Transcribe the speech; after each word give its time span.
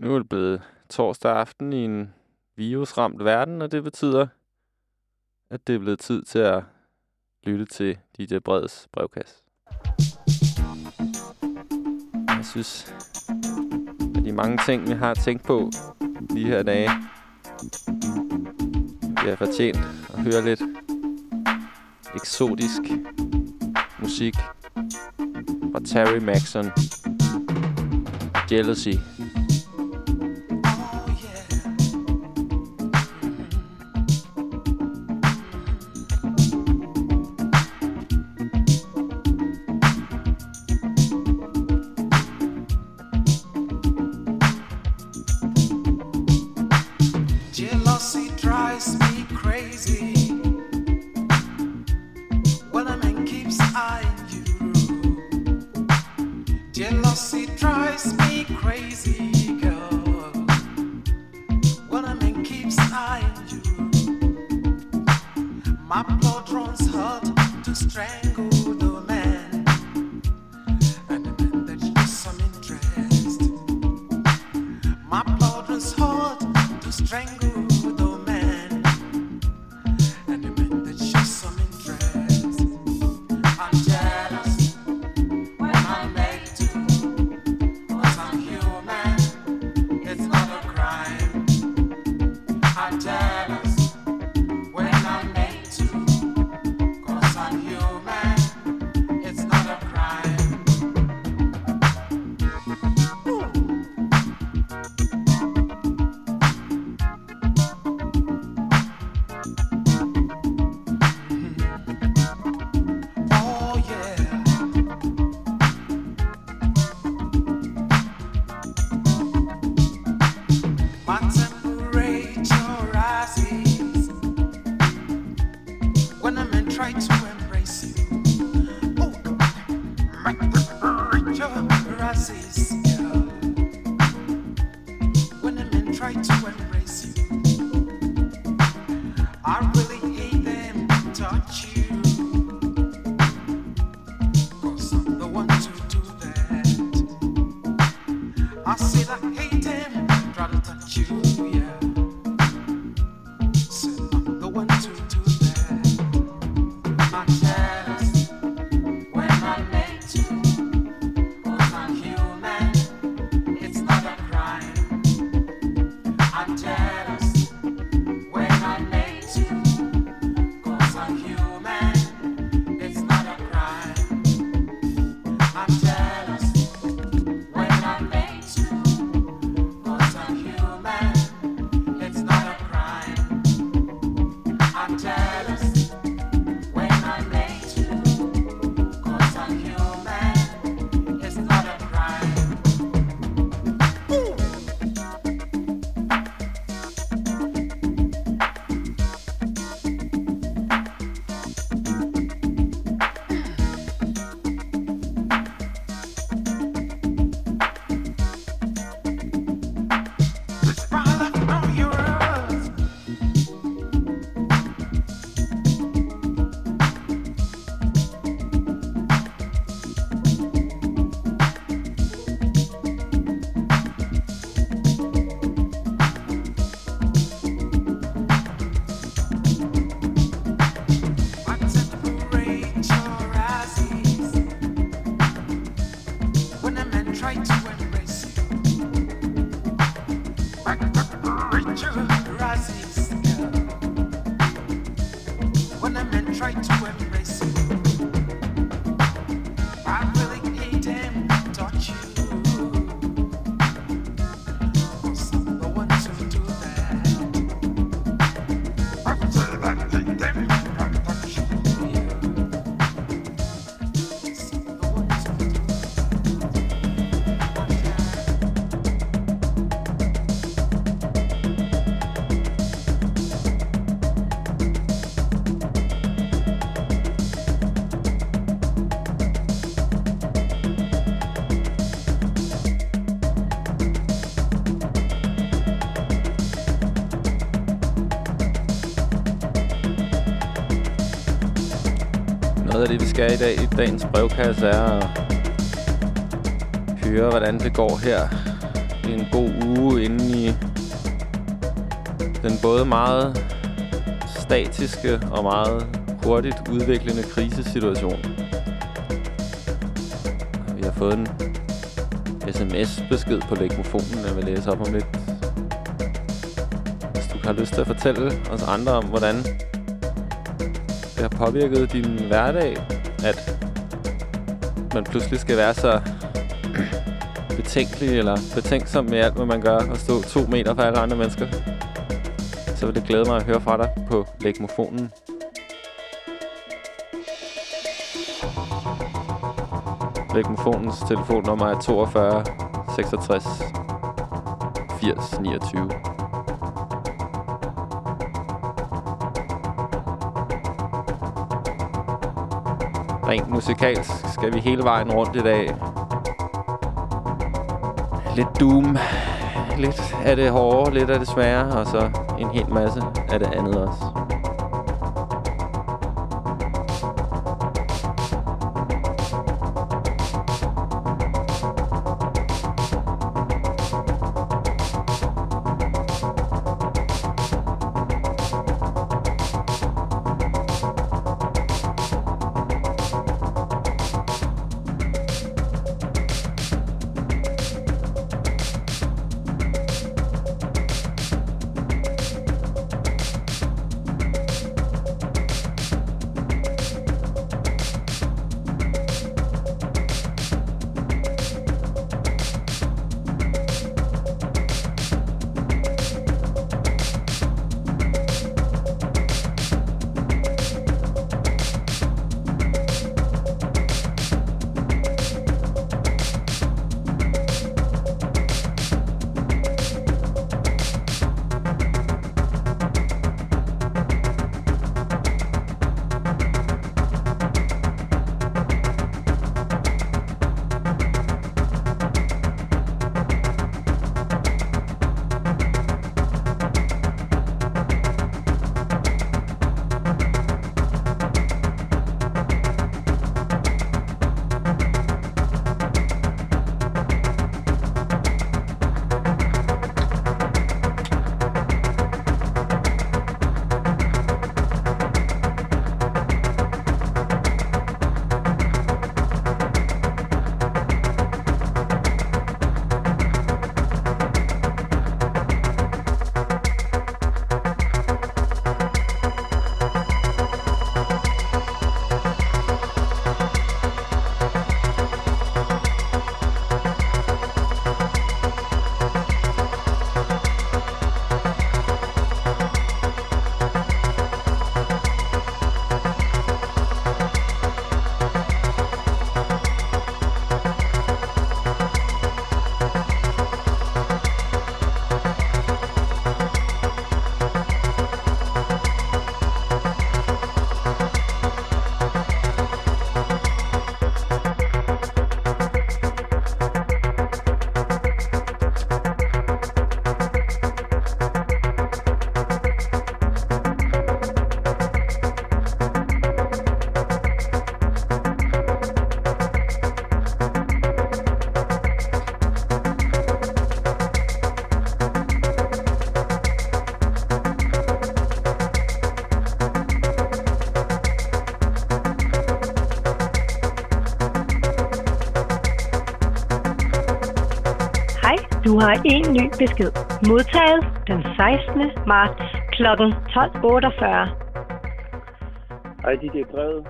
Nu 0.00 0.14
er 0.14 0.18
det 0.18 0.28
blevet 0.28 0.62
torsdag 0.88 1.36
aften 1.36 1.72
i 1.72 1.84
en 1.84 2.14
virusramt 2.56 3.24
verden, 3.24 3.62
og 3.62 3.72
det 3.72 3.82
betyder, 3.82 4.26
at 5.50 5.66
det 5.66 5.74
er 5.74 5.78
blevet 5.78 5.98
tid 5.98 6.22
til 6.22 6.38
at 6.38 6.62
lytte 7.42 7.64
til 7.64 7.98
DJ 8.18 8.38
Breds 8.38 8.88
brevkasse. 8.92 9.36
Jeg 12.28 12.44
synes, 12.44 12.94
at 14.16 14.24
de 14.24 14.32
mange 14.32 14.58
ting, 14.66 14.88
vi 14.88 14.92
har 14.92 15.14
tænkt 15.14 15.44
på 15.44 15.70
lige 16.30 16.46
her 16.46 16.62
dage, 16.62 16.90
vi 19.22 19.28
har 19.28 19.36
fortjent 19.36 19.78
at 20.14 20.22
høre 20.22 20.44
lidt 20.44 20.62
eksotisk 22.14 22.80
musik 23.98 24.34
fra 25.72 25.80
Terry 25.84 26.18
Maxon. 26.18 26.64
Jealousy. 28.50 29.09
trite. 237.20 237.59
skal 293.20 293.32
i 293.32 293.36
dag 293.36 293.54
i 293.54 293.66
dagens 293.76 294.06
brevkasse 294.12 294.66
er 294.66 294.82
at 294.82 295.08
høre, 297.04 297.30
hvordan 297.30 297.58
det 297.58 297.74
går 297.74 298.00
her. 298.04 298.28
i 299.08 299.12
en 299.12 299.26
god 299.32 299.50
uge 299.78 300.04
inde 300.04 300.24
i 300.24 300.54
den 302.42 302.52
både 302.62 302.84
meget 302.84 303.46
statiske 304.36 305.20
og 305.30 305.42
meget 305.42 305.86
hurtigt 306.24 306.68
udviklende 306.72 307.22
krisesituation. 307.22 308.18
Vi 310.76 310.82
har 310.82 310.92
fået 310.92 311.14
en 311.18 311.28
sms-besked 312.52 313.40
på 313.40 313.54
legmofonen, 313.54 314.26
jeg 314.26 314.36
vil 314.36 314.44
læse 314.44 314.70
op 314.70 314.80
om 314.86 314.92
lidt. 314.92 315.06
Hvis 317.12 317.26
du 317.32 317.38
har 317.44 317.52
lyst 317.52 317.72
til 317.72 317.80
at 317.80 317.86
fortælle 317.86 318.32
os 318.50 318.62
andre 318.62 318.92
om, 318.92 319.04
hvordan 319.04 319.36
det 321.14 321.20
har 321.20 321.28
påvirket 321.28 321.92
din 321.92 322.26
hverdag, 322.28 322.99
at 323.24 323.66
man 324.94 325.04
pludselig 325.04 325.40
skal 325.40 325.56
være 325.56 325.74
så 325.74 326.00
betænkelig 327.56 328.18
eller 328.18 328.36
betænksom 328.54 329.04
med 329.04 329.18
alt, 329.18 329.34
hvad 329.34 329.46
man 329.46 329.60
gør, 329.60 329.78
og 329.78 329.96
stå 329.96 330.22
to 330.22 330.40
meter 330.46 330.74
fra 330.74 330.86
alle 330.86 330.98
andre 330.98 331.16
mennesker, 331.16 331.46
så 332.76 332.86
vil 332.86 332.94
det 332.94 333.04
glæde 333.04 333.24
mig 333.24 333.36
at 333.36 333.42
høre 333.42 333.60
fra 333.60 333.76
dig 333.76 333.90
på 334.10 334.26
legmofonen. 334.40 335.10
Legmofonens 340.34 340.98
telefonnummer 341.08 341.66
er 341.66 341.80
42 341.80 342.44
66 342.96 343.44
80 345.00 345.40
29. 345.40 346.19
musikalsk 353.60 354.10
skal 354.32 354.54
vi 354.54 354.60
hele 354.60 354.82
vejen 354.82 355.12
rundt 355.12 355.36
i 355.36 355.40
dag. 355.40 355.76
Lidt 358.36 358.60
doom, 358.60 358.96
lidt 359.78 360.14
af 360.24 360.36
det 360.36 360.50
hårde, 360.50 360.94
lidt 360.94 361.10
af 361.10 361.18
det 361.18 361.28
svære, 361.28 361.80
og 361.80 361.86
så 361.86 362.10
en 362.38 362.50
hel 362.50 362.72
masse 362.72 363.02
af 363.28 363.38
det 363.38 363.52
andet 363.52 363.88
også. 363.88 364.09
Har 538.80 538.94
en 539.14 539.32
ny 539.38 539.44
besked. 539.60 539.90
Modtaget 540.28 540.80
den 541.10 541.20
16. 541.22 542.06
marts 542.12 542.46
kl. 542.74 542.84
12.48. 542.84 543.20
Hej, 546.02 546.14
det 546.14 546.40
er 546.40 546.44
brevet. 546.50 546.86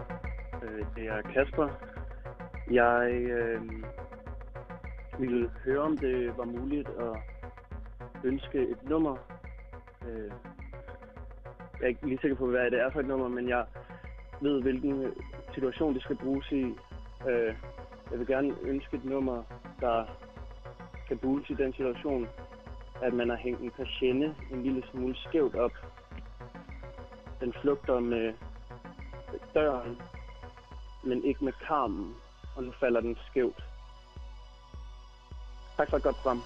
Øh, 0.62 0.85
det 0.97 1.04
er 1.14 1.20
Kasper. 1.35 1.68
Jeg 2.70 3.11
øh, 3.12 3.61
ville 5.18 5.50
høre, 5.64 5.78
om 5.78 5.99
det 5.99 6.38
var 6.38 6.44
muligt 6.44 6.88
at 6.88 7.14
ønske 8.25 8.59
et 8.59 8.88
nummer. 8.88 9.16
Øh, 10.09 10.30
jeg 11.80 11.82
er 11.82 11.87
ikke 11.87 12.06
lige 12.06 12.18
sikker 12.20 12.37
på, 12.37 12.47
hvad 12.47 12.70
det 12.70 12.80
er 12.80 12.90
for 12.90 13.00
et 13.00 13.06
nummer, 13.06 13.28
men 13.28 13.49
jeg 13.49 13.64
ved, 14.40 14.62
hvilken 14.62 15.06
situation 15.54 15.94
det 15.94 16.02
skal 16.02 16.16
bruges 16.16 16.52
i. 16.52 16.64
Øh, 17.28 17.54
jeg 18.11 18.18
vil 18.18 18.26
gerne 18.26 18.54
ønske 18.62 18.97
et 18.97 19.04
nummer, 19.04 19.42
der 19.80 20.04
kan 21.10 21.18
bruges 21.18 21.50
i 21.50 21.54
den 21.54 21.72
situation, 21.72 22.28
at 23.02 23.12
man 23.14 23.28
har 23.28 23.36
hængt 23.36 23.60
en 23.60 23.70
patiente 23.70 24.34
en 24.52 24.62
lille 24.62 24.82
smule 24.90 25.16
skævt 25.16 25.54
op. 25.54 25.72
Den 27.40 27.54
flugter 27.60 28.00
med 28.00 28.32
døren, 29.54 29.98
men 31.04 31.24
ikke 31.24 31.44
med 31.44 31.52
karmen, 31.66 32.14
og 32.56 32.62
nu 32.62 32.72
falder 32.80 33.00
den 33.00 33.16
skævt. 33.30 33.64
Tak 35.76 35.90
for 35.90 35.96
et 35.96 36.02
godt 36.02 36.16
program. 36.16 36.42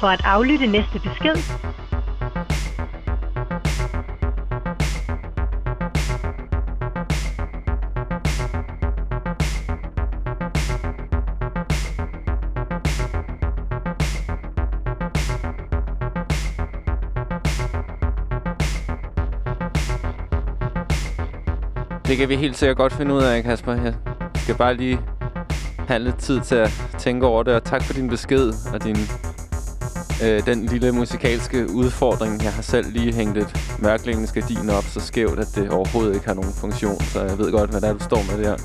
For 0.00 0.06
at 0.06 0.20
aflytte 0.24 0.66
næste 0.66 0.98
besked, 1.06 1.36
Det 22.06 22.16
kan 22.16 22.28
vi 22.28 22.36
helt 22.36 22.56
sikkert 22.56 22.76
godt 22.76 22.92
finde 22.92 23.14
ud 23.14 23.22
af, 23.22 23.42
Kasper. 23.42 23.72
Jeg 23.72 23.94
skal 24.34 24.54
bare 24.54 24.74
lige 24.74 25.00
have 25.78 25.98
lidt 25.98 26.18
tid 26.18 26.40
til 26.40 26.54
at 26.54 26.70
tænke 26.98 27.26
over 27.26 27.42
det. 27.42 27.54
Og 27.54 27.64
tak 27.64 27.84
for 27.84 27.92
din 27.92 28.08
besked 28.08 28.52
og 28.74 28.84
din, 28.84 28.96
øh, 30.24 30.46
den 30.46 30.66
lille 30.66 30.92
musikalske 30.92 31.66
udfordring. 31.74 32.42
Jeg 32.44 32.52
har 32.52 32.62
selv 32.62 32.92
lige 32.92 33.14
hængt 33.14 33.38
et 33.38 33.78
mørklægningsgardin 33.78 34.70
op 34.70 34.84
så 34.84 35.00
skævt, 35.00 35.38
at 35.38 35.48
det 35.54 35.70
overhovedet 35.70 36.14
ikke 36.14 36.26
har 36.26 36.34
nogen 36.34 36.52
funktion. 36.52 37.00
Så 37.00 37.24
jeg 37.24 37.38
ved 37.38 37.52
godt, 37.52 37.70
hvad 37.70 37.80
der 37.80 37.88
er, 37.88 37.92
du 37.92 38.04
står 38.04 38.36
med 38.36 38.44
der. 38.44 38.56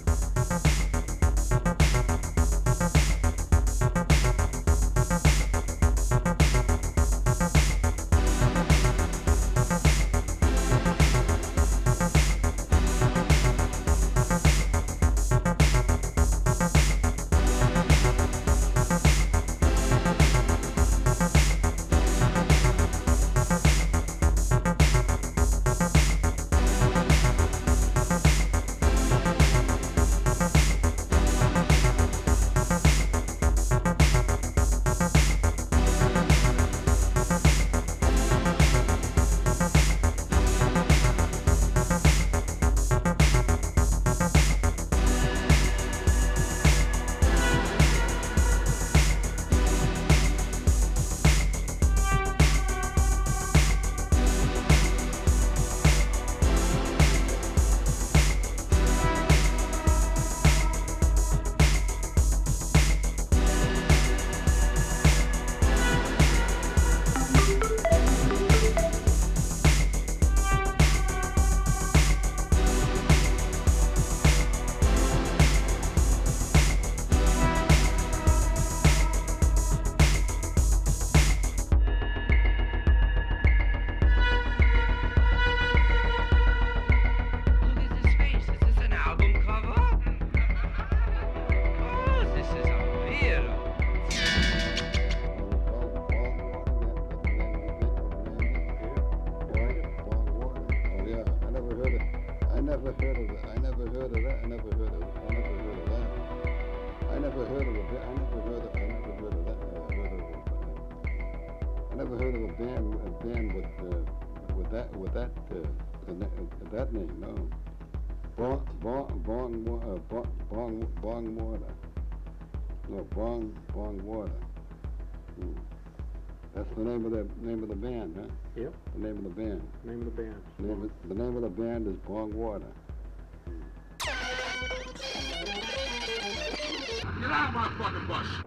Of 130.12 130.18
the 130.18 130.24
band. 130.24 130.42
The 130.60 130.64
name 130.68 130.84
of, 130.84 131.10
the 131.10 131.16
name 131.16 131.36
of 131.36 131.42
the 131.42 131.50
band 131.50 131.88
is 131.88 131.96
Bong 132.08 132.34
Water. 132.34 132.66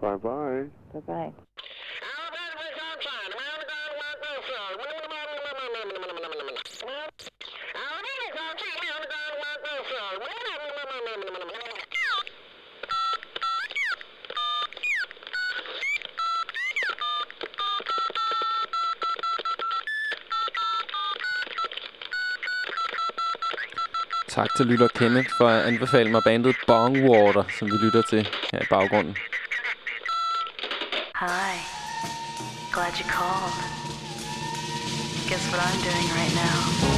Bye 0.01 0.15
bye. 0.17 0.65
Bye-bye. 0.93 1.31
Tak 24.35 24.55
til 24.55 24.65
lytter 24.65 24.87
Kenneth 24.87 25.29
for 25.37 25.47
at 25.47 25.65
anbefale 25.65 26.11
mig 26.11 26.21
bandet 26.25 26.55
Bongwater, 26.67 27.43
som 27.59 27.67
vi 27.67 27.77
lytter 27.85 28.01
til 28.01 28.27
her 28.51 28.61
i 28.61 28.65
baggrunden. 28.69 29.15
Hi. 31.15 31.53
Glad 32.73 32.93
you 32.99 33.07
called. 33.17 33.55
Guess 35.29 35.45
what 35.51 35.61
I'm 35.67 35.79
doing 35.89 36.07
right 36.19 36.35
now? 36.43 36.94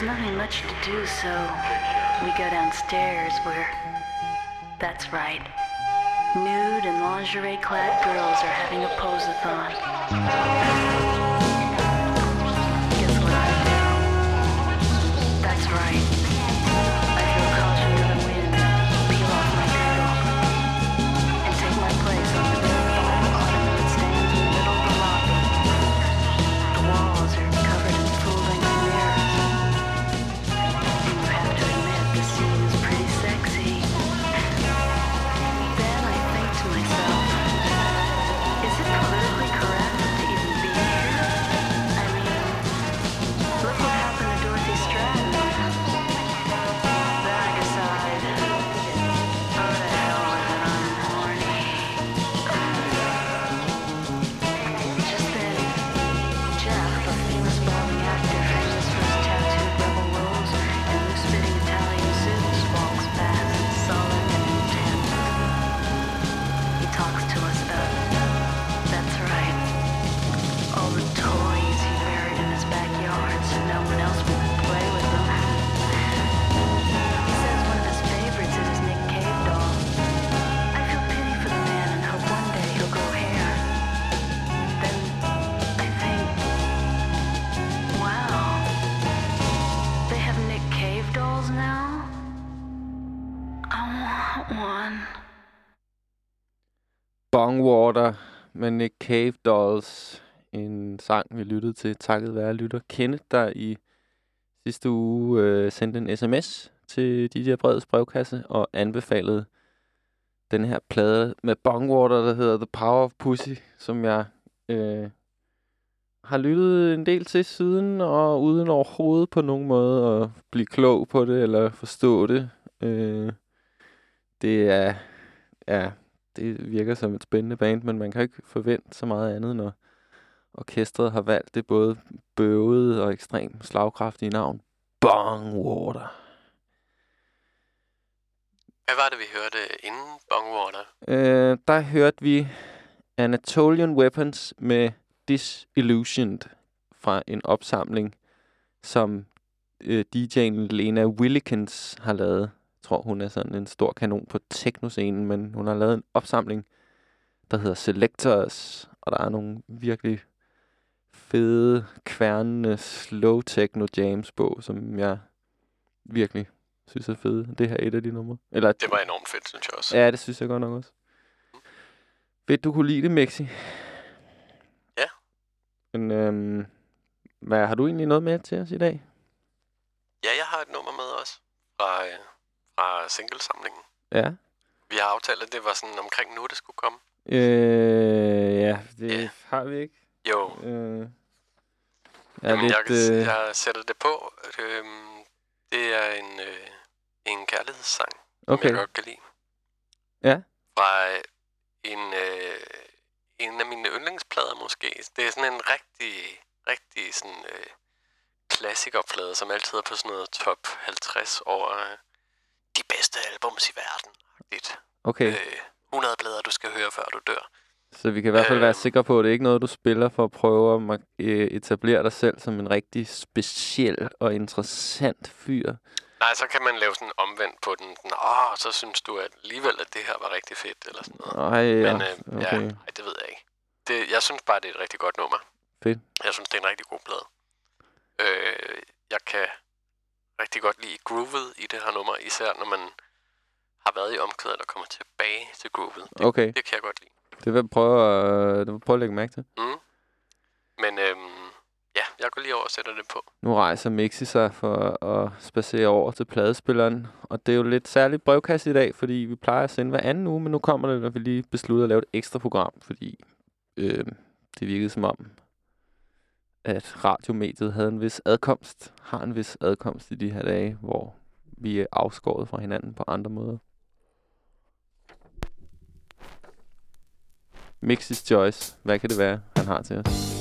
There's 0.00 0.16
nothing 0.16 0.36
much 0.38 0.62
to 0.62 0.68
do, 0.82 1.04
so 1.04 1.28
we 2.24 2.30
go 2.30 2.48
downstairs 2.48 3.34
where, 3.44 3.68
that's 4.78 5.12
right, 5.12 5.42
Nude 6.34 6.86
and 6.86 7.02
lingerie 7.02 7.58
clad 7.58 8.02
girls 8.02 8.42
are 8.42 8.48
having 8.48 8.82
a 8.82 8.88
pose-a-thon. 8.96 9.72
Guess 12.98 13.22
what 13.22 13.34
I 13.34 13.50
do? 15.36 15.42
That's 15.42 15.66
right. 15.70 16.09
Bongwater 97.40 98.12
med 98.52 98.70
Nick 98.70 98.94
Cave 99.00 99.32
Dolls. 99.44 100.22
En 100.52 100.98
sang, 100.98 101.26
vi 101.30 101.42
lyttede 101.42 101.72
til 101.72 101.96
takket 101.96 102.34
være 102.34 102.52
lytter 102.52 102.80
Kenneth, 102.88 103.22
der 103.30 103.52
i 103.56 103.76
sidste 104.66 104.90
uge 104.90 105.42
øh, 105.42 105.72
sendte 105.72 105.98
en 105.98 106.16
sms 106.16 106.72
til 106.88 107.28
DJ 107.28 107.54
Breds 107.54 107.86
brevkasse 107.86 108.42
og 108.46 108.68
anbefalede 108.72 109.44
den 110.50 110.64
her 110.64 110.78
plade 110.88 111.34
med 111.42 111.56
Bongwater, 111.56 112.24
der 112.24 112.34
hedder 112.34 112.56
The 112.56 112.66
Power 112.66 113.04
of 113.04 113.12
Pussy, 113.18 113.54
som 113.78 114.04
jeg 114.04 114.24
øh, 114.68 115.10
har 116.24 116.38
lyttet 116.38 116.94
en 116.94 117.06
del 117.06 117.24
til 117.24 117.44
siden, 117.44 118.00
og 118.00 118.42
uden 118.42 118.68
overhovedet 118.68 119.30
på 119.30 119.40
nogen 119.40 119.66
måde 119.66 120.22
at 120.22 120.30
blive 120.50 120.66
klog 120.66 121.08
på 121.08 121.24
det 121.24 121.42
eller 121.42 121.70
forstå 121.70 122.26
det. 122.26 122.50
Øh, 122.80 123.32
det 124.42 124.70
er, 124.70 124.94
ja, 125.68 125.90
det 126.40 126.70
virker 126.70 126.94
som 126.94 127.14
et 127.14 127.22
spændende 127.22 127.56
band, 127.56 127.82
men 127.82 127.98
man 127.98 128.10
kan 128.10 128.22
ikke 128.22 128.42
forvente 128.44 128.96
så 128.98 129.06
meget 129.06 129.36
andet, 129.36 129.56
når 129.56 129.72
orkestret 130.54 131.12
har 131.12 131.22
valgt 131.22 131.54
det 131.54 131.66
både 131.66 131.96
bøvede 132.36 133.04
og 133.04 133.12
ekstremt 133.12 133.66
slagkraftige 133.66 134.30
navn. 134.30 134.60
Bongwater. 135.00 136.16
Hvad 138.84 138.96
var 138.96 139.08
det, 139.08 139.18
vi 139.18 139.24
hørte 139.34 139.86
inden 139.86 140.18
Bongwater? 140.30 140.84
Øh, 141.08 141.58
der 141.68 141.80
hørte 141.80 142.16
vi 142.20 142.48
Anatolian 143.16 143.94
Weapons 143.94 144.54
med 144.58 144.90
Disillusioned 145.28 146.38
fra 146.92 147.22
en 147.26 147.40
opsamling, 147.44 148.14
som 148.82 149.26
øh, 149.80 150.04
DJ'en 150.16 150.66
Lena 150.70 151.06
Willikens 151.06 151.96
har 152.00 152.12
lavet. 152.12 152.50
Jeg 152.90 152.96
tror, 152.96 153.02
hun 153.02 153.20
er 153.20 153.28
sådan 153.28 153.54
en 153.54 153.66
stor 153.66 153.92
kanon 153.92 154.26
på 154.26 154.38
teknoscenen, 154.50 155.26
men 155.26 155.54
hun 155.54 155.66
har 155.66 155.74
lavet 155.74 155.94
en 155.94 156.04
opsamling, 156.14 156.66
der 157.50 157.56
hedder 157.56 157.74
Selectors, 157.74 158.88
og 159.00 159.12
der 159.12 159.18
er 159.24 159.28
nogle 159.28 159.62
virkelig 159.68 160.20
fede, 161.12 161.86
kværnende 162.04 162.76
slow 162.76 163.40
techno 163.40 163.86
jams 163.96 164.32
på, 164.32 164.58
som 164.60 164.98
jeg 164.98 165.18
virkelig 166.04 166.48
synes 166.88 167.08
er 167.08 167.14
fede. 167.14 167.54
Det 167.58 167.68
her 167.68 167.76
er 167.76 167.86
et 167.86 167.94
af 167.94 168.02
de 168.02 168.10
numre. 168.10 168.36
Eller, 168.50 168.72
Det 168.72 168.90
var 168.90 168.98
enormt 168.98 169.28
fedt, 169.28 169.48
synes 169.48 169.68
jeg 169.68 169.78
også. 169.78 169.98
Ja, 169.98 170.10
det 170.10 170.18
synes 170.18 170.40
jeg 170.40 170.48
godt 170.48 170.60
nok 170.60 170.72
også. 170.72 170.90
Fedt, 172.48 172.64
du 172.64 172.72
kunne 172.72 172.88
lide 172.88 173.02
det, 173.02 173.10
Mexi. 173.10 173.48
Ja. 174.98 175.06
Men 175.92 176.10
øhm, 176.10 176.66
hvad, 177.40 177.66
har 177.66 177.74
du 177.74 177.86
egentlig 177.86 178.06
noget 178.06 178.22
med 178.22 178.38
til 178.38 178.58
os 178.58 178.70
i 178.70 178.78
dag? 178.78 179.02
Ja, 180.24 180.30
jeg 180.38 180.46
har 180.46 180.60
et 180.62 180.72
nummer 180.72 180.92
med 180.92 181.20
også 181.20 181.40
fra, 181.76 182.04
øh, 182.04 182.29
fra 182.80 183.08
singlesamlingen. 183.08 183.82
Ja. 184.12 184.30
Vi 184.88 184.96
har 184.96 185.08
aftalt, 185.08 185.42
at 185.42 185.52
det 185.52 185.64
var 185.64 185.72
sådan 185.74 185.98
omkring 185.98 186.34
nu, 186.34 186.46
det 186.46 186.56
skulle 186.56 186.76
komme. 186.76 186.98
Øh, 187.26 188.60
ja, 188.60 188.78
det 188.98 189.22
Ja. 189.22 189.28
har 189.46 189.64
vi 189.64 189.80
ikke. 189.80 189.94
Jo, 190.30 190.56
Øh, 190.62 190.98
jeg 191.00 191.08
Jamen, 192.42 192.64
lidt... 192.70 192.90
jeg, 192.90 193.12
øh, 193.12 193.22
jeg 193.26 193.50
sætter 193.56 193.82
det 193.82 193.96
på. 193.96 194.34
Øhm, 194.58 195.24
det 195.72 195.94
er 195.94 196.12
en, 196.12 196.40
øh, 196.40 196.66
en 197.24 197.46
kærlighedssang, 197.46 198.12
som 198.44 198.54
okay, 198.54 198.64
jeg 198.68 198.74
godt 198.74 198.92
kan 198.92 199.04
lide. 199.04 199.16
Ja. 200.22 200.36
Fra 200.78 201.10
øh, 201.10 201.22
en, 201.82 202.14
øh, 202.14 202.60
en 203.38 203.60
af 203.60 203.66
mine 203.66 203.88
yndlingsplader 203.88 204.54
måske. 204.54 205.02
Det 205.16 205.26
er 205.26 205.30
sådan 205.30 205.52
en 205.52 205.60
rigtig, 205.74 206.42
rigtig 206.68 207.14
sådan, 207.14 207.44
øh, 207.54 207.66
klassikerplade, 208.48 209.34
som 209.34 209.50
altid 209.50 209.78
er 209.78 209.82
på 209.82 209.94
sådan 209.96 210.10
noget 210.10 210.30
top 210.30 210.58
50 210.66 211.40
over 211.40 211.68
øh, 211.76 211.96
de 212.76 212.82
bedste 212.88 213.18
albums 213.32 213.70
i 213.70 213.72
verden. 213.76 214.12
Okay. 215.04 215.32
Øh, 215.32 215.56
100 215.92 216.14
plader, 216.18 216.40
du 216.40 216.50
skal 216.50 216.70
høre, 216.70 216.90
før 216.90 217.02
du 217.12 217.20
dør. 217.26 217.50
Så 217.92 218.10
vi 218.10 218.20
kan 218.20 218.28
i 218.28 218.30
hvert 218.30 218.46
fald 218.46 218.58
være 218.58 218.68
øhm. 218.68 218.82
sikre 218.84 219.04
på, 219.04 219.18
at 219.18 219.22
det 219.24 219.28
er 219.28 219.32
ikke 219.32 219.44
noget, 219.44 219.62
du 219.62 219.66
spiller 219.66 220.08
for 220.08 220.24
at 220.24 220.30
prøve 220.30 220.94
at 220.94 221.00
øh, 221.18 221.46
etablere 221.46 222.02
dig 222.02 222.12
selv 222.12 222.40
som 222.40 222.60
en 222.60 222.70
rigtig 222.70 223.08
speciel 223.08 224.08
og 224.20 224.34
interessant 224.34 225.28
fyr. 225.28 225.72
Nej, 226.20 226.34
så 226.34 226.46
kan 226.46 226.62
man 226.62 226.76
lave 226.76 226.94
sådan 226.94 227.12
omvendt 227.16 227.60
på 227.60 227.74
den. 227.78 227.96
Sådan, 227.96 228.10
Åh, 228.12 228.56
så 228.56 228.72
synes 228.72 229.00
du 229.00 229.18
at 229.18 229.28
alligevel, 229.42 229.76
at 229.80 229.94
det 229.94 230.02
her 230.08 230.14
var 230.20 230.30
rigtig 230.32 230.56
fedt, 230.56 230.88
eller 230.88 231.02
sådan 231.02 231.20
noget. 231.20 231.52
Ej, 231.52 231.64
ja, 231.84 231.92
Men 231.92 232.02
øh, 232.02 232.36
okay. 232.36 232.62
ja, 232.62 232.74
ej, 232.86 232.90
det 232.96 233.04
ved 233.04 233.14
jeg 233.20 233.28
ikke. 233.28 233.44
Det, 233.88 234.10
jeg 234.10 234.22
synes 234.22 234.42
bare, 234.42 234.60
det 234.60 234.68
er 234.70 234.74
et 234.74 234.80
rigtig 234.80 235.00
godt 235.00 235.16
nummer. 235.16 235.38
Fedt. 235.82 235.98
Jeg 236.24 236.32
synes, 236.34 236.48
det 236.48 236.56
er 236.58 236.62
en 236.62 236.70
rigtig 236.72 236.86
god 236.86 236.98
plade. 237.08 237.26
Øh, 238.24 238.82
jeg 239.10 239.20
kan 239.26 239.46
rigtig 240.42 240.62
godt 240.62 240.78
lide 240.84 240.98
groovet 241.04 241.46
i 241.62 241.66
det 241.72 241.78
her 241.84 241.92
nummer, 241.98 242.14
især 242.26 242.50
når 242.58 242.68
man 242.74 242.82
har 243.86 243.92
været 243.98 244.14
i 244.16 244.18
omkvædet 244.18 244.58
og 244.60 244.66
kommer 244.66 244.86
tilbage 244.98 245.42
til 245.60 245.70
groovet. 245.70 246.04
Det, 246.18 246.26
Okay, 246.26 246.46
det 246.56 246.64
kan 246.66 246.74
jeg 246.78 246.82
godt 246.82 247.00
lide. 247.00 247.12
det 247.44 247.52
vil 247.52 247.60
jeg 247.60 247.70
prøve 247.70 247.96
at, 248.60 248.66
det 248.66 248.72
vil 248.74 248.80
prøve 248.80 248.94
at 248.96 249.00
lægge 249.00 249.14
mærke 249.14 249.32
til. 249.32 249.44
Mm. 249.58 249.78
Men 250.82 250.92
øhm, 250.98 251.46
ja, 251.96 252.04
jeg 252.20 252.28
går 252.32 252.42
lige 252.42 252.54
over 252.54 252.64
og 252.64 252.70
sætter 252.70 252.94
det 252.94 253.04
på. 253.12 253.18
Nu 253.42 253.54
rejser 253.54 253.90
Mixi 253.90 254.24
sig 254.24 254.54
for 254.54 255.04
at 255.04 255.30
spacere 255.38 255.86
over 255.88 256.10
til 256.12 256.24
pladespilleren. 256.24 257.06
Og 257.22 257.46
det 257.46 257.52
er 257.52 257.56
jo 257.56 257.62
lidt 257.62 257.88
særligt 257.88 258.24
brevkast 258.24 258.66
i 258.66 258.72
dag, 258.72 258.94
fordi 258.94 259.12
vi 259.12 259.34
plejer 259.34 259.64
at 259.64 259.70
sende 259.70 259.90
hver 259.90 260.00
anden 260.00 260.26
uge, 260.26 260.40
men 260.40 260.52
nu 260.52 260.58
kommer 260.58 260.88
det, 260.92 261.00
når 261.02 261.08
vi 261.08 261.18
lige 261.18 261.42
beslutter 261.50 261.84
at 261.84 261.88
lave 261.88 261.98
et 261.98 262.04
ekstra 262.12 262.38
program, 262.38 262.72
fordi 262.82 263.24
øh, 263.76 264.04
det 264.60 264.68
virkede 264.68 264.90
som 264.90 265.04
om, 265.04 265.26
at 266.64 267.04
radiomediet 267.04 267.72
havde 267.72 267.88
en 267.88 268.00
vis 268.00 268.22
adkomst, 268.24 268.94
har 269.02 269.22
en 269.22 269.34
vis 269.34 269.58
adkomst 269.60 270.10
i 270.10 270.14
de 270.14 270.30
her 270.30 270.42
dage, 270.42 270.76
hvor 270.80 271.14
vi 271.44 271.80
er 271.80 271.86
afskåret 271.92 272.48
fra 272.48 272.60
hinanden 272.60 272.94
på 272.94 273.04
andre 273.06 273.30
måder. 273.30 273.58
Mixis 277.80 278.18
Choice. 278.18 278.76
Hvad 278.82 278.98
kan 278.98 279.10
det 279.10 279.18
være, 279.18 279.40
han 279.56 279.66
har 279.66 279.82
til 279.82 279.98
os? 279.98 280.39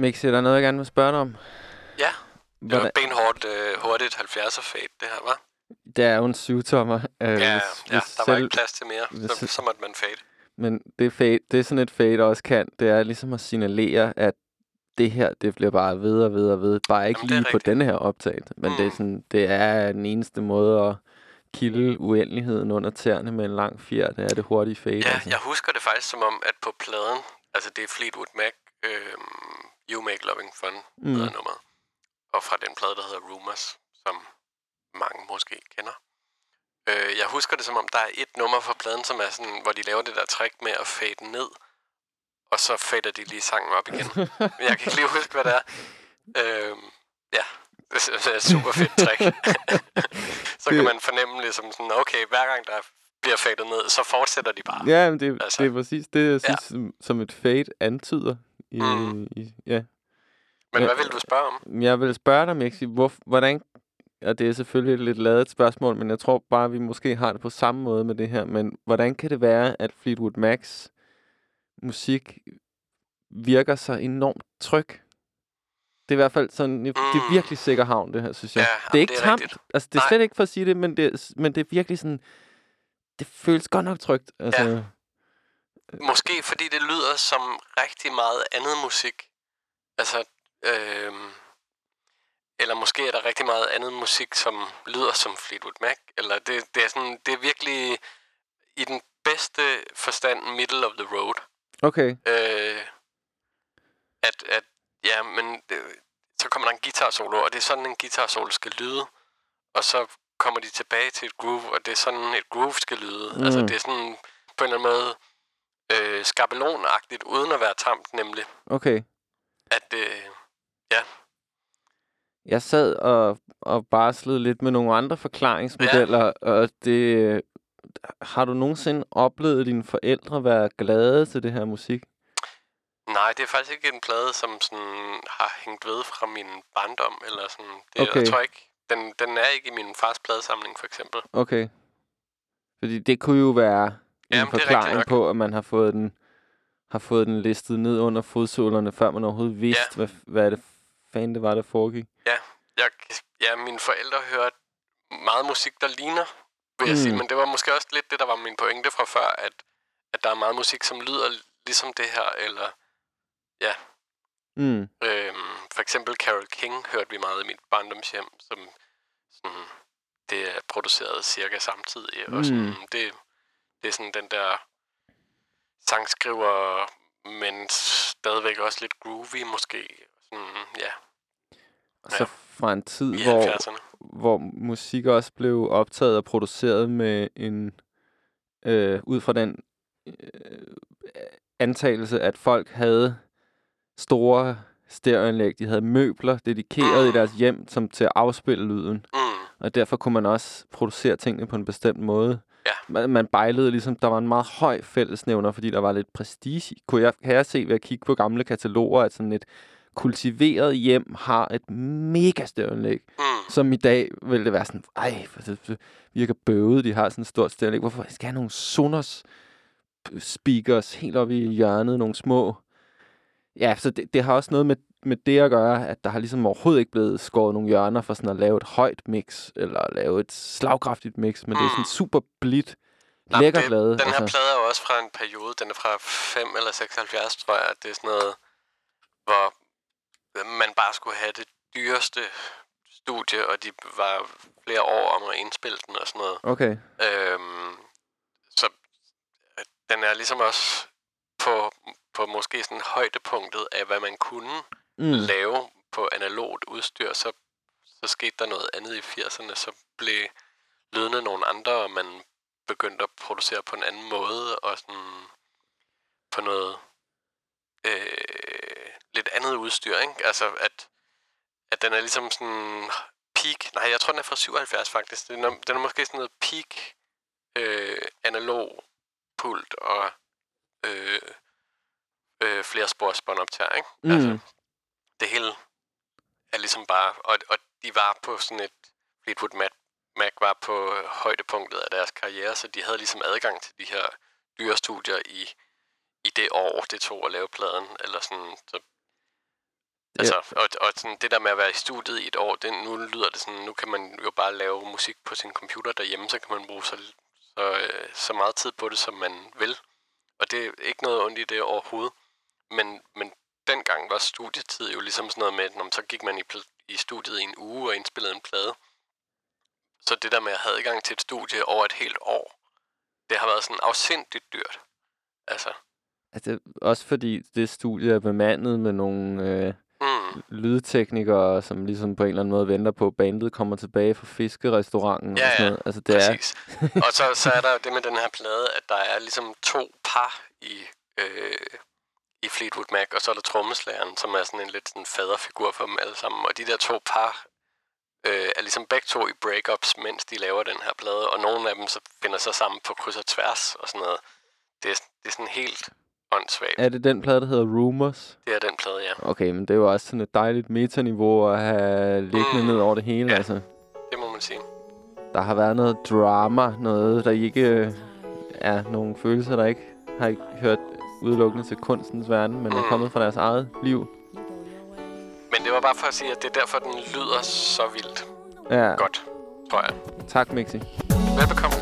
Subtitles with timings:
[0.00, 1.36] Mixi, er der noget, jeg gerne vil spørge dig om?
[1.98, 5.40] Ja, det var Hvordan, benhårdt øh, hurtigt 70'er fade, det her, var.
[5.96, 7.00] det er jo en syvtommer.
[7.20, 9.80] Øh, Ja, hvis- ja, hvis der var ikke plads til mere, hvis- så, så måtte
[9.80, 10.20] man fade.
[10.58, 14.12] Men det, fade, det er sådan et fade også kan, det er ligesom at signalere,
[14.16, 14.34] at
[14.98, 16.80] det her, det bliver bare ved og ved og ved.
[16.88, 18.76] Bare ikke Jamen, er lige på denne her optagelse, men mm.
[18.76, 18.96] det, er Mm.
[18.96, 20.94] sådan, det er den eneste måde at
[21.54, 24.10] kilde uendeligheden under tæerne med en lang fjer.
[24.10, 24.96] Det er det hurtige fade.
[24.96, 25.28] Ja, altså.
[25.30, 27.18] jeg husker det faktisk som om, at på pladen,
[27.54, 28.52] altså det er Fleetwood Mac,
[28.84, 28.90] øh,
[29.90, 31.14] You Make Loving Fun, Mm.
[31.14, 31.58] hedder nummeret.
[32.32, 34.26] Og fra den plade, der hedder Rumors, som
[34.94, 35.92] mange måske kender.
[36.88, 39.62] Øh, jeg husker det som om, der er et nummer fra pladen, som er sådan,
[39.62, 41.48] hvor de laver det der trick med at fade ned,
[42.52, 44.08] og så fader de lige sangen op igen.
[44.38, 45.62] Men jeg kan ikke lige huske, hvad det er.
[46.40, 46.76] Øh,
[47.32, 47.44] ja,
[47.90, 49.20] det er- et super fedt trick.
[50.64, 52.78] så kan man fornemme ligesom sådan, okay, hver gang der
[53.22, 54.82] bliver fadet ned, så fortsætter de bare.
[54.86, 56.38] Ja, men det, altså, det er præcis det, jeg Ja.
[56.48, 58.36] synes, som, som et fade antyder.
[58.70, 59.26] I, Mm.
[59.36, 59.82] i, ja.
[60.72, 60.86] Men Ja.
[60.88, 61.82] hvad vil du spørge om?
[61.82, 63.60] Jeg vil spørge dig, Mixi, hvor, hvordan...
[64.22, 67.32] Og det er selvfølgelig et lidt ladet spørgsmål, men jeg tror bare, vi måske har
[67.32, 68.44] det på samme måde med det her.
[68.44, 70.90] Men hvordan kan det være, at Fleetwood Macs
[71.82, 72.38] musik
[73.30, 74.86] virker så enormt tryg?
[74.88, 77.34] Det er i hvert fald sådan, det er Mm.
[77.34, 78.62] virkelig sikker havn, det her, synes jeg.
[78.62, 79.40] Ja, det er ikke det er tamt.
[79.42, 79.60] rigtigt.
[79.74, 80.08] Altså, det er Nej.
[80.08, 82.20] slet ikke for at sige det, men det, men det er virkelig sådan...
[83.18, 84.32] Det føles godt nok trygt.
[84.38, 84.82] Altså, Ja.
[86.00, 89.28] Måske fordi det lyder som rigtig meget andet musik.
[89.98, 90.24] Altså,
[90.64, 91.12] øh,
[92.58, 95.96] eller måske er der rigtig meget andet musik, som lyder som Fleetwood Mac.
[96.18, 97.98] Eller det, det, er sådan, det er virkelig
[98.76, 101.34] i den bedste forstand middle of the road.
[101.82, 102.16] Okay.
[102.26, 102.82] Øh,
[104.22, 104.64] at, at,
[105.04, 105.82] ja, men det,
[106.40, 109.06] så kommer der en guitar solo, og det er sådan, en guitar solo skal lyde.
[109.74, 110.06] Og så
[110.38, 113.32] kommer de tilbage til et groove, og det er sådan, et groove skal lyde.
[113.36, 113.44] Mm.
[113.44, 113.66] Altså, Mm.
[113.66, 114.16] det er sådan
[114.56, 115.16] på en eller anden måde
[115.94, 118.44] øh, skabelonagtigt, uden at være tamt, nemlig.
[118.66, 119.02] Okay.
[119.70, 120.30] At, øh,
[120.92, 121.00] ja,
[122.46, 126.50] Jeg sad og, og barslede lidt med nogle andre forklaringsmodeller, ja.
[126.50, 127.42] og det...
[128.22, 132.02] Har du nogensinde oplevet dine forældre være glade til det her musik?
[133.18, 137.16] nej, det er faktisk ikke en plade, som sådan har hængt ved fra min barndom,
[137.26, 137.76] eller sådan.
[137.92, 138.20] Det, Okay.
[138.20, 141.20] Jeg tror ikke, den, den er ikke i min fars pladesamling, for eksempel.
[141.32, 141.68] Okay.
[142.82, 143.98] Fordi det kunne jo være
[144.30, 146.16] Jamen, rigtigt forklaring på, at man har fået den
[146.90, 149.94] har fået den listet ned under fodsålerne, før man overhovedet vidste, Ja.
[149.96, 150.62] hvad, hvad det
[151.12, 152.04] fanden det var, der foregik.
[152.26, 152.36] Ja,
[152.76, 152.90] jeg,
[153.40, 154.56] ja, mine forældre hørte
[155.10, 156.24] meget musik, der ligner,
[156.78, 157.02] vil jeg Mm.
[157.02, 157.16] sige.
[157.16, 159.52] Men det var måske også lidt det, der var min pointe fra før, at,
[160.12, 161.28] at der er meget musik, som lyder
[161.66, 162.68] ligesom det her, eller
[163.60, 163.74] ja,
[164.56, 164.82] Mm.
[165.08, 168.58] øhm, for eksempel Carole King hørte vi meget i mit barndomshjem, som
[169.30, 169.64] sådan,
[170.30, 172.74] det er produceret cirka samtidig, og sådan, Mm.
[172.92, 173.12] det,
[173.82, 174.66] det er sådan den der
[175.88, 176.86] sangskriver,
[177.40, 179.88] men stadigvæk også lidt groovy måske,
[180.24, 180.46] sådan,
[180.78, 180.90] ja,
[182.02, 183.78] Og så fra en tid, hvor, 70'erne.
[183.98, 187.80] hvor musik også blev optaget og produceret med en
[188.66, 189.58] øh, ud fra den
[190.06, 190.14] øh,
[191.58, 193.18] antagelse, at folk havde
[193.98, 199.06] store stereoanlæg, de havde møbler dedikeret i deres hjem som til at afspille lyden.
[199.14, 199.20] Mm.
[199.58, 202.40] Og derfor kunne man også producere tingene på en bestemt måde.
[202.66, 202.70] Ja.
[202.88, 206.76] Man, man bejlede ligesom, der var en meget høj fællesnævner, fordi der var lidt prestige.
[206.86, 209.44] Kunne jeg, kan jeg se ved at kigge på gamle kataloger, at sådan et
[209.94, 213.24] kultiveret hjem har et mega stereoanlæg, Mm.
[213.50, 215.78] som i dag vil det være sådan, ej, for det
[216.14, 217.80] virker bøvet, de har sådan et stort stereoanlæg.
[217.80, 219.22] Hvorfor skal jeg have nogle Sonos
[220.18, 222.54] speakers helt oppe i hjørnet, nogle små...
[223.56, 226.18] Ja, så det, det har også noget med, med det at gøre, at der har
[226.18, 229.86] ligesom overhovedet ikke blevet skåret nogle hjørner for sådan at lave et højt mix, eller
[229.92, 231.58] lave et slagkraftigt mix, men mm.
[231.58, 232.76] det er sådan super blidt,
[233.40, 233.98] lækker glade.
[233.98, 237.54] Den her plade er også fra en periode, den er fra 5 eller 76, tror
[237.54, 237.74] jeg.
[237.82, 238.34] Det er sådan noget,
[239.24, 239.44] hvor
[240.58, 242.20] man bare skulle have det dyreste
[242.90, 244.30] studie, og de var
[244.64, 246.38] flere år om at indspille den og sådan noget.
[246.42, 246.72] Okay.
[247.06, 247.76] Øhm,
[248.56, 248.66] så
[249.90, 250.86] den er ligesom også
[251.44, 251.72] på,
[252.14, 254.56] på måske sådan højdepunktet af, hvad man kunne
[255.00, 255.12] Mm.
[255.12, 257.32] lave på analogt udstyr, så,
[257.86, 260.28] så skete der noget andet i 80'erne, så blev
[260.92, 262.24] lydene nogle andre, og man
[262.66, 265.26] begyndte at producere på en anden måde, og sådan
[266.30, 266.78] på noget
[267.86, 270.26] øh, lidt andet udstyr, ikke?
[270.26, 270.88] Altså, at,
[271.72, 272.90] at den er ligesom sådan
[273.34, 276.18] peak, nej, jeg tror, den er fra 77 faktisk, den er, den er måske sådan
[276.18, 276.70] noget peak
[277.56, 278.84] øh, analog
[279.38, 280.10] pult og
[280.86, 281.20] øh,
[282.42, 283.88] øh, flere spors båndoptager, ikke?
[284.02, 284.10] Mm.
[284.10, 284.38] Altså,
[285.20, 285.54] det hele
[286.52, 288.72] er ligesom bare, og, og de var på sådan et,
[289.22, 289.70] Fleetwood Mac,
[290.16, 293.84] Mac var på øh, højdepunktet af deres karriere, så de havde ligesom adgang til de
[293.84, 294.06] her
[294.58, 295.48] dyre studier i,
[296.24, 298.80] i det år, det tog at lave pladen, eller sådan, så
[300.18, 302.72] Altså, og, og sådan det der med at være i studiet i et år, det,
[302.72, 306.28] nu lyder det sådan, nu kan man jo bare lave musik på sin computer derhjemme,
[306.28, 306.96] så kan man bruge så,
[307.56, 309.76] så, øh, så meget tid på det, som man vil.
[310.38, 312.12] Og det er ikke noget ondt i det overhovedet.
[312.70, 313.32] Men, men
[313.72, 316.42] dengang var studietid jo ligesom sådan noget med, at så gik man i,
[316.88, 318.72] i studiet i en uge og indspillede en plade.
[320.06, 322.46] Så det der med at have adgang til et studie over et helt år,
[323.30, 324.80] det har været sådan afsindigt dyrt.
[325.48, 325.72] Altså,
[326.32, 332.22] Altså, også fordi det studie er bemandet med nogle øh, mm, lydteknikere, som ligesom på
[332.22, 335.66] en eller anden måde venter på, at bandet kommer tilbage fra fiskerestauranten Ja, og sådan
[335.66, 335.82] noget.
[335.86, 336.54] Altså, det præcis.
[337.06, 339.54] og så, så er der jo det med den her plade, at der er ligesom
[339.62, 340.76] to par i,
[341.18, 341.78] øh,
[342.46, 345.70] i Fleetwood Mac, og så er der trommeslageren, som er sådan en lidt sådan faderfigur
[345.76, 346.40] for dem alle sammen.
[346.48, 347.32] Og de der to par
[348.28, 351.70] øh, er ligesom begge to i breakups, mens de laver den her plade, og nogle
[351.70, 354.20] af dem så finder sig sammen på kryds og tværs og sådan noget.
[354.82, 355.82] Det er, det er sådan helt
[356.36, 356.74] åndssvagt.
[356.78, 358.38] er det den plade, der hedder Rumors?
[358.46, 359.12] Det er den plade, ja.
[359.30, 362.66] Okay, men det er jo også sådan et dejligt metaniveau at have liggende Mm.
[362.68, 363.30] ned over det hele.
[363.30, 363.36] Ja.
[363.36, 363.60] Altså,
[364.10, 364.60] Det må man sige.
[365.34, 367.92] der har været noget drama, noget, der ikke øh,
[368.54, 369.86] er nogle følelser, der ikke
[370.18, 370.78] har ikke hørt
[371.22, 372.88] udelukkende til kunstens verden, men er Mm.
[372.88, 374.06] kommet fra deres eget liv.
[375.52, 378.26] Men det var bare for at sige, at det er derfor, den lyder så vildt
[378.70, 379.24] Ja, godt,
[379.70, 379.90] tror jeg.
[380.28, 380.76] tak Mixi.
[381.38, 381.76] Velbekomme.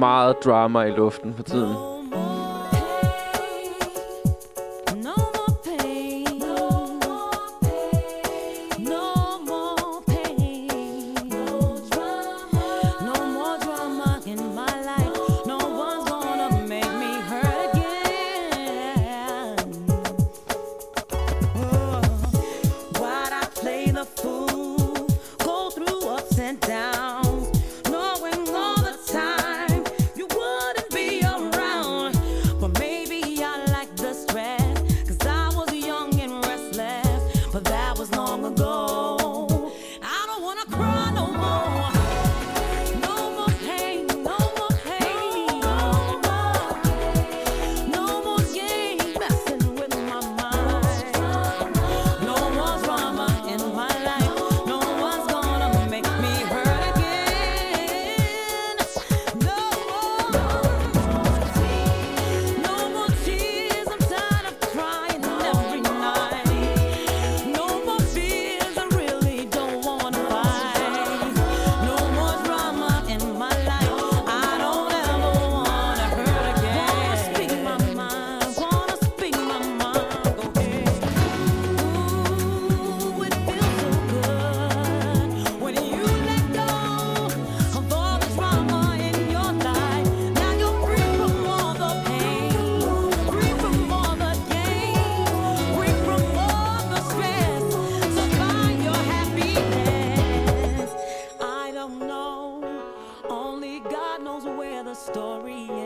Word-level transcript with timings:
Meget 0.00 0.36
drama 0.44 0.82
i 0.82 0.90
luften 0.90 1.34
for 1.34 1.42
tiden. 1.42 1.99
story 105.00 105.79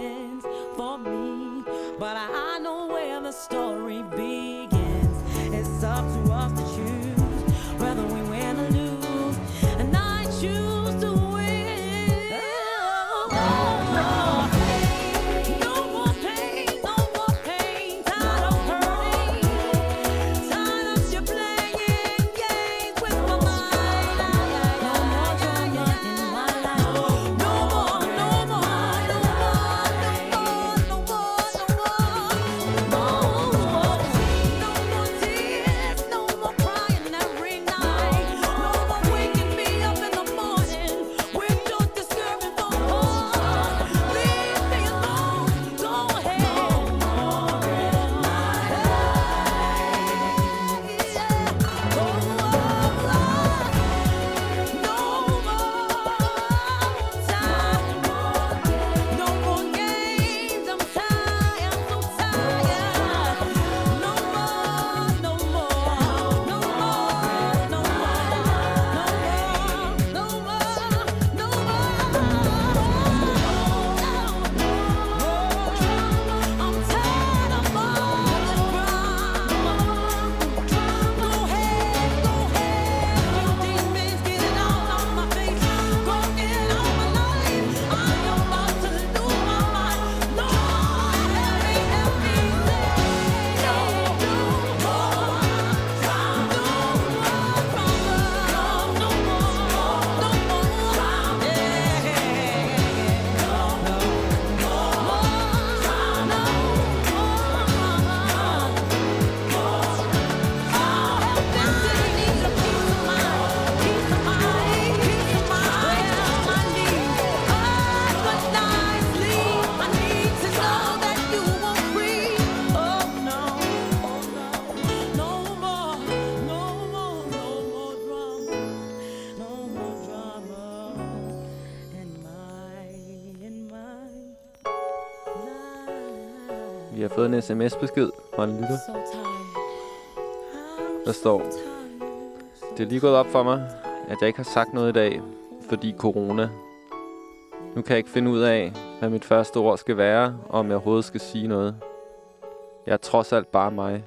en 137.35 137.43
sms-besked 137.43 138.11
fra 138.35 138.45
en 138.45 138.57
lytter. 138.57 138.79
Der 141.05 141.13
står, 141.13 141.43
det 142.77 142.85
er 142.85 142.89
lige 142.89 143.01
gået 143.01 143.15
op 143.15 143.27
for 143.27 143.43
mig, 143.43 143.71
at 144.09 144.17
jeg 144.21 144.27
ikke 144.27 144.37
har 144.37 144.45
sagt 144.45 144.73
noget 144.73 144.89
i 144.89 144.93
dag, 144.93 145.21
fordi 145.69 145.95
corona. 145.99 146.49
Nu 147.77 147.83
kan 147.83 147.91
jeg 147.91 147.99
ikke 147.99 148.11
finde 148.11 148.31
ud 148.31 148.41
af, 148.41 148.73
hvad 148.99 149.11
mit 149.11 149.25
første 149.25 149.57
ord 149.57 149.79
skal 149.79 149.97
være, 149.97 150.39
og 150.49 150.59
om 150.59 150.67
jeg 150.67 150.75
overhovedet 150.75 151.05
skal 151.05 151.21
sige 151.21 151.49
noget. 151.49 151.81
Jeg 152.87 152.93
er 152.93 152.97
trods 152.97 153.33
alt 153.33 153.53
bare 153.53 153.71
mig. 153.71 154.05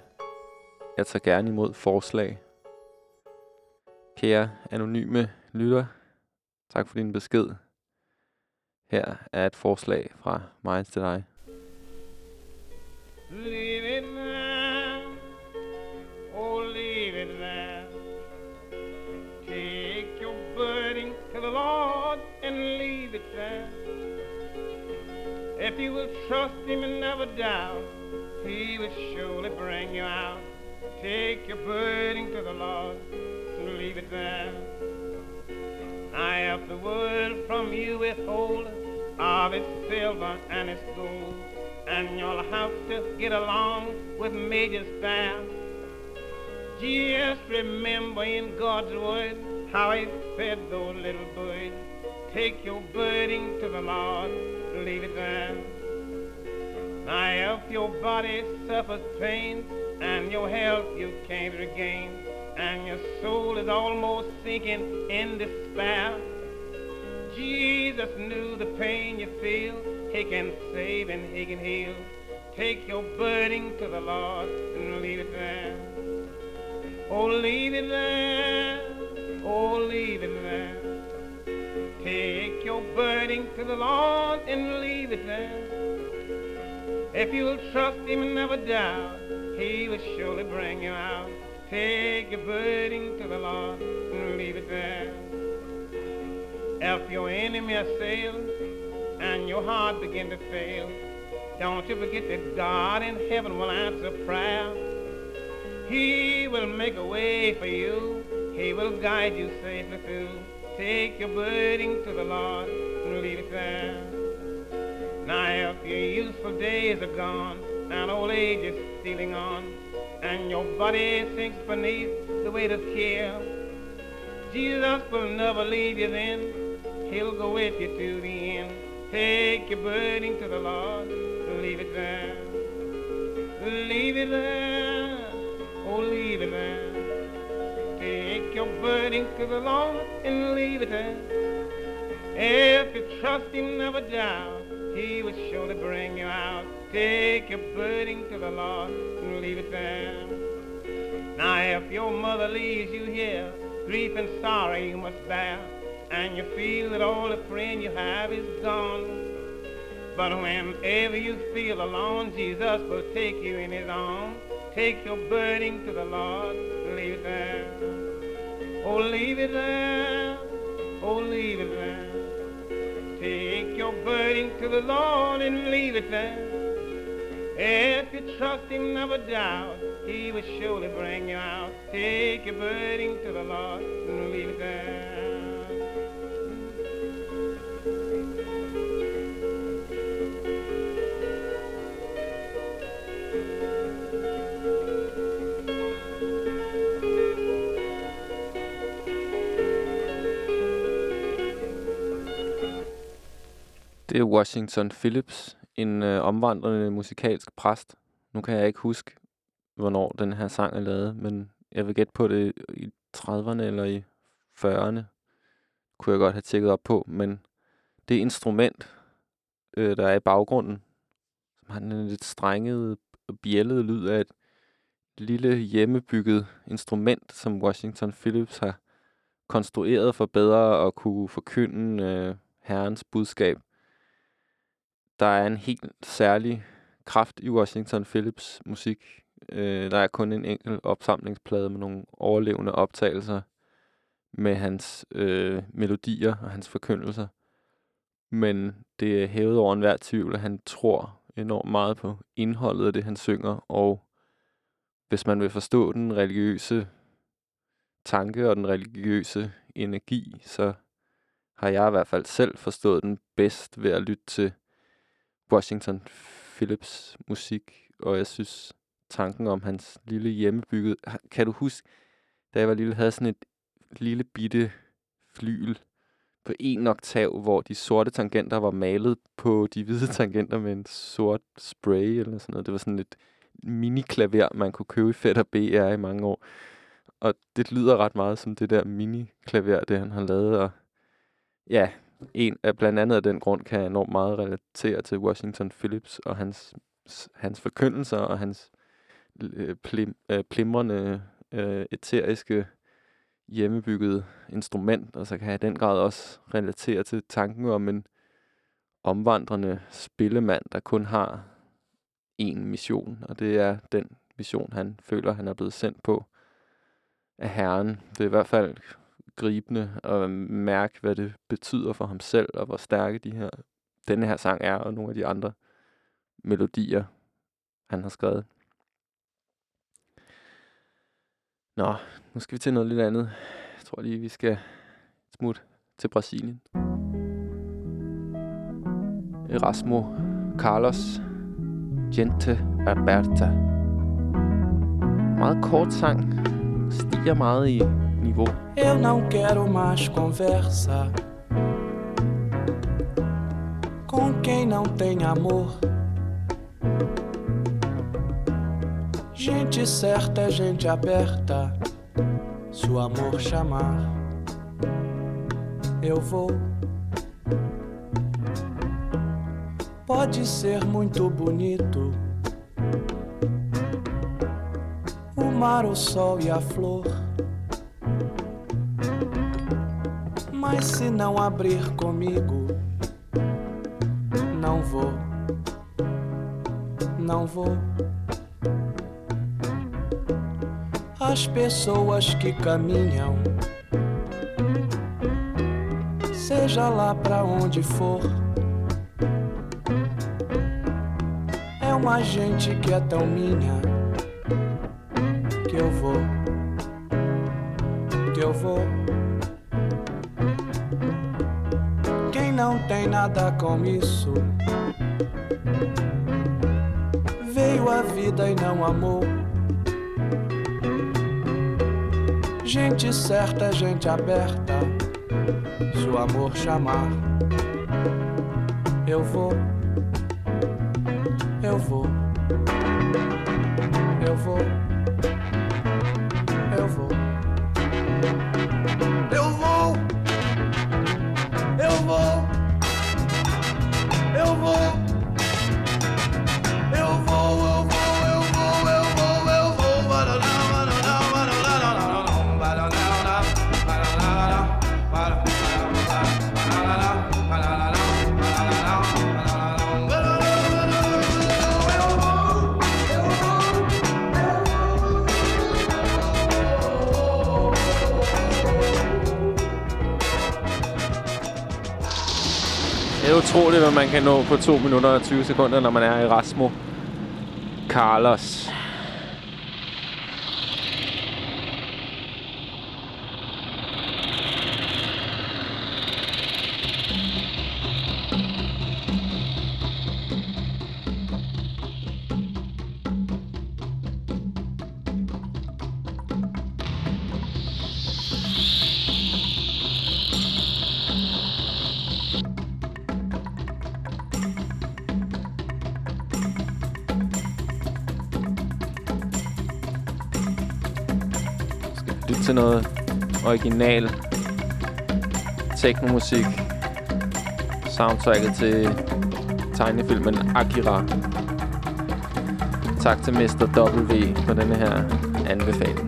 Jeg 0.98 1.08
tager 1.08 1.24
gerne 1.24 1.50
imod 1.50 1.74
forslag. 1.74 2.40
Kære 4.18 4.50
anonyme 4.72 5.30
lytter, 5.52 5.86
tak 6.74 6.88
for 6.88 6.96
din 6.96 7.14
besked. 7.14 7.50
Her 8.92 9.16
er 9.32 9.46
et 9.46 9.56
forslag 9.56 10.12
fra 10.16 10.42
mig 10.62 10.86
til 10.86 11.02
dig. 11.02 11.24
Leave 13.30 13.84
it 13.84 14.06
there. 14.16 15.06
Oh, 16.34 16.60
leave 16.74 17.14
it 17.14 17.38
there. 17.40 17.86
Take 19.46 20.22
your 20.22 20.34
burden 20.56 21.14
to 21.34 21.42
the 21.42 21.48
Lord 21.48 22.20
and 22.42 22.78
leave 22.78 23.14
it 23.16 23.36
there. 23.36 23.68
If 25.60 25.78
you 25.78 25.92
will 25.92 26.10
trust 26.30 26.56
Him 26.66 26.84
and 26.84 27.02
never 27.02 27.26
doubt, 27.26 27.84
He 28.46 28.78
will 28.80 28.94
surely 29.14 29.50
bring 29.50 29.94
you 29.94 30.04
out. 30.04 30.40
Take 31.02 31.50
your 31.50 31.58
burden 31.58 32.32
to 32.32 32.42
the 32.42 32.54
Lord 32.54 32.96
and 33.12 33.78
leave 33.78 33.98
it 33.98 34.10
there. 34.10 34.54
I 36.16 36.38
have 36.38 36.70
the 36.70 36.78
world 36.78 37.46
from 37.46 37.74
you 37.74 38.00
withhold 38.00 38.68
of 39.20 39.54
its 39.54 39.68
silver 39.90 40.38
and 40.50 40.70
its 40.70 40.84
gold, 40.96 41.36
and 41.88 42.20
you'll 42.20 42.44
have 42.44 42.72
to 42.90 43.16
get 43.18 43.32
along 43.32 44.18
with 44.18 44.34
majors 44.34 44.88
there. 45.02 45.42
Just 46.80 47.42
remember 47.50 48.24
in 48.24 48.58
God's 48.58 48.94
word 48.94 49.38
how 49.72 49.92
He 49.94 50.06
fed 50.36 50.60
those 50.70 50.96
little 50.96 51.26
birds. 51.34 51.76
Take 52.34 52.64
your 52.64 52.82
burden 52.94 53.60
to 53.62 53.70
the 53.70 53.82
Lord, 53.82 54.32
leave 54.86 55.04
it 55.04 55.16
there. 55.16 55.56
Now, 57.06 57.62
if 57.64 57.72
your 57.72 57.90
body 58.02 58.44
suffers 58.68 59.02
pain 59.18 59.66
and 60.02 60.32
your 60.32 60.50
health 60.50 60.86
you 60.98 61.14
can't 61.28 61.58
regain, 61.58 62.12
and 62.58 62.86
your 62.86 63.00
soul 63.22 63.58
is 63.58 63.70
almost 63.70 64.28
sinking 64.44 65.10
in 65.10 65.38
despair, 65.38 66.20
Jesus 67.36 68.10
knew 68.18 68.56
the 68.58 68.66
pain 68.78 69.20
you 69.20 69.30
feel. 69.42 69.97
He 70.18 70.24
can 70.24 70.52
save 70.74 71.10
and 71.10 71.32
He 71.32 71.46
can 71.46 71.60
heal. 71.60 71.94
Take 72.56 72.88
your 72.88 73.04
burden 73.20 73.78
to 73.78 73.88
the 73.88 74.02
Lord 74.02 74.50
and 74.50 75.00
leave 75.00 75.20
it 75.20 75.32
there. 75.32 75.78
Oh, 77.12 77.26
leave 77.26 77.76
it 77.76 77.88
there. 77.88 78.82
Oh, 79.44 79.78
leave 79.78 80.24
it 80.24 80.34
there. 80.42 80.82
Take 82.04 82.66
your 82.66 82.82
burden 82.96 83.48
to 83.58 83.64
the 83.64 83.76
Lord 83.76 84.40
and 84.48 84.82
leave 84.82 85.12
it 85.12 85.24
there. 85.28 85.68
If 87.14 87.32
you'll 87.32 87.60
trust 87.72 88.00
Him 88.00 88.24
and 88.24 88.34
never 88.34 88.58
doubt, 88.58 89.20
He 89.60 89.88
will 89.88 90.02
surely 90.18 90.46
bring 90.46 90.82
you 90.82 90.94
out. 90.94 91.30
Take 91.70 92.32
your 92.32 92.44
burden 92.44 93.20
to 93.20 93.28
the 93.28 93.38
Lord 93.38 93.80
and 93.84 94.36
leave 94.36 94.56
it 94.56 94.68
there. 94.68 95.14
If 96.82 97.12
your 97.12 97.30
enemy 97.30 97.76
assails 97.76 98.77
your 99.48 99.64
heart 99.64 100.02
begin 100.02 100.30
to 100.30 100.38
fail, 100.38 100.90
don't 101.60 101.88
you 101.88 101.96
forget 101.96 102.28
that 102.28 102.56
God 102.56 103.02
in 103.02 103.30
heaven 103.30 103.58
will 103.58 103.72
answer 103.72 104.12
prayer. 104.26 104.74
He 105.90 106.48
will 106.48 106.68
make 106.68 106.96
a 106.96 107.06
way 107.06 107.54
for 107.56 107.66
you. 107.66 108.24
He 108.56 108.74
will 108.74 109.00
guide 109.00 109.36
you 109.38 109.50
safely 109.62 110.00
through. 110.06 110.40
Take 110.78 111.20
your 111.20 111.30
burden 111.30 112.04
to 112.04 112.14
the 112.14 112.24
Lord 112.24 112.70
and 112.70 113.22
leave 113.22 113.40
it 113.40 113.52
there. 113.52 114.04
Now 115.26 115.72
if 115.72 115.86
your 115.86 115.98
useful 115.98 116.58
days 116.60 117.02
are 117.02 117.16
gone 117.16 117.60
and 117.92 118.12
old 118.12 118.32
age 118.32 118.64
is 118.64 119.00
stealing 119.00 119.34
on, 119.34 119.74
and 120.22 120.50
your 120.50 120.66
body 120.78 121.28
sinks 121.36 121.58
beneath 121.68 122.28
the 122.44 122.52
weight 122.52 122.72
of 122.72 122.82
care, 122.94 123.40
Jesus 124.52 125.02
will 125.12 125.30
never 125.30 125.64
leave 125.64 125.98
you 125.98 126.10
then. 126.10 127.12
He'll 127.12 127.38
go 127.38 127.54
with 127.54 127.80
you 127.80 127.88
to 127.98 128.22
the 128.22 128.58
end. 128.58 128.87
Take 129.12 129.70
your 129.70 129.80
burden 129.80 130.38
to 130.40 130.48
the 130.50 130.60
Lord, 130.60 131.08
and 131.08 131.62
leave 131.62 131.80
it 131.80 131.94
there. 131.94 132.36
Leave 133.66 134.18
it 134.18 134.30
there, 134.30 135.32
oh 135.86 136.00
leave 136.00 136.42
it 136.42 136.52
there. 136.52 137.98
Take 138.00 138.54
your 138.54 138.66
burden 138.82 139.28
to 139.38 139.46
the 139.46 139.60
Lord 139.60 140.06
and 140.24 140.56
leave 140.56 140.82
it 140.82 140.90
there. 140.90 141.18
If 142.36 142.96
you 142.96 143.20
trust 143.20 143.48
Him, 143.54 143.78
never 143.78 144.02
doubt, 144.02 144.62
He 144.96 145.24
will 145.24 145.36
surely 145.50 145.76
bring 145.76 146.18
you 146.18 146.26
out. 146.26 146.66
Take 146.92 147.50
your 147.50 147.60
burden 147.76 148.30
to 148.30 148.38
the 148.38 148.52
Lord 148.52 148.92
and 148.92 149.42
leave 149.42 149.58
it 149.58 149.72
there. 149.72 150.26
Now, 151.38 151.62
if 151.62 151.92
your 151.92 152.12
mother 152.12 152.48
leaves 152.48 152.92
you 152.92 153.06
here, 153.06 153.52
grief 153.86 154.16
and 154.18 154.30
sorrow 154.42 154.78
you 154.78 154.98
must 154.98 155.28
bear, 155.28 155.60
and 156.12 156.38
you 156.38 156.44
feel 156.56 156.90
that 156.92 157.02
all 157.02 157.30
the 157.30 157.44
friend 157.50 157.82
you 157.82 157.92
have 157.92 158.32
is 158.32 158.46
gone. 158.64 159.26
But 160.16 160.36
whenever 160.36 161.18
you 161.18 161.38
feel 161.54 161.82
alone, 161.82 162.32
Jesus 162.36 162.82
will 162.90 163.04
take 163.14 163.36
you 163.36 163.58
in 163.58 163.72
His 163.72 163.90
arms. 163.90 164.38
Take 164.74 165.04
your 165.06 165.18
burden 165.30 165.86
to 165.86 165.92
the 165.92 166.06
Lord, 166.06 166.56
and 166.56 166.96
leave 166.96 167.14
it 167.14 167.24
there. 167.24 168.84
Oh, 168.86 168.98
leave 168.98 169.40
it 169.40 169.52
there. 169.52 170.38
Oh, 171.02 171.18
leave 171.18 171.60
it 171.60 171.70
there. 171.72 173.18
Take 173.20 173.76
your 173.76 173.92
burden 174.04 174.58
to 174.62 174.70
the 174.70 174.82
Lord 174.82 175.42
and 175.42 175.70
leave 175.72 175.96
it 175.96 176.10
there. 176.12 176.38
If 177.58 178.14
you 178.14 178.38
trust 178.38 178.66
Him, 178.70 178.94
never 178.94 179.18
doubt, 179.18 179.78
He 180.06 180.32
will 180.32 180.44
surely 180.60 180.88
bring 180.90 181.30
you 181.30 181.38
out. 181.38 181.72
Take 181.92 182.46
your 182.46 182.56
burden 182.56 183.18
to 183.24 183.32
the 183.34 183.44
Lord 183.44 183.82
and 183.82 184.32
leave 184.32 184.50
it 184.50 184.60
there. 184.60 185.17
Det 204.10 204.20
er 204.20 204.24
Washington 204.24 204.90
Phillips, 204.90 205.58
en 205.76 206.04
øh, 206.04 206.24
omvandrende 206.24 206.92
musikalsk 206.92 207.56
præst. 207.56 207.96
Nu 208.34 208.42
kan 208.42 208.58
jeg 208.58 208.68
ikke 208.68 208.80
huske, 208.80 209.12
hvornår 209.76 210.10
den 210.20 210.34
her 210.34 210.48
sang 210.48 210.76
er 210.76 210.80
lavet, 210.80 211.16
men 211.16 211.52
jeg 211.72 211.88
vil 211.88 211.96
gætte 211.96 212.14
på 212.14 212.28
det 212.28 212.54
i 212.74 212.92
30'erne 213.18 213.62
eller 213.62 213.84
i 213.84 214.04
40'erne. 214.60 215.02
Kunne 215.98 216.12
jeg 216.14 216.20
godt 216.20 216.34
have 216.34 216.42
tjekket 216.42 216.72
op 216.72 216.84
på, 216.84 217.06
men 217.08 217.40
det 218.10 218.16
instrument, 218.16 218.96
øh, 219.78 219.98
der 219.98 220.08
er 220.08 220.16
i 220.16 220.20
baggrunden, 220.20 220.84
som 221.60 221.70
har 221.70 221.80
en 221.80 222.08
lidt 222.08 222.24
strenget 222.24 222.98
og 223.28 223.40
bjællet 223.40 223.86
lyd 223.86 224.08
af 224.08 224.22
et 224.22 224.32
lille 225.18 225.56
hjemmebygget 225.56 226.48
instrument, 226.68 227.34
som 227.34 227.64
Washington 227.64 228.12
Phillips 228.12 228.58
har 228.58 228.80
konstrueret 229.48 230.16
for 230.16 230.26
bedre 230.26 230.88
at 230.88 230.96
kunne 230.96 231.30
forkynde 231.30 232.04
øh, 232.04 232.36
herrens 232.62 233.04
budskab. 233.04 233.58
Der 235.20 235.26
er 235.26 235.48
en 235.48 235.58
helt 235.58 235.92
særlig 236.04 236.66
kraft 237.06 237.40
i 237.40 237.50
Washington 237.50 238.06
Phillips 238.06 238.62
musik. 238.66 239.04
Øh, 239.52 239.92
der 239.92 239.98
er 239.98 240.08
kun 240.08 240.32
en 240.32 240.46
enkelt 240.46 240.80
opsamlingsplade 240.84 241.70
med 241.70 241.80
nogle 241.80 242.06
overlevende 242.14 242.72
optagelser 242.72 243.42
med 244.34 244.56
hans 244.56 245.06
øh, 245.12 245.64
melodier 245.70 246.36
og 246.36 246.52
hans 246.52 246.70
forkyndelser. 246.70 247.28
Men 248.32 248.76
det 249.00 249.24
er 249.24 249.28
hævet 249.28 249.58
over 249.58 249.74
enhver 249.74 249.98
tvivl, 250.02 250.36
at 250.36 250.42
han 250.42 250.62
tror 250.66 251.22
enormt 251.36 251.72
meget 251.72 251.98
på 251.98 252.18
indholdet 252.36 252.88
af 252.88 252.94
det, 252.94 253.04
han 253.04 253.16
synger, 253.16 253.66
og 253.68 254.04
hvis 255.10 255.28
man 255.28 255.40
vil 255.42 255.50
forstå 255.50 255.92
den 255.92 256.16
religiøse 256.16 256.88
tanke 258.06 258.50
og 258.50 258.56
den 258.56 258.68
religiøse 258.68 259.52
energi, 259.76 260.42
så 260.46 260.74
har 261.58 261.70
jeg 261.70 261.88
i 261.88 261.92
hvert 261.92 262.08
fald 262.08 262.26
selv 262.26 262.58
forstået 262.58 263.04
den 263.04 263.20
bedst 263.36 263.84
ved 263.84 263.92
at 263.92 264.02
lytte 264.02 264.24
til 264.28 264.54
Washington 265.52 266.02
Phillips 266.56 267.18
musik, 267.28 267.90
og 268.00 268.18
jeg 268.18 268.28
synes 268.28 268.74
tanken 269.10 269.48
om 269.48 269.64
hans 269.64 269.98
lille 270.06 270.30
hjemmebygget... 270.30 270.96
Kan 271.32 271.46
du 271.46 271.52
huske, 271.52 271.88
da 272.54 272.60
jeg 272.60 272.68
var 272.68 272.74
lille, 272.74 272.94
havde 272.94 273.12
sådan 273.12 273.28
et 273.28 273.46
lille 273.92 274.24
bitte 274.24 274.72
flyl 275.36 275.76
på 276.46 276.54
en 276.60 276.88
oktav, 276.88 277.42
hvor 277.42 277.62
de 277.62 277.76
sorte 277.76 278.12
tangenter 278.12 278.58
var 278.58 278.72
malet 278.72 279.18
på 279.38 279.68
de 279.74 279.84
hvide 279.84 280.08
tangenter 280.08 280.60
med 280.60 280.72
en 280.72 280.86
sort 280.86 281.42
spray 281.58 282.20
eller 282.20 282.38
sådan 282.38 282.54
noget. 282.54 282.66
Det 282.66 282.72
var 282.72 282.78
sådan 282.78 283.00
et 283.00 283.16
mini-klaver, 283.64 284.48
man 284.54 284.72
kunne 284.72 284.86
købe 284.86 285.10
i 285.10 285.34
og 285.38 285.48
BR 285.48 285.92
i 285.94 285.98
mange 285.98 286.26
år. 286.26 286.44
Og 287.20 287.36
det 287.56 287.72
lyder 287.72 287.98
ret 287.98 288.16
meget 288.16 288.38
som 288.38 288.56
det 288.56 288.70
der 288.70 288.84
mini-klaver, 288.84 289.80
det 289.80 290.00
han 290.00 290.12
har 290.12 290.26
lavet. 290.26 290.60
Og 290.60 290.70
ja, 291.70 291.92
en 292.34 292.58
af 292.64 292.78
blandt 292.78 293.00
andet 293.00 293.16
af 293.16 293.24
den 293.24 293.40
grund 293.40 293.64
kan 293.64 293.80
jeg 293.80 293.88
enormt 293.88 294.12
meget 294.12 294.40
relatere 294.40 295.02
til 295.02 295.18
Washington 295.18 295.70
Phillips 295.70 296.20
og 296.20 296.38
hans, 296.38 296.76
hans 297.36 297.62
forkyndelser 297.62 298.18
og 298.18 298.40
hans 298.40 298.72
øh, 299.44 299.76
plim, 299.76 300.16
øh, 300.30 300.44
plimrende 300.44 301.22
øh, 301.52 301.86
eteriske 301.92 302.68
hjemmebyggede 303.48 304.26
instrument, 304.50 305.16
og 305.16 305.28
så 305.28 305.38
kan 305.38 305.48
jeg 305.48 305.56
i 305.56 305.66
den 305.68 305.76
grad 305.76 306.00
også 306.00 306.40
relatere 306.54 307.04
til 307.04 307.24
tanken 307.30 307.66
om 307.66 307.90
en 307.90 308.08
omvandrende 309.04 309.80
spillemand, 309.90 310.64
der 310.72 310.80
kun 310.80 311.06
har 311.06 311.44
én 312.42 312.60
mission, 312.60 313.18
og 313.30 313.40
det 313.40 313.58
er 313.58 313.78
den 313.92 314.10
mission, 314.38 314.74
han 314.74 315.00
føler, 315.04 315.34
han 315.34 315.48
er 315.48 315.54
blevet 315.54 315.74
sendt 315.74 316.04
på 316.04 316.26
af 317.38 317.50
Herren. 317.50 317.88
Det 317.88 318.20
er 318.20 318.26
i 318.26 318.30
hvert 318.30 318.48
fald 318.48 318.78
gribende 319.38 320.00
at 320.04 320.30
mærke, 320.50 321.00
hvad 321.02 321.16
det 321.16 321.34
betyder 321.48 321.94
for 321.94 322.06
ham 322.06 322.20
selv, 322.20 322.50
og 322.54 322.66
hvor 322.66 322.78
stærke 322.78 323.18
de 323.18 323.32
her, 323.32 323.50
denne 324.08 324.26
her 324.26 324.38
sang 324.38 324.62
er, 324.62 324.76
og 324.76 324.94
nogle 324.94 325.10
af 325.10 325.16
de 325.16 325.26
andre 325.26 325.52
melodier, 326.44 327.04
han 327.90 328.02
har 328.02 328.10
skrevet. 328.10 328.46
Nå, 331.76 331.96
nu 332.34 332.40
skal 332.40 332.56
vi 332.56 332.60
til 332.60 332.74
noget 332.74 332.90
lidt 332.90 333.00
andet. 333.00 333.32
Jeg 333.78 333.86
tror 333.86 334.02
lige, 334.02 334.18
vi 334.18 334.30
skal 334.30 334.58
smutte 335.38 335.62
til 335.98 336.08
Brasilien. 336.08 336.62
Erasmo 339.50 340.04
Carlos 340.58 341.22
Gente 342.16 342.52
Aberta. 342.88 343.52
Meget 345.38 345.64
kort 345.64 345.94
sang. 345.94 346.34
Stiger 346.92 347.34
meget 347.34 347.70
i 347.70 348.07
Eu 348.76 348.98
não 348.98 349.28
quero 349.30 349.68
mais 349.68 350.08
conversa 350.08 351.12
com 354.08 354.34
quem 354.42 354.66
não 354.66 354.84
tem 354.84 355.24
amor. 355.24 355.78
Gente 359.34 359.86
certa 359.86 360.42
é 360.42 360.50
gente 360.50 360.88
aberta. 360.88 361.72
Se 362.72 362.90
o 362.90 363.00
amor 363.00 363.40
chamar, 363.40 364.10
eu 366.02 366.20
vou. 366.20 366.50
Pode 370.06 370.46
ser 370.46 370.84
muito 370.86 371.30
bonito 371.30 372.12
o 375.36 375.46
mar, 375.46 375.86
o 375.86 375.96
sol 375.96 376.40
e 376.40 376.50
a 376.50 376.60
flor. 376.60 377.27
Mas 380.70 380.86
se 380.86 381.10
não 381.10 381.38
abrir 381.38 381.94
comigo, 381.96 382.68
não 384.60 384.82
vou, 384.82 385.14
não 387.18 387.48
vou. 387.48 387.78
As 391.22 391.48
pessoas 391.48 392.34
que 392.34 392.52
caminham, 392.52 393.38
seja 396.34 396.90
lá 396.90 397.16
pra 397.16 397.46
onde 397.46 397.82
for, 397.82 398.20
é 401.80 401.94
uma 401.94 402.22
gente 402.22 402.76
que 402.76 402.94
é 402.94 403.00
tão 403.00 403.26
minha 403.26 403.87
nada 413.28 413.52
com 413.60 413.84
isso 413.84 414.34
veio 417.54 417.90
a 417.90 418.02
vida 418.02 418.50
e 418.50 418.56
não 418.56 418.86
amou. 418.86 419.22
Gente 422.64 423.14
certa 423.14 423.66
é 423.66 423.72
gente 423.74 424.08
aberta. 424.08 424.80
Se 425.96 426.08
o 426.08 426.18
amor 426.18 426.56
chamar, 426.56 427.10
eu 429.06 429.24
vou, 429.24 429.52
kan 474.18 474.26
nå 474.26 474.44
på 474.44 474.58
2 474.58 474.78
minutter 474.78 475.10
og 475.10 475.22
20 475.22 475.44
sekunder, 475.44 475.80
når 475.80 475.90
man 475.90 476.04
er 476.04 476.20
i 476.20 476.28
Rasmus 476.28 476.72
Carlos. 477.90 478.70
Original 513.48 514.10
teknomusik. 515.78 516.46
Soundtracket 517.90 518.56
til 518.56 518.90
tegnefilmen 519.76 520.52
Akira. 520.56 521.04
Tak 523.02 523.24
til 523.24 523.34
Mr. 523.34 523.66
W 523.78 524.36
for 524.46 524.54
denne 524.54 524.76
her 524.76 525.04
anbefaling. 525.50 526.07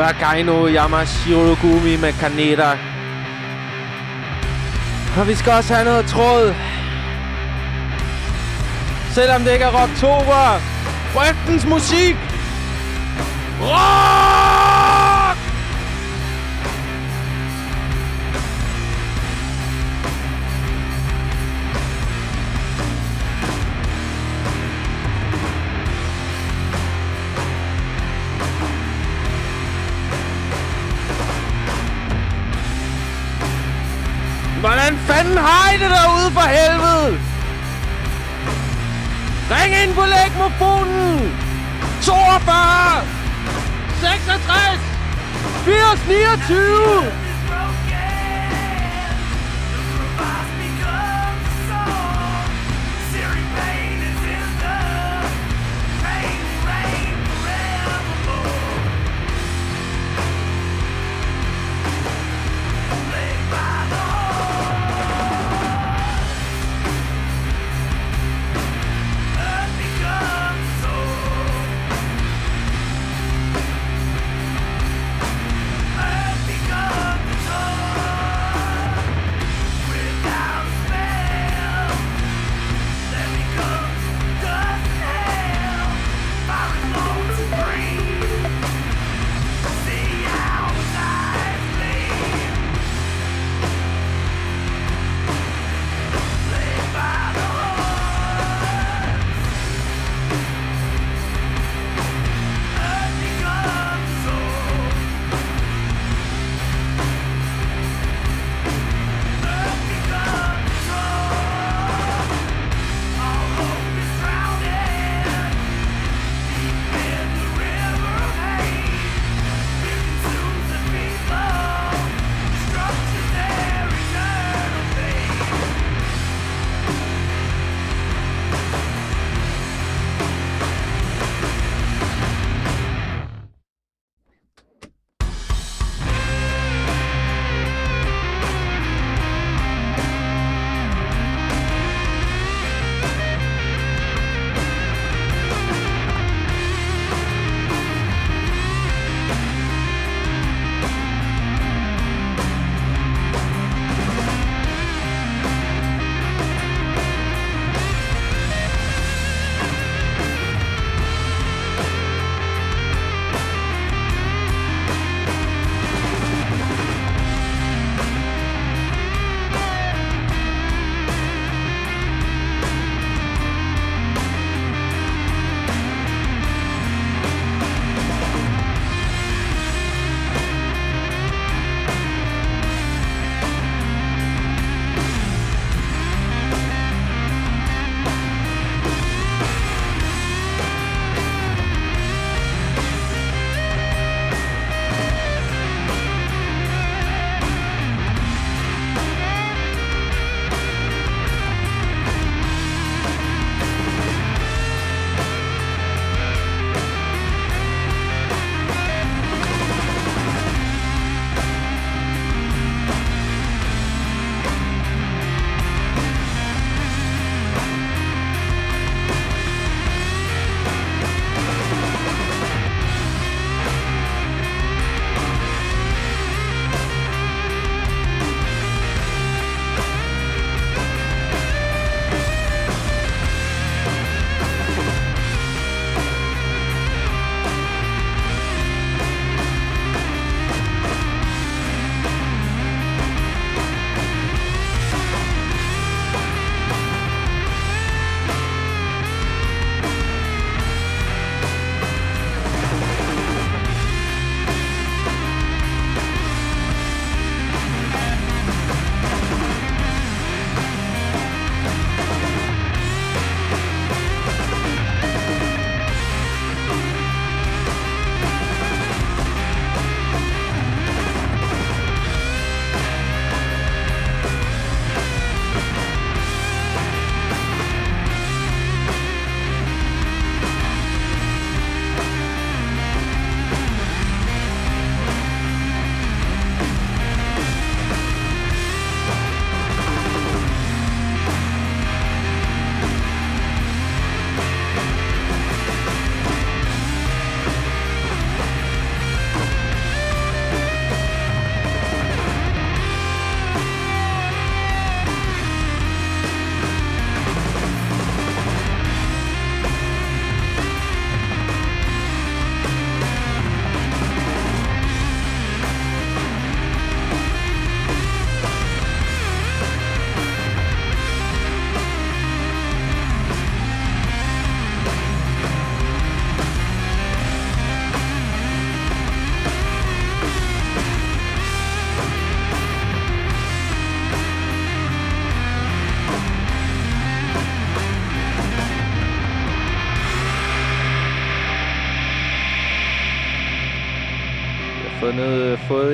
Det 0.00 0.18
Gaino 0.18 0.68
Yamashiro 0.68 1.54
Gumi 1.60 1.96
med 1.96 2.12
Kaneda. 2.12 2.70
Og 5.18 5.28
vi 5.28 5.34
skal 5.34 5.52
også 5.52 5.74
have 5.74 5.84
noget 5.84 6.06
tråd. 6.06 6.54
Selvom 9.14 9.42
det 9.42 9.52
ikke 9.52 9.64
er 9.64 9.82
oktober. 9.82 10.60
Frygtens 11.14 11.66
musik. 11.66 12.16
Rock! 13.60 14.19
Fanden 35.20 35.38
har 35.38 35.70
I 35.70 35.78
det 35.82 35.90
derude 35.90 36.30
for 36.38 36.46
helvede? 36.56 37.20
Ring 39.50 39.72
ind 39.82 39.94
på 39.94 40.04
lægmofonen! 40.14 41.32
42! 42.02 43.04
66! 44.00 44.80
80, 45.64 46.08
29! 46.08 47.29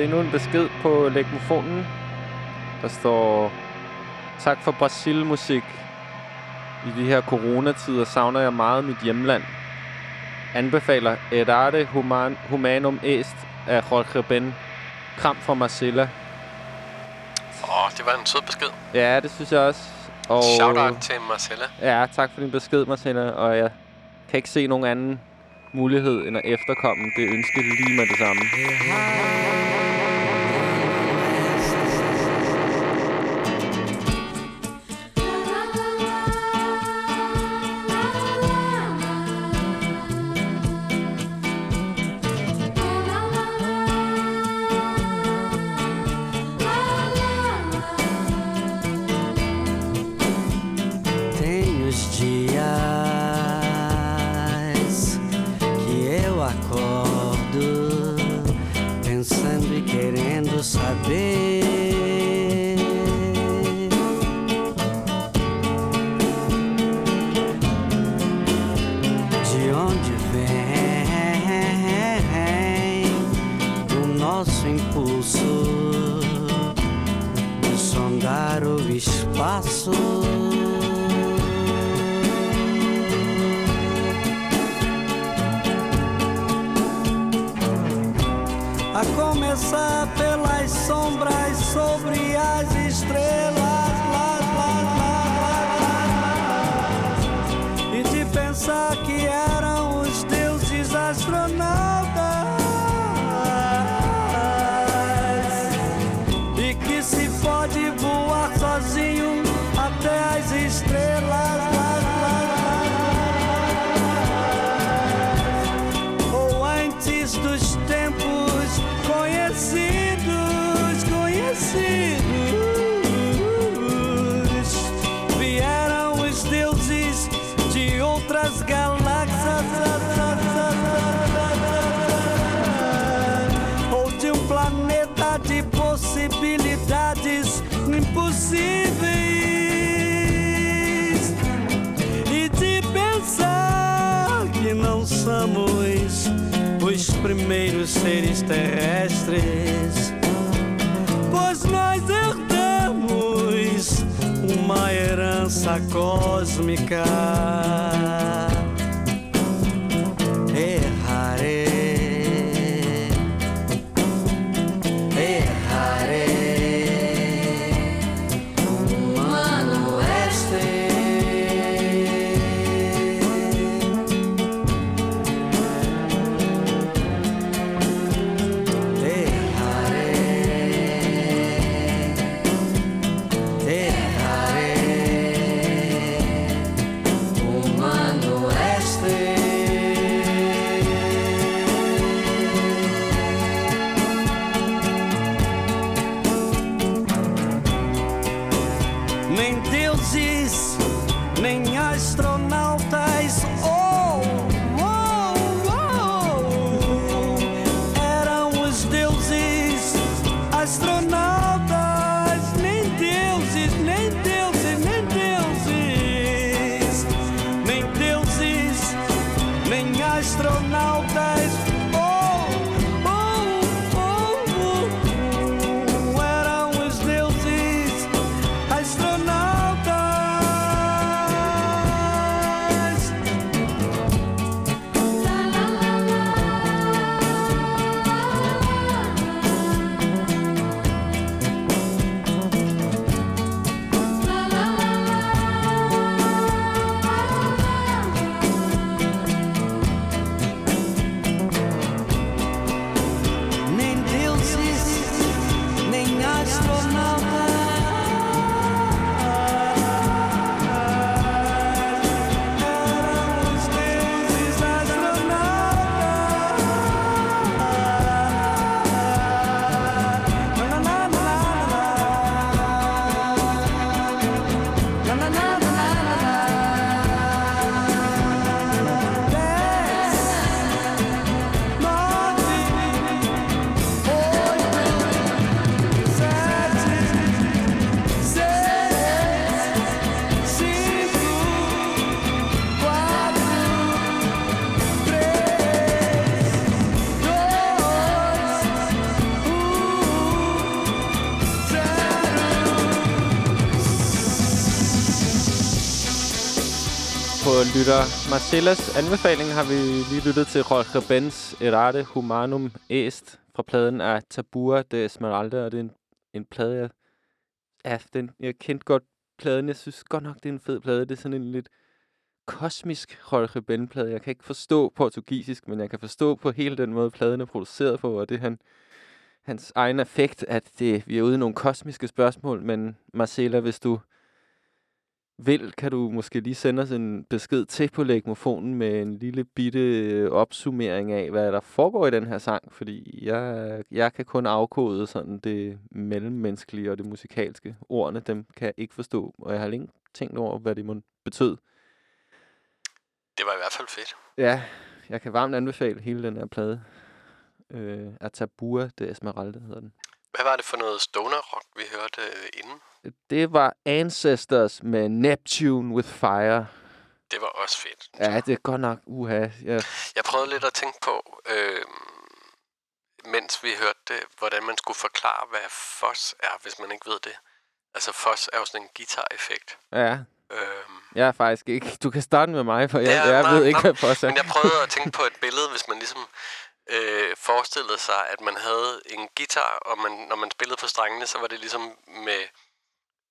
Endnu 0.07 0.21
en 0.21 0.31
besked 0.31 0.69
på 0.81 1.09
legmofonen. 1.13 1.87
Der 2.81 2.87
står, 2.87 3.51
tak 4.39 4.57
for 4.61 4.71
Brasil-musik. 4.71 5.63
I 6.85 7.01
de 7.01 7.05
her 7.05 7.21
coronatider 7.21 8.05
savner 8.05 8.39
jeg 8.39 8.53
meget 8.53 8.85
mit 8.85 8.97
hjemland. 9.03 9.43
Anbefaler 10.55 11.15
Errare 11.31 11.83
Human, 11.85 12.37
Humanum 12.49 12.99
Est 13.03 13.35
af 13.67 13.91
Jorge 13.91 14.23
Ben. 14.23 14.55
Kram 15.17 15.35
fra 15.35 15.53
Marcella. 15.53 16.09
Åh, 17.63 17.85
oh, 17.85 17.91
det 17.97 18.05
var 18.05 18.19
en 18.19 18.25
sød 18.25 18.41
besked. 18.45 18.67
Ja, 18.93 19.19
det 19.19 19.31
synes 19.31 19.51
jeg 19.51 19.59
også. 19.59 19.81
Og 20.29 20.43
Shout-out 20.43 20.97
til 21.01 21.15
Marcella. 21.29 21.65
Ja, 21.81 22.05
tak 22.15 22.29
for 22.33 22.41
din 22.41 22.51
besked, 22.51 22.85
Marcella. 22.85 23.29
Og 23.29 23.57
jeg 23.57 23.69
kan 24.29 24.37
ikke 24.37 24.49
se 24.49 24.67
nogen 24.67 24.85
anden 24.85 25.19
mulighed 25.73 26.27
end 26.27 26.37
at 26.37 26.43
efterkomme 26.45 27.03
det 27.17 27.23
ønske 27.23 27.61
lige 27.61 27.95
med 27.97 28.07
det 28.07 28.17
samme. 28.17 28.41
Tem 28.41 29.66
Marcellas 308.37 308.97
anbefaling 308.97 309.49
har 309.49 309.63
vi 309.63 309.79
lige 310.11 310.27
lyttet 310.27 310.47
til 310.47 310.59
Jorge 310.59 311.01
Benz 311.07 311.61
Errate 311.61 312.03
Humanum 312.03 312.71
Est 312.89 313.39
fra 313.55 313.63
pladen 313.63 314.01
af 314.01 314.23
Tabua 314.29 314.81
de 314.81 315.05
Esmeralda, 315.05 315.65
og 315.65 315.71
det 315.71 315.77
er 315.77 315.81
en, 315.81 315.91
en 316.33 316.45
plade, 316.45 316.75
jeg, 316.77 316.89
ja, 317.85 317.99
den, 318.13 318.31
jeg 318.39 318.55
kendte 318.55 318.85
godt 318.85 319.03
pladen. 319.37 319.67
Jeg 319.67 319.75
synes 319.75 320.03
godt 320.03 320.23
nok, 320.23 320.35
det 320.35 320.45
er 320.45 320.53
en 320.53 320.59
fed 320.59 320.79
plade. 320.79 320.99
Det 320.99 321.11
er 321.11 321.15
sådan 321.15 321.41
en 321.41 321.51
lidt 321.51 321.69
kosmisk 322.45 323.19
Jorge 323.31 323.61
Ben-plade. 323.61 324.11
Jeg 324.11 324.21
kan 324.21 324.31
ikke 324.31 324.43
forstå 324.43 324.89
portugisisk, 324.95 325.67
men 325.67 325.79
jeg 325.79 325.89
kan 325.89 325.99
forstå 325.99 326.35
på 326.35 326.51
hele 326.51 326.77
den 326.77 326.93
måde, 326.93 327.11
pladen 327.11 327.41
er 327.41 327.45
produceret 327.45 327.99
på, 327.99 328.19
og 328.19 328.29
det 328.29 328.35
er 328.35 328.41
han, 328.41 328.59
hans 329.43 329.71
egen 329.75 329.99
effekt, 329.99 330.45
at 330.47 330.71
det, 330.79 331.07
vi 331.07 331.17
er 331.17 331.23
ude 331.23 331.35
i 331.35 331.37
nogle 331.37 331.55
kosmiske 331.55 332.07
spørgsmål, 332.07 332.61
men 332.61 332.97
Marcella, 333.13 333.59
hvis 333.59 333.79
du 333.79 333.99
vil, 335.37 335.71
kan 335.71 335.91
du 335.91 336.09
måske 336.09 336.39
lige 336.39 336.55
sende 336.55 336.83
os 336.83 336.91
en 336.91 337.23
besked 337.23 337.65
til 337.65 337.89
på 337.91 338.03
legmofonen 338.03 338.75
med 338.75 339.01
en 339.01 339.17
lille 339.17 339.43
bitte 339.43 339.79
øh, 339.79 340.31
opsummering 340.31 341.11
af, 341.11 341.29
hvad 341.31 341.51
der 341.51 341.59
foregår 341.59 342.07
i 342.07 342.11
den 342.11 342.27
her 342.27 342.37
sang, 342.37 342.73
fordi 342.73 343.25
jeg, 343.25 343.83
jeg 343.91 344.13
kan 344.13 344.25
kun 344.25 344.45
afkode 344.45 345.07
sådan 345.07 345.39
det 345.39 345.79
mellemmenneskelige 345.91 346.91
og 346.91 346.97
det 346.97 347.05
musikalske. 347.05 347.75
Ordene, 347.89 348.19
dem 348.19 348.45
kan 348.55 348.65
jeg 348.65 348.73
ikke 348.77 348.93
forstå, 348.93 349.35
og 349.37 349.53
jeg 349.53 349.61
har 349.61 349.67
ikke 349.67 349.87
tænkt 350.13 350.37
over, 350.37 350.59
hvad 350.59 350.75
det 350.75 350.85
må 350.85 350.95
betød. 351.23 351.57
Det 353.37 353.45
var 353.45 353.53
i 353.53 353.59
hvert 353.59 353.73
fald 353.77 353.87
fedt. 353.87 354.15
Ja, 354.37 354.63
jeg 355.09 355.21
kan 355.21 355.33
varmt 355.33 355.55
anbefale 355.55 356.01
hele 356.01 356.23
den 356.23 356.37
her 356.37 356.45
plade. 356.45 356.83
Øh, 357.71 358.07
Atabua 358.21 358.89
de 358.99 359.11
Esmeralda 359.11 359.59
hedder 359.59 359.79
den. 359.79 359.93
Hvad 360.31 360.45
var 360.45 360.55
det 360.55 360.65
for 360.65 360.77
noget 360.77 361.01
stoner 361.01 361.41
rock, 361.53 361.67
vi 361.75 361.83
hørte 361.95 362.21
øh, 362.21 362.63
inden? 362.63 362.79
Det 363.29 363.53
var 363.53 363.73
Ancestors 363.85 364.83
med 364.83 365.09
Neptune 365.09 365.95
with 365.95 366.09
Fire. 366.09 366.67
Det 367.31 367.41
var 367.41 367.47
også 367.47 367.77
fedt. 367.77 368.07
Ja, 368.19 368.41
det 368.45 368.53
er 368.53 368.57
godt 368.63 368.81
nok 368.81 368.99
uha. 369.05 369.47
Ja. 369.65 369.79
Jeg 370.15 370.23
prøvede 370.25 370.49
lidt 370.49 370.63
at 370.63 370.73
tænke 370.73 370.97
på, 371.01 371.41
øh, 371.49 371.81
mens 373.25 373.63
vi 373.63 373.69
hørte 373.79 373.99
det, 374.07 374.19
hvordan 374.39 374.63
man 374.63 374.77
skulle 374.77 374.97
forklare, 374.97 375.47
hvad 375.49 375.69
fos 375.69 376.35
er, 376.39 376.61
hvis 376.61 376.79
man 376.79 376.91
ikke 376.91 377.09
ved 377.09 377.19
det. 377.23 377.35
Altså 377.95 378.11
fos 378.11 378.49
er 378.53 378.57
jo 378.59 378.65
sådan 378.65 378.81
en 378.81 378.89
guitar-effekt. 378.97 379.77
ja. 379.91 380.17
Øhm, 380.51 380.97
Jeg 381.15 381.27
er 381.27 381.31
faktisk 381.31 381.69
ikke... 381.69 381.97
Du 382.03 382.09
kan 382.09 382.21
starte 382.21 382.51
med 382.51 382.63
mig, 382.63 382.91
for 382.91 382.99
jeg, 382.99 383.07
Ja, 383.07 383.33
jeg 383.33 383.41
nej, 383.43 383.53
ved 383.53 383.65
ikke, 383.65 383.77
nej, 383.77 383.81
hvad 383.81 383.95
Foss 383.95 384.23
er. 384.23 384.27
Men 384.27 384.37
jeg 384.37 384.45
prøvede 384.55 384.83
at 384.83 384.89
tænke 384.89 385.11
på 385.11 385.23
et 385.23 385.35
billede, 385.45 385.69
hvis 385.71 385.87
man 385.87 385.97
ligesom 385.97 386.21
øh, 386.89 387.35
forestillede 387.37 387.97
sig, 387.97 388.21
at 388.33 388.41
man 388.41 388.55
havde 388.57 389.01
en 389.05 389.27
guitar, 389.37 389.71
og 389.85 389.97
man, 389.97 390.11
når 390.29 390.35
man 390.35 390.51
spillede 390.51 390.77
på 390.81 390.87
strengene, 390.87 391.25
så 391.27 391.37
var 391.39 391.47
det 391.47 391.59
ligesom 391.59 391.81
med, 392.07 392.41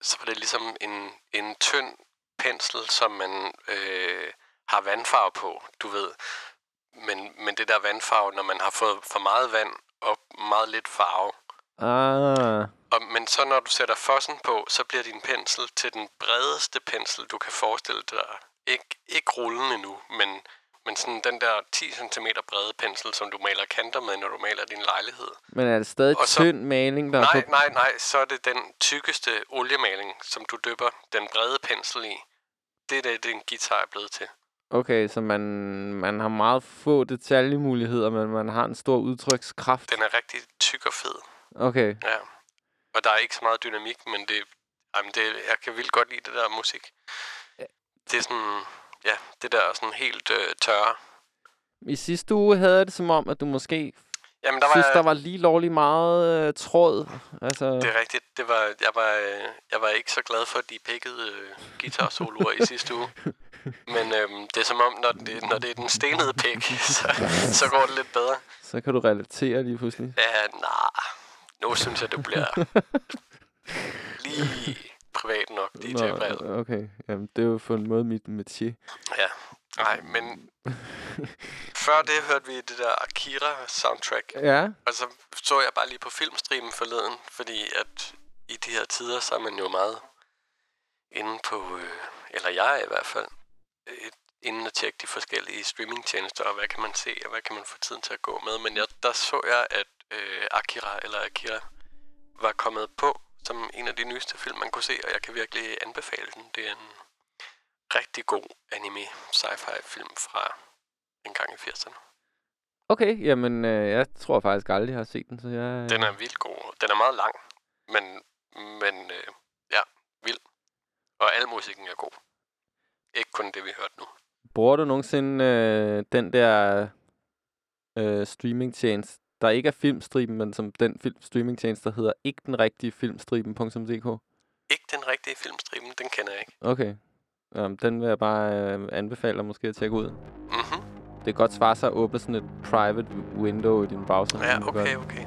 så 0.06 0.16
var 0.18 0.24
det 0.24 0.36
ligesom 0.36 0.76
en, 0.80 1.12
en 1.32 1.54
tynd 1.54 1.96
pensel, 2.38 2.88
som 2.88 3.10
man 3.10 3.52
øh, 3.68 4.32
har 4.68 4.80
vandfarve 4.80 5.30
på, 5.30 5.62
du 5.82 5.88
ved. 5.88 6.10
Men, 7.06 7.18
men 7.44 7.54
det 7.54 7.68
der 7.68 7.78
vandfarve, 7.78 8.32
når 8.32 8.42
man 8.42 8.60
har 8.60 8.70
fået 8.70 8.98
for 9.12 9.18
meget 9.18 9.52
vand 9.52 9.72
og 10.00 10.18
meget 10.38 10.68
lidt 10.68 10.88
farve. 10.88 11.32
Ah, 11.78 12.68
Og, 12.90 13.02
men 13.02 13.26
så 13.26 13.44
når 13.44 13.60
du 13.60 13.70
sætter 13.70 13.94
fossen 13.94 14.38
på, 14.44 14.66
så 14.68 14.84
bliver 14.84 15.02
din 15.02 15.20
pensel 15.20 15.68
til 15.76 15.94
den 15.94 16.08
bredeste 16.18 16.80
pensel, 16.80 17.24
du 17.26 17.38
kan 17.38 17.52
forestille 17.52 18.02
dig. 18.10 18.26
Ikke, 18.66 18.90
ikke 19.08 19.30
rullende 19.30 19.78
nu, 19.78 19.98
men, 20.10 20.40
men 20.86 20.96
sådan 20.96 21.20
den 21.24 21.40
der 21.40 21.54
10 21.72 21.90
cm 21.90 22.26
brede 22.48 22.72
pensel, 22.78 23.14
som 23.14 23.30
du 23.30 23.38
maler 23.38 23.64
kanter 23.70 24.00
med, 24.00 24.16
når 24.16 24.28
du 24.28 24.38
maler 24.38 24.64
din 24.64 24.82
lejlighed. 24.82 25.28
men 25.48 25.66
er 25.66 25.78
det 25.78 25.86
stadig 25.86 26.18
Og 26.18 26.28
så- 26.28 26.40
tynd 26.42 26.62
maling, 26.62 27.12
der 27.12 27.18
er 27.18 27.22
Nej, 27.34 27.44
på... 27.44 27.50
nej, 27.50 27.68
nej, 27.72 27.92
så 27.98 28.18
er 28.18 28.24
det 28.24 28.44
den 28.44 28.58
tykkeste 28.80 29.30
oliemaling, 29.48 30.12
som 30.22 30.44
du 30.50 30.56
dypper 30.64 30.88
den 31.12 31.28
brede 31.34 31.58
pensel 31.62 32.04
i. 32.04 32.16
Det 32.90 32.98
er 32.98 33.02
det, 33.02 33.24
den 33.24 33.42
guitar 33.48 33.80
er 33.82 33.86
blevet 33.90 34.10
til. 34.10 34.26
Okay, 34.70 35.08
så 35.08 35.20
man, 35.20 35.40
man 35.94 36.20
har 36.20 36.28
meget 36.28 36.62
få 36.62 37.04
detaljemuligheder, 37.04 38.10
men 38.10 38.28
man 38.28 38.48
har 38.48 38.64
en 38.64 38.74
stor 38.74 38.96
udtrykskraft. 38.96 39.90
Den 39.90 40.02
er 40.02 40.14
rigtig 40.14 40.40
tyk 40.60 40.86
og 40.86 40.92
fed. 40.92 41.14
Okay, 41.56 41.94
Ja. 42.04 42.16
Og 42.94 43.04
der 43.04 43.10
er 43.10 43.16
ikke 43.16 43.34
så 43.34 43.40
meget 43.42 43.62
dynamik, 43.64 43.96
men 44.06 44.20
det, 44.20 44.42
jamen 44.96 45.12
det, 45.14 45.22
jeg 45.48 45.56
kan 45.64 45.76
vildt 45.76 45.92
godt 45.92 46.10
lide 46.10 46.20
det 46.24 46.34
der 46.34 46.48
musik. 46.56 46.90
Det 48.10 48.18
er 48.18 48.22
sådan, 48.22 48.60
ja, 49.04 49.16
det 49.42 49.52
der 49.52 49.58
sådan 49.74 49.92
helt 49.94 50.30
øh, 50.30 50.54
tørre. 50.62 50.94
i 51.88 51.96
sidste 51.96 52.34
uge 52.34 52.56
havde 52.56 52.76
jeg 52.76 52.86
det 52.86 52.94
som 52.94 53.10
om, 53.10 53.28
at 53.28 53.40
du 53.40 53.46
måske 53.46 53.92
Jamen, 54.44 54.60
der 54.60 54.66
var, 54.66 54.72
synes, 54.74 54.86
der 54.92 55.02
var 55.02 55.14
lige 55.14 55.38
lovlig 55.38 55.72
meget 55.72 56.48
øh, 56.48 56.54
tråd. 56.54 57.06
Altså, 57.42 57.66
Det 57.66 57.84
er 57.84 58.00
rigtigt. 58.00 58.24
Det 58.36 58.48
var, 58.48 58.62
jeg, 58.80 58.90
var, 58.94 59.12
øh, 59.14 59.48
jeg 59.72 59.80
var 59.80 59.88
ikke 59.88 60.12
så 60.12 60.22
glad 60.22 60.46
for 60.46 60.60
de 60.70 60.78
pikkede 60.86 61.28
øh, 61.32 61.50
guitar-soloer 61.80 62.52
i 62.62 62.66
sidste 62.66 62.94
uge. 62.94 63.08
Men 63.94 64.14
øhm, 64.14 64.48
det 64.54 64.60
er 64.60 64.64
som 64.64 64.80
om, 64.80 64.92
når 65.02 65.12
det, 65.12 65.42
når 65.50 65.58
det 65.58 65.70
er 65.70 65.74
den 65.74 65.88
stenede 65.88 66.32
pik, 66.32 66.62
så, 66.64 67.08
så 67.52 67.68
går 67.70 67.86
det 67.86 67.94
lidt 67.96 68.12
bedre. 68.12 68.36
så 68.70 68.80
kan 68.80 68.94
du 68.94 69.00
relatere 69.00 69.62
lige 69.62 69.78
pludselig. 69.78 70.14
Ja, 70.18 70.46
nej. 70.60 71.04
Nu 71.62 71.74
synes 71.74 72.02
jeg, 72.02 72.12
det 72.12 72.22
bliver 72.22 72.46
lige 74.26 74.78
privat 75.26 75.50
nok, 75.50 75.70
DJ-brevet. 75.82 76.40
Nå, 76.40 76.58
okay. 76.60 76.88
Jamen, 77.08 77.28
det 77.36 77.42
er 77.44 77.48
jo 77.48 77.58
på 77.66 77.74
en 77.74 77.88
måde 77.88 78.04
mit 78.04 78.26
métier. 78.28 78.72
Ja, 79.18 79.28
nej, 79.76 80.00
men 80.00 80.50
før 81.86 82.02
det 82.02 82.22
hørte 82.28 82.46
vi 82.46 82.56
det 82.56 82.78
der 82.78 83.02
Akira-soundtrack. 83.04 84.32
Ja. 84.34 84.68
Og 84.86 84.94
så 84.94 85.06
så 85.42 85.60
jeg 85.60 85.70
bare 85.74 85.88
lige 85.88 85.98
på 85.98 86.10
filmstreamen 86.10 86.72
forleden, 86.72 87.14
fordi 87.30 87.60
at 87.80 88.14
i 88.48 88.56
de 88.56 88.70
her 88.70 88.84
tider, 88.84 89.20
så 89.20 89.34
er 89.34 89.38
man 89.38 89.58
jo 89.58 89.68
meget 89.68 89.98
inde 91.10 91.38
på, 91.44 91.76
øh, 91.76 92.00
eller 92.30 92.48
jeg 92.48 92.82
i 92.84 92.88
hvert 92.88 93.06
fald, 93.06 93.28
øh, 93.86 94.10
inden 94.42 94.66
at 94.66 94.72
tjekke 94.72 94.98
de 95.02 95.06
forskellige 95.06 95.64
streamingtjenester, 95.64 96.44
og 96.44 96.54
hvad 96.54 96.68
kan 96.68 96.82
man 96.82 96.94
se, 96.94 97.12
og 97.24 97.30
hvad 97.30 97.40
kan 97.40 97.54
man 97.54 97.64
få 97.66 97.78
tiden 97.78 98.02
til 98.02 98.14
at 98.14 98.22
gå 98.22 98.40
med. 98.44 98.58
Men 98.58 98.76
jeg, 98.76 98.86
der 99.02 99.12
så 99.12 99.40
jeg, 99.46 99.66
at 99.70 99.90
øh, 100.10 100.46
Akira, 100.50 100.98
eller 101.02 101.18
Akira, 101.24 101.60
var 102.40 102.52
kommet 102.52 102.90
på 102.96 103.20
som 103.48 103.58
en 103.78 103.88
af 103.88 103.96
de 103.96 104.04
nyeste 104.12 104.34
film, 104.38 104.58
man 104.58 104.70
kunne 104.70 104.88
se, 104.90 104.96
og 105.04 105.10
jeg 105.14 105.20
kan 105.22 105.34
virkelig 105.34 105.66
anbefale 105.86 106.30
den. 106.34 106.44
Det 106.54 106.62
er 106.68 106.72
en 106.80 106.88
rigtig 107.98 108.26
god 108.26 108.48
anime 108.76 109.04
sci-fi 109.38 109.76
film 109.94 110.12
fra 110.26 110.44
en 111.26 111.34
gang 111.38 111.48
i 111.52 111.58
80'erne. 111.66 111.98
Okay, 112.88 113.12
jamen, 113.28 113.64
øh, 113.64 113.90
jeg 113.96 114.06
tror 114.14 114.40
faktisk 114.40 114.68
aldrig, 114.68 114.92
jeg 114.92 114.98
har 114.98 115.04
set 115.14 115.28
den, 115.30 115.38
så 115.38 115.48
jeg... 115.48 115.90
Den 115.90 116.02
er 116.02 116.12
vildt 116.22 116.38
god. 116.38 116.60
Den 116.80 116.90
er 116.90 116.98
meget 117.04 117.16
lang, 117.22 117.34
men, 117.94 118.04
men 118.82 118.94
øh, 119.10 119.28
ja, 119.76 119.82
vild. 120.26 120.42
Og 121.20 121.28
al 121.36 121.48
musikken 121.48 121.86
er 121.86 121.94
god. 122.04 122.14
Ikke 123.14 123.30
kun 123.32 123.46
det, 123.54 123.64
vi 123.64 123.72
hørte 123.78 123.94
nu. 123.98 124.06
Bruger 124.54 124.76
du 124.76 124.84
nogensinde 124.84 125.44
øh, 125.44 126.04
den 126.12 126.32
der 126.32 126.88
øh, 127.98 128.26
streamingtjeneste, 128.26 129.25
der 129.40 129.48
ikke 129.48 129.66
er 129.66 129.72
filmstriben, 129.72 130.36
men 130.36 130.52
som 130.52 130.72
den 130.72 130.96
film 131.00 131.14
streamingtjeneste, 131.20 131.88
der 131.88 131.96
hedder 131.96 132.12
ikke 132.24 132.42
den 132.46 132.58
rigtige 132.58 132.92
filmstriben.dk? 132.92 134.22
Ikke 134.70 134.84
den 134.92 135.08
rigtige 135.08 135.36
filmstriben, 135.36 135.88
den 135.98 136.08
kender 136.16 136.32
jeg 136.32 136.40
ikke. 136.40 136.56
Okay. 136.60 136.94
Um, 137.64 137.76
den 137.76 138.00
vil 138.00 138.08
jeg 138.08 138.18
bare 138.18 138.72
øh, 138.74 138.88
anbefale 138.92 139.36
dig 139.36 139.44
måske 139.44 139.68
at 139.68 139.76
tjekke 139.76 139.96
ud. 139.96 140.10
Mhm. 140.10 140.82
Det 141.16 141.24
kan 141.24 141.34
godt 141.34 141.52
svare 141.52 141.76
sig 141.76 141.86
at 141.86 141.92
åbne 141.92 142.18
sådan 142.18 142.34
et 142.34 142.44
private 142.64 143.08
window 143.38 143.82
i 143.82 143.86
din 143.86 144.04
browser. 144.06 144.38
Ja, 144.44 144.68
okay, 144.68 144.96
okay. 144.96 145.26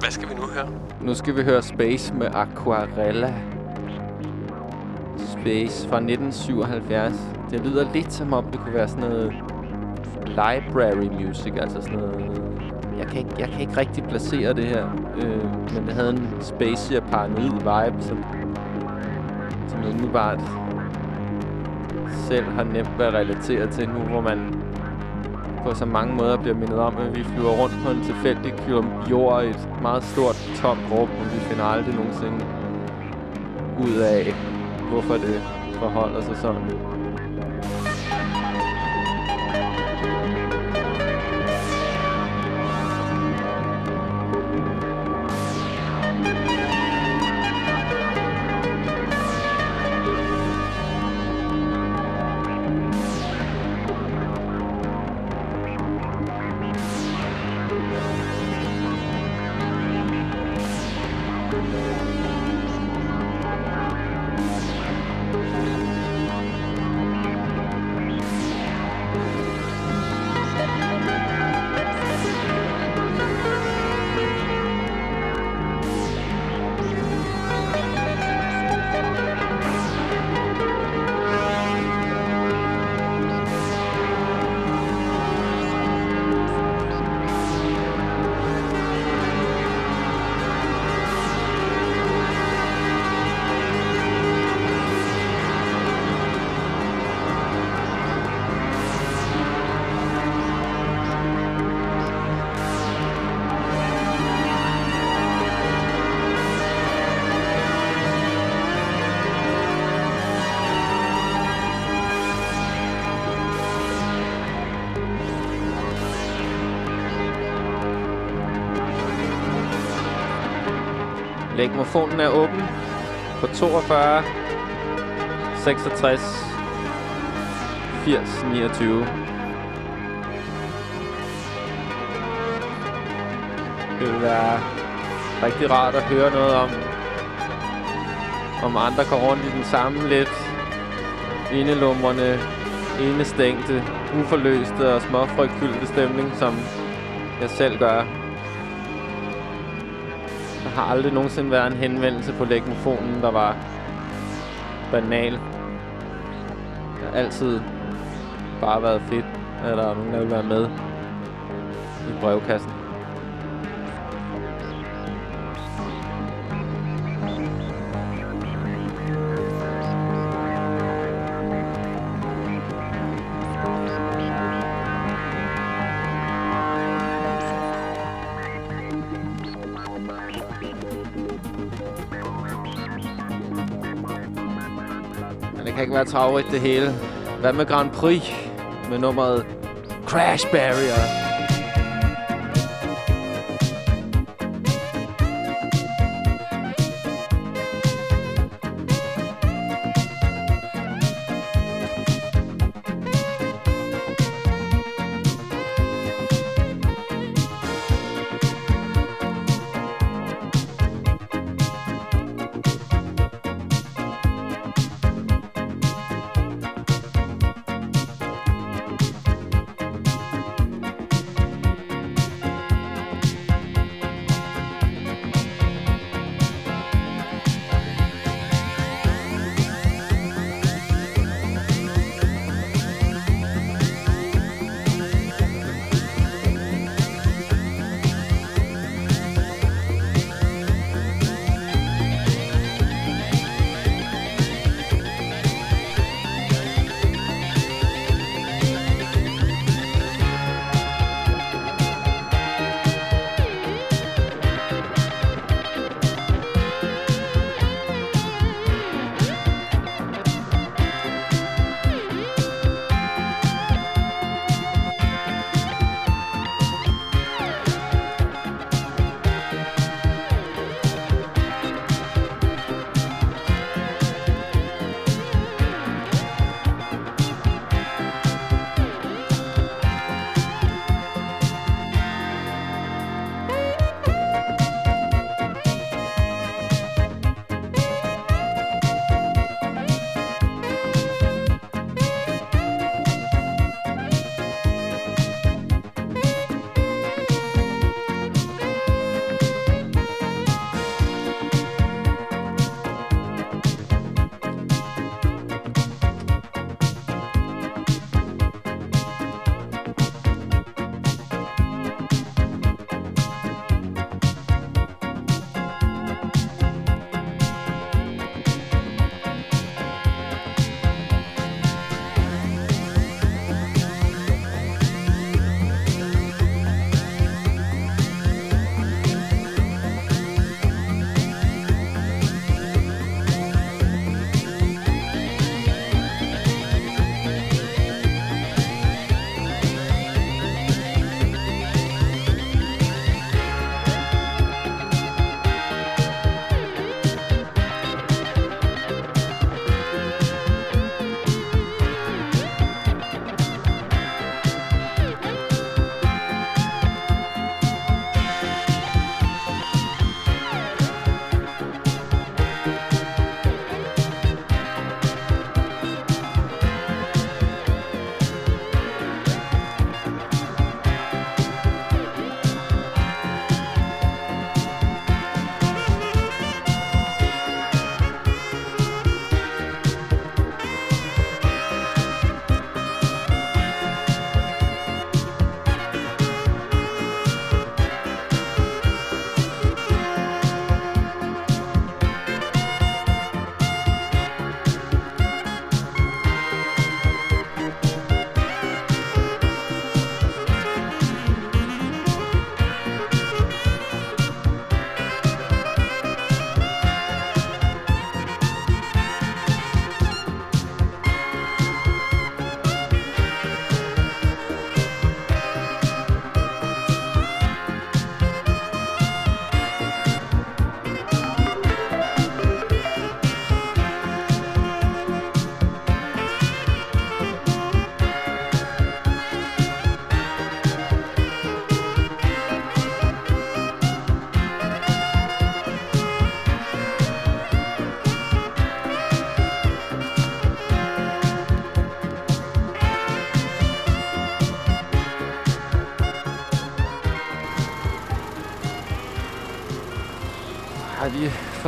Hvad 0.00 0.10
skal 0.10 0.28
vi 0.28 0.34
nu 0.34 0.42
høre? 0.42 0.70
Nu 1.00 1.14
skal 1.14 1.36
vi 1.36 1.42
høre 1.42 1.62
Space 1.62 2.14
med 2.14 2.26
Aquarella. 2.26 3.53
Base 5.44 5.88
fra 5.88 5.96
1977. 5.96 7.12
Det 7.50 7.66
lyder 7.66 7.92
lidt 7.92 8.12
som 8.12 8.32
om, 8.32 8.44
det 8.44 8.60
kunne 8.60 8.74
være 8.74 8.88
sådan 8.88 9.04
noget 9.04 9.32
library 10.26 11.24
music, 11.24 11.52
altså 11.56 11.80
sådan 11.80 11.98
noget... 11.98 12.40
Jeg 12.98 13.06
kan 13.06 13.18
ikke, 13.18 13.30
jeg 13.38 13.48
kan 13.48 13.60
ikke 13.60 13.76
rigtig 13.76 14.04
placere 14.04 14.52
det 14.54 14.64
her, 14.64 14.86
øh, 15.16 15.74
men 15.74 15.86
det 15.86 15.94
havde 15.94 16.10
en 16.10 16.28
spacey 16.40 16.96
og 16.96 17.02
paranoid 17.02 17.50
vibe, 17.50 18.02
som, 18.02 18.24
som 19.68 19.82
jeg 19.82 19.88
umiddelbart 19.88 20.40
selv 22.28 22.44
har 22.44 22.64
nemt 22.64 22.98
været 22.98 23.50
at 23.50 23.70
til 23.70 23.88
nu, 23.88 23.98
hvor 23.98 24.20
man 24.20 24.64
på 25.64 25.74
så 25.74 25.84
mange 25.86 26.14
måder 26.14 26.36
bliver 26.36 26.54
mindet 26.54 26.78
om, 26.78 26.96
at 26.96 27.16
vi 27.16 27.24
flyver 27.24 27.50
rundt 27.50 27.74
på 27.84 27.90
en 27.90 28.02
tilfældig 28.02 28.52
kilometer 28.52 29.10
jord 29.10 29.44
i 29.44 29.48
et 29.48 29.68
meget 29.82 30.04
stort, 30.04 30.36
tomt 30.56 30.80
rum, 30.92 31.08
og 31.20 31.24
vi 31.34 31.38
finder 31.40 31.64
aldrig 31.64 31.94
nogensinde 31.94 32.44
ud 33.80 33.96
af, 33.96 34.34
hvorfor 34.94 35.14
det 35.14 35.42
forholder 35.78 36.20
sig 36.20 36.36
sådan. 36.36 36.93
Lægmofonen 121.94 122.20
er 122.20 122.28
åben 122.28 122.62
på 123.40 123.46
42 123.46 124.22
66 125.56 126.20
80 128.04 128.44
29. 128.52 129.06
Det 134.00 134.12
vil 134.12 134.22
være 134.22 134.60
rigtig 135.42 135.70
rart 135.70 135.94
at 135.94 136.02
høre 136.02 136.30
noget 136.30 136.54
om, 136.54 136.70
om 138.62 138.76
andre 138.76 139.04
går 139.10 139.30
rundt 139.30 139.44
i 139.44 139.56
den 139.56 139.64
samme 139.64 140.08
lidt 140.08 140.50
indelumrende, 141.52 142.38
indestængte, 143.00 143.82
uforløste 144.20 144.94
og 144.94 145.02
småfrygtfyldte 145.02 145.86
stemning, 145.86 146.32
som 146.36 146.54
jeg 147.40 147.50
selv 147.50 147.78
gør. 147.78 148.23
Har 150.74 150.82
aldrig 150.82 151.12
nogensinde 151.12 151.50
været 151.50 151.72
en 151.72 151.78
henvendelse 151.78 152.34
på 152.38 152.44
lægmofonen, 152.44 153.22
der 153.22 153.30
var 153.30 153.56
banal. 154.92 155.32
Det 155.32 155.40
har 157.10 157.18
altid 157.18 157.60
bare 158.60 158.82
været 158.82 159.02
fedt, 159.02 159.26
at 159.64 159.76
der 159.76 159.90
er 159.90 159.94
nogen, 159.94 160.12
der 160.12 160.18
vil 160.18 160.30
være 160.30 160.42
med 160.42 160.68
i 162.08 162.20
brevkassen. 162.20 162.73
Kan 185.74 185.82
ikke 185.82 185.94
være 185.94 186.04
travrigt 186.04 186.50
det 186.50 186.60
hele. 186.60 186.94
Hvad 187.40 187.52
med 187.52 187.66
Grand 187.66 187.90
Prix 187.90 188.22
med 188.90 188.98
nummeret 188.98 189.46
Crash 190.06 190.50
Barrier? 190.50 191.23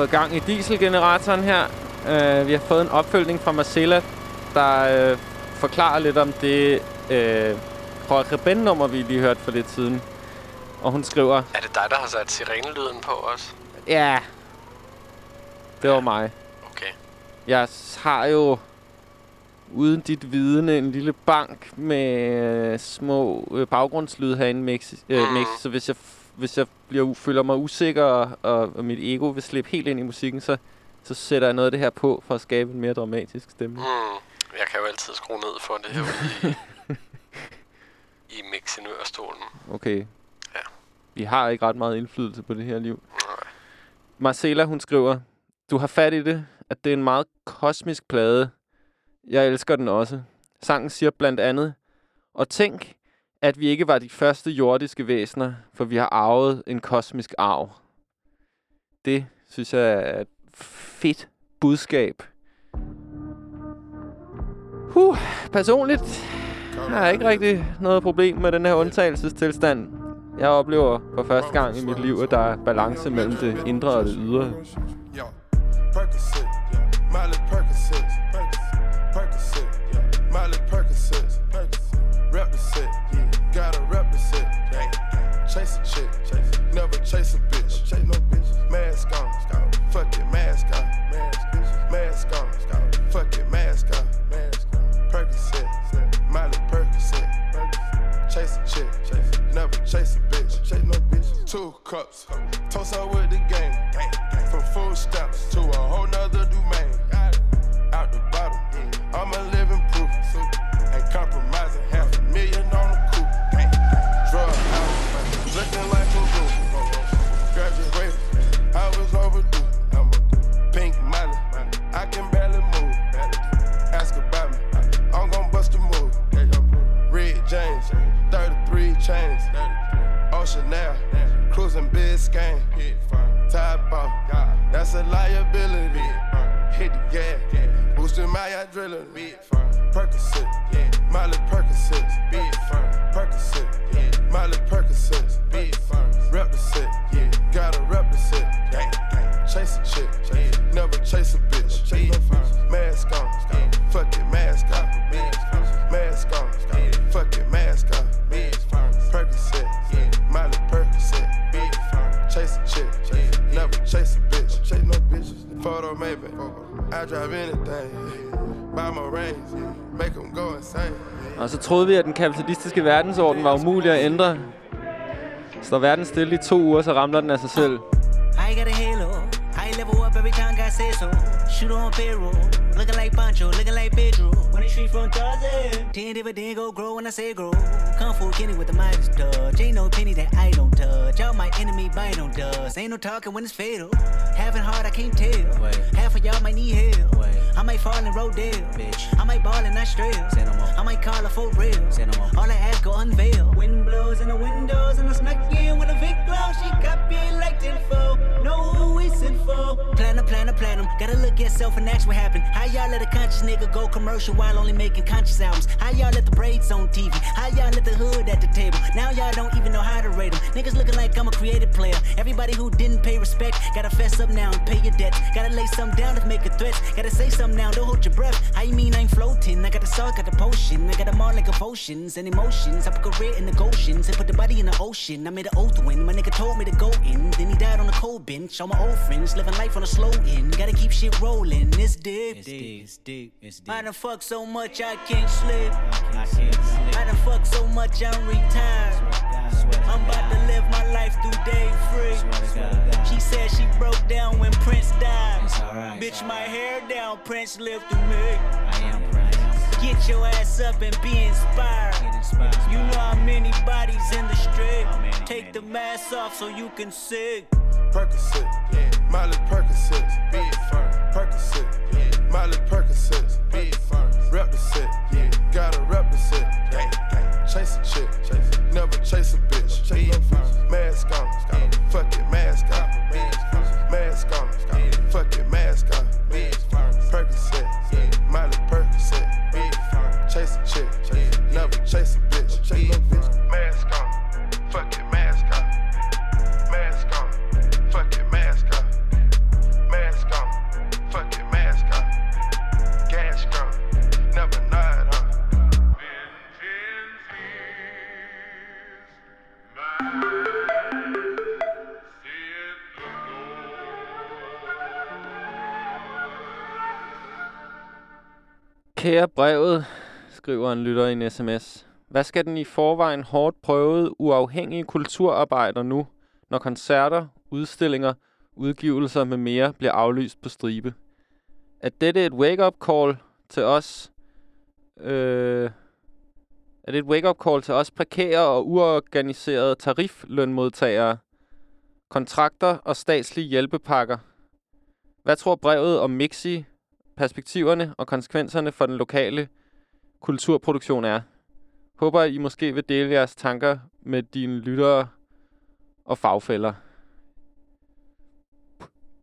Fået 0.06 0.10
gang 0.20 0.36
i 0.36 0.38
dieselgeneratoren 0.38 1.42
her. 1.44 1.64
Uh, 2.04 2.46
vi 2.46 2.52
har 2.52 2.60
fået 2.60 2.80
en 2.82 2.88
opfølgning 2.88 3.40
fra 3.40 3.52
Marcella, 3.52 4.02
der 4.54 5.12
uh, 5.12 5.18
forklarer 5.54 5.98
lidt 5.98 6.18
om 6.18 6.32
det 6.32 6.78
uh, 7.04 7.14
Jorge 8.10 8.38
Ben-nummer, 8.38 8.86
vi 8.86 8.96
lige 9.02 9.20
hørte 9.20 9.40
for 9.40 9.50
lidt 9.50 9.70
siden. 9.70 10.02
Og 10.82 10.92
hun 10.92 11.04
skriver, 11.04 11.36
Er 11.36 11.60
det 11.60 11.74
dig, 11.74 11.82
der 11.90 11.96
har 11.96 12.08
sat 12.08 12.30
sirenelyden 12.30 13.00
på 13.02 13.12
os? 13.34 13.54
ja, 13.86 14.18
det 15.82 15.90
var 15.90 16.00
mig. 16.00 16.30
Okay. 16.72 16.92
Jeg 17.46 17.68
har 18.02 18.26
jo 18.26 18.58
uden 19.74 20.00
dit 20.00 20.32
vidne 20.32 20.78
en 20.78 20.92
lille 20.92 21.12
bank 21.12 21.78
med 21.78 22.30
øh, 22.72 22.78
små 22.78 23.48
øh, 23.54 23.66
baggrundslyd 23.66 24.36
herinde 24.36 24.60
mix, 24.62 24.92
øh, 25.08 25.22
Mhm. 25.22 25.32
mix. 25.32 25.46
Så 25.60 25.68
hvis 25.68 25.88
jeg, 25.88 25.96
hvis 26.36 26.58
jeg 26.58 26.66
bliver, 26.88 27.14
føler 27.14 27.42
mig 27.42 27.56
usikker, 27.56 28.04
og, 28.04 28.70
og, 28.74 28.84
mit 28.84 28.98
ego 29.02 29.28
vil 29.28 29.42
slippe 29.42 29.70
helt 29.70 29.88
ind 29.88 30.00
i 30.00 30.02
musikken, 30.02 30.40
så, 30.40 30.56
så 31.02 31.14
sætter 31.14 31.48
jeg 31.48 31.54
noget 31.54 31.66
af 31.66 31.70
det 31.70 31.80
her 31.80 31.90
på 31.90 32.22
for 32.26 32.34
at 32.34 32.40
skabe 32.40 32.72
en 32.72 32.80
mere 32.80 32.92
dramatisk 32.92 33.50
stemning. 33.50 33.80
Hmm. 33.80 34.58
Jeg 34.58 34.66
kan 34.70 34.80
jo 34.80 34.86
altid 34.86 35.14
skrue 35.14 35.36
ned 35.36 35.60
for 35.60 35.74
det 35.74 35.90
her 35.90 36.02
i, 36.48 36.54
i 38.38 38.42
mixinørstolen. 38.52 39.42
Okay. 39.70 39.98
Ja. 40.54 40.60
Vi 41.14 41.24
har 41.24 41.48
ikke 41.48 41.66
ret 41.66 41.76
meget 41.76 41.96
indflydelse 41.96 42.42
på 42.42 42.54
det 42.54 42.64
her 42.64 42.78
liv. 42.78 43.02
Marcela, 44.18 44.64
hun 44.64 44.80
skriver, 44.80 45.20
du 45.70 45.78
har 45.78 45.86
fat 45.86 46.14
i 46.14 46.22
det, 46.22 46.46
at 46.70 46.84
det 46.84 46.90
er 46.90 46.94
en 46.94 47.04
meget 47.04 47.26
kosmisk 47.44 48.08
plade. 48.08 48.50
Jeg 49.28 49.46
elsker 49.46 49.76
den 49.76 49.88
også. 49.88 50.22
Sangen 50.62 50.90
siger 50.90 51.10
blandt 51.10 51.40
andet, 51.40 51.74
og 52.34 52.48
tænk, 52.48 52.95
at 53.46 53.60
vi 53.60 53.66
ikke 53.66 53.88
var 53.88 53.98
de 53.98 54.08
første 54.08 54.50
jordiske 54.50 55.06
væsener, 55.06 55.52
for 55.74 55.84
vi 55.84 55.96
har 55.96 56.08
arvet 56.12 56.62
en 56.66 56.80
kosmisk 56.80 57.34
arv. 57.38 57.70
Det 59.04 59.26
synes 59.50 59.74
jeg 59.74 59.92
er 59.92 60.20
et 60.20 60.28
fedt 61.00 61.28
budskab. 61.60 62.22
Huh, 64.90 65.16
personligt 65.52 66.24
har 66.88 67.04
jeg 67.04 67.12
ikke 67.12 67.28
rigtig 67.28 67.64
noget 67.80 68.02
problem 68.02 68.36
med 68.36 68.52
den 68.52 68.66
her 68.66 68.74
undtagelsestilstand. 68.74 69.88
Jeg 70.38 70.48
oplever 70.48 71.00
for 71.14 71.22
første 71.22 71.52
gang 71.52 71.76
i 71.76 71.84
mit 71.84 71.98
liv, 71.98 72.20
at 72.22 72.30
der 72.30 72.38
er 72.38 72.56
balance 72.64 73.10
mellem 73.10 73.36
det 73.36 73.66
indre 73.66 73.90
og 73.90 74.04
det 74.04 74.16
ydre. 74.18 74.52
Percocet, 75.92 76.46
Miley 77.12 77.40
Percocet, 77.50 78.04
Percocet, 79.12 79.68
Miley 80.32 80.68
Percocet, 80.70 80.76
rep 80.76 80.86
the 80.86 80.94
set, 80.94 81.25
set, 84.18 85.48
chase 85.52 85.78
a 85.78 85.84
chick, 85.84 86.74
never 86.74 86.98
chase 86.98 87.34
a 87.34 87.38
bitch, 87.50 87.84
chase 87.84 88.04
no 88.04 88.18
bitch, 88.30 88.70
mask 88.70 89.08
on, 89.12 89.72
fuck 89.90 90.18
it, 90.18 90.26
mask 90.30 90.66
on, 90.74 90.84
mask 91.90 92.28
on, 92.34 92.50
fuck 93.10 93.36
it, 93.38 93.50
mask 93.50 93.86
on, 93.96 94.06
Percocet, 95.10 96.30
Miley 96.30 96.58
Percocet, 96.68 97.28
chase 98.32 98.56
a 98.56 98.66
chick, 98.66 99.54
never 99.54 99.84
chase 99.84 100.16
a 100.16 100.20
bitch, 100.34 100.62
chase 100.62 100.82
no 100.84 100.98
bitch, 101.10 101.50
two 101.50 101.74
cups, 101.84 102.26
oh. 102.30 102.40
toast 102.70 102.94
up 102.94 103.14
with 103.14 103.25
a 134.96 135.02
liability. 135.04 136.08
Hit 136.72 136.92
the 136.92 137.00
gas, 137.12 137.40
boosting 137.96 138.28
my 138.30 138.48
adrenaline. 138.50 139.36
Percocet, 139.92 140.46
Miley 141.10 141.38
Percocet, 141.48 142.06
Percocet, 143.12 144.30
Miley 144.30 144.58
Percocet, 144.68 145.28
Og 171.38 171.50
så 171.50 171.58
troede 171.58 171.86
vi, 171.86 171.94
at 171.94 172.04
den 172.04 172.12
kapitalistiske 172.12 172.84
verdensorden 172.84 173.44
var 173.44 173.54
umulig 173.54 173.90
at 173.92 174.04
ændre. 174.04 174.38
Står 175.62 175.78
verden 175.78 176.04
stille 176.04 176.34
i 176.34 176.38
to 176.38 176.60
uger, 176.60 176.82
så 176.82 176.92
ramler 176.92 177.20
den 177.20 177.30
af 177.30 177.38
sig 177.38 177.50
selv. 177.50 177.78
I 178.50 178.54
got 178.54 178.68
a 178.68 178.70
halo. 178.70 179.10
I 179.66 179.72
level 179.78 179.96
up 180.06 180.14
every 180.16 180.30
time 180.30 180.54
God 180.56 180.70
says 180.70 180.96
so. 180.98 181.08
Shoot 181.50 181.70
on 181.70 181.92
payroll. 181.92 182.36
Looking 182.78 182.96
like 183.02 183.12
Pancho, 183.16 183.46
looking 183.46 183.74
like 183.74 183.90
Pedro. 183.96 184.30
When 184.52 184.62
the 184.62 184.68
street 184.68 184.90
from 184.90 185.10
Tarzan. 185.10 185.92
Ten 185.94 186.14
dividend 186.14 186.56
go 186.56 186.70
grow 186.72 186.94
when 186.96 187.06
I 187.06 187.10
say 187.10 187.32
grow. 187.34 187.52
Kung 187.98 188.14
Fu 188.14 188.30
Kenny 188.30 188.54
with 188.54 188.68
the 188.68 188.74
Midas 188.74 189.08
touch. 189.16 189.60
Ain't 189.60 189.74
no 189.74 189.88
penny 189.88 190.14
that 190.14 190.28
I 190.34 190.50
don't 190.50 190.76
touch. 190.76 191.20
All 191.20 191.34
my 191.34 191.50
enemy 191.58 191.88
bite 191.96 192.18
on 192.18 192.30
dust. 192.32 192.76
Ain't 192.78 192.90
no 192.90 192.98
talking 192.98 193.32
when 193.32 193.44
it's 193.44 193.52
fatal. 193.52 193.90
Having 194.36 194.62
hard, 194.62 194.84
I 194.86 194.90
can't 194.90 195.16
tell. 195.16 195.42
for 196.16 196.24
y'all 196.24 196.40
might 196.42 196.54
need 196.54 196.72
help. 196.72 197.16
Wait. 197.16 197.36
I 197.56 197.62
might 197.62 197.80
fall 197.80 197.98
in 197.98 198.12
Rodale. 198.12 198.62
Bitch. 198.74 199.18
I 199.18 199.24
might 199.24 199.42
ball 199.42 199.64
in 199.64 199.76
Australia. 199.76 200.28
Say. 200.32 200.44
I 200.44 200.82
might 200.82 201.02
call 201.02 201.22
her 201.22 201.28
for 201.28 201.48
real. 201.50 201.78
All 202.36 202.50
I 202.50 202.54
ask 202.54 202.82
go 202.82 202.94
unveil. 202.94 203.52
Wind 203.56 203.84
blows 203.84 204.20
in 204.20 204.28
the 204.28 204.36
windows 204.36 204.98
and 204.98 205.08
I 205.08 205.12
smack 205.12 205.52
in 205.52 205.78
with 205.78 205.88
a 205.90 205.94
big 205.94 206.16
glow. 206.26 206.46
She 206.60 206.68
got 206.82 207.08
me 207.08 207.16
like 207.32 207.58
10 207.60 207.78
who 209.16 209.24
we 209.24 209.36
sent 209.36 209.46
for. 209.46 209.76
Platinum, 209.96 210.26
platinum, 210.26 210.54
platinum. 210.54 210.88
Gotta 210.98 211.16
look 211.16 211.40
at 211.40 211.50
self 211.50 211.76
and 211.76 211.88
ask 211.88 212.06
what 212.06 212.16
happened. 212.16 212.44
How 212.44 212.64
y'all 212.64 212.90
let 212.90 213.02
a 213.02 213.06
conscious 213.06 213.42
nigga 213.42 213.72
go 213.72 213.88
commercial 213.88 214.34
while 214.34 214.58
only 214.58 214.72
making 214.72 215.04
conscious 215.04 215.40
albums? 215.40 215.66
How 215.78 215.90
y'all 215.90 216.12
let 216.12 216.24
the 216.24 216.30
braids 216.30 216.70
on 216.70 216.88
TV? 216.88 217.12
How 217.12 217.48
y'all 217.48 217.70
let 217.70 217.84
the 217.84 217.94
hood 217.94 218.28
at 218.28 218.40
the 218.40 218.46
table? 218.48 218.78
Now 218.94 219.10
y'all 219.10 219.32
don't 219.32 219.54
even 219.56 219.72
know 219.72 219.80
how 219.80 220.00
to 220.00 220.10
rate 220.10 220.32
them. 220.32 220.40
Niggas 220.52 220.74
looking 220.76 220.96
like 220.96 221.16
I'm 221.18 221.28
a 221.28 221.30
creative 221.30 221.72
player. 221.72 221.98
Everybody 222.18 222.54
who 222.54 222.70
didn't 222.70 223.02
pay 223.02 223.18
respect, 223.18 223.58
gotta 223.74 223.90
fess 223.90 224.20
up 224.20 224.30
now 224.30 224.50
and 224.52 224.66
pay 224.66 224.80
your 224.80 224.92
debt. 224.92 225.14
Gotta 225.34 225.54
lay 225.54 225.66
something 225.66 225.96
down 225.96 226.16
to 226.16 226.26
make 226.26 226.44
a 226.46 226.50
threat. 226.50 226.80
Gotta 226.94 227.10
say 227.10 227.30
something 227.30 227.56
now, 227.56 227.70
don't 227.70 227.86
hold 227.86 228.04
your 228.04 228.14
breath. 228.14 228.54
How 228.54 228.62
you 228.62 228.74
mean 228.74 228.94
I 228.94 229.00
ain't 229.00 229.10
floating? 229.10 229.64
I 229.64 229.70
got 229.70 229.80
the 229.80 229.86
salt, 229.86 230.16
got 230.16 230.26
the 230.26 230.36
potion. 230.36 230.88
I 230.90 230.94
got 230.94 231.06
them 231.06 231.20
all 231.20 231.34
like 231.34 231.48
emotions 231.48 232.16
and 232.16 232.28
emotions. 232.28 232.86
I 232.86 232.90
put 232.90 233.12
career 233.12 233.34
in 233.36 233.46
the 233.46 233.52
Goshen's 233.52 234.08
and 234.08 234.16
put 234.16 234.26
the 234.26 234.34
body 234.34 234.60
in 234.60 234.66
the 234.66 234.76
ocean. 234.80 235.26
I 235.26 235.30
made 235.30 235.46
an 235.46 235.52
oath 235.56 235.82
when 235.84 236.04
my 236.04 236.12
nigga 236.12 236.34
told 236.34 236.58
me 236.58 236.64
to 236.64 236.72
go 236.72 236.90
in. 237.04 237.30
Then 237.32 237.50
he 237.50 237.54
died 237.56 237.80
on 237.80 237.86
the 237.86 237.92
cold 237.92 238.26
bench. 238.26 238.60
All 238.60 238.68
my 238.68 238.78
old 238.80 238.98
friends 239.06 239.36
living 239.36 239.54
life 239.54 239.76
on 239.76 239.82
a 239.82 239.86
slow 239.86 240.10
end. 240.26 240.56
Gotta 240.58 240.72
keep 240.72 240.90
shit 240.90 241.18
rolling. 241.20 241.72
It's 241.78 241.96
deep. 241.96 242.38
It's 242.38 242.46
deep. 242.46 242.82
It's 242.82 242.96
deep. 242.98 243.32
It's 243.40 243.60
deep. 243.60 243.74
I 243.74 243.82
done 243.82 243.92
fuck 243.92 244.20
so 244.20 244.44
much 244.44 244.80
I 244.80 244.96
can't 245.06 245.30
sleep. 245.30 245.72
I 245.72 246.26
can't 246.26 246.54
sleep. 246.54 246.96
I 246.96 247.04
done 247.04 247.16
fuck 247.16 247.46
so 247.46 247.66
much 247.68 248.02
I'm 248.02 248.26
retired. 248.26 248.94
I'm 249.86 250.02
about 250.04 250.32
to 250.32 250.38
live 250.46 250.64
my 250.70 250.84
life 250.92 251.14
through 251.22 251.38
day 251.44 251.70
free. 251.92 252.16
She 253.08 253.20
said 253.20 253.50
she 253.50 253.66
broke 253.78 254.02
down 254.08 254.38
when 254.38 254.52
Prince 254.52 254.90
died. 254.92 255.42
Bitch, 256.00 256.26
my 256.26 256.40
hair 256.40 256.82
down, 256.88 257.18
Prince 257.24 257.60
lived 257.60 257.86
through 257.88 258.06
me. 258.08 258.16
I 258.16 258.80
am 258.92 259.02
Prince. 259.02 259.15
Get 259.86 260.08
your 260.08 260.26
ass 260.26 260.58
up 260.58 260.82
and 260.82 260.98
be 261.00 261.16
inspired. 261.16 261.94
You 262.72 262.78
know 262.78 262.98
how 262.98 263.14
many 263.24 263.52
bodies 263.64 264.02
in 264.16 264.26
the 264.26 264.34
street. 264.34 264.84
Take 265.24 265.52
the 265.52 265.62
mask 265.62 266.12
off 266.12 266.34
so 266.34 266.48
you 266.48 266.72
can 266.74 266.90
see. 266.90 267.46
Percocet, 267.92 268.50
Miley 269.12 269.36
Percocet, 269.46 270.04
Percocet, 271.14 272.32
Miley 272.32 272.58
Percocet, 272.66 274.32
rep 274.32 274.50
the 274.50 274.58
set, 274.58 274.90
gotta 275.52 275.80
rep 275.82 276.10
the 276.10 276.18
set, 276.18 276.50
chase 277.48 277.76
a 277.76 277.84
chick, 277.84 278.72
never 278.72 278.98
chase 279.04 279.34
a 279.34 279.38
bitch, 279.38 280.68
mask 280.68 281.06
on, 281.12 281.70
fuck 281.90 282.12
it, 282.12 282.28
mask 282.28 282.66
on, 282.72 282.90
mask 283.88 284.26
on, 284.32 284.50
fuck 284.52 284.80
it, 284.80 284.95
chase 291.96 292.16
a 292.16 292.18
bitch. 292.18 292.62
Chase 292.62 292.88
yeah. 292.88 292.90
no 292.90 292.98
bitch. 293.08 293.50
Mask 293.50 293.86
on. 293.86 294.70
Fuck 294.70 294.92
it, 294.98 295.04
mask 295.12 295.46
on. 295.56 295.64
Mask 296.70 297.06
on. 297.18 297.90
Fuck 297.90 298.16
it, 298.16 298.32
mask 298.32 298.66
on. 298.76 298.84
Mask 299.90 300.26
on. 300.38 300.48
Fuck 301.10 301.38
it, 301.38 301.44
mask 301.52 301.86
on. 301.96 302.04
Gas 303.08 303.46
grown. 303.50 303.72
Never 304.34 304.60
nod 304.70 305.14
on. 305.14 305.26
Kære 318.96 319.28
brevet, 319.28 319.86
skriver 320.30 320.72
en 320.72 320.84
lytter 320.84 321.06
i 321.06 321.12
en 321.12 321.30
sms. 321.30 321.85
Hvad 322.10 322.24
skal 322.24 322.44
den 322.44 322.56
i 322.56 322.64
forvejen 322.64 323.22
hårdt 323.22 323.62
prøvede 323.62 324.20
uafhængige 324.20 324.84
kulturarbejder 324.84 325.82
nu, 325.82 326.06
når 326.50 326.58
koncerter, 326.58 327.26
udstillinger, 327.50 328.14
udgivelser 328.56 329.24
med 329.24 329.36
mere 329.36 329.72
bliver 329.72 329.92
aflyst 329.92 330.42
på 330.42 330.48
stribe? 330.48 330.94
Er 331.80 331.88
dette 332.00 332.26
et 332.26 332.32
wake-up 332.32 332.74
call 332.86 333.16
til 333.48 333.62
os? 333.62 334.12
Øh, 335.00 335.70
er 336.84 336.92
det 336.92 336.98
et 336.98 337.04
wake-up 337.04 337.36
call 337.44 337.62
til 337.62 337.74
os 337.74 337.90
prekære 337.90 338.46
og 338.46 338.68
uorganiserede 338.68 339.74
tariflønmodtagere, 339.74 341.18
kontrakter 342.08 342.76
og 342.76 342.96
statslige 342.96 343.48
hjælpepakker? 343.48 344.18
Hvad 345.22 345.36
tror 345.36 345.56
brevet 345.56 346.00
om 346.00 346.10
Mixi, 346.10 346.64
perspektiverne 347.16 347.94
og 347.98 348.06
konsekvenserne 348.06 348.72
for 348.72 348.86
den 348.86 348.96
lokale 348.96 349.48
kulturproduktion 350.20 351.04
er? 351.04 351.20
Håber, 351.96 352.22
I 352.22 352.38
måske 352.38 352.74
vil 352.74 352.88
dele 352.88 353.10
jeres 353.10 353.36
tanker 353.36 353.78
med 354.00 354.22
dine 354.22 354.58
lyttere 354.58 355.08
og 356.04 356.18
fagfælder. 356.18 356.72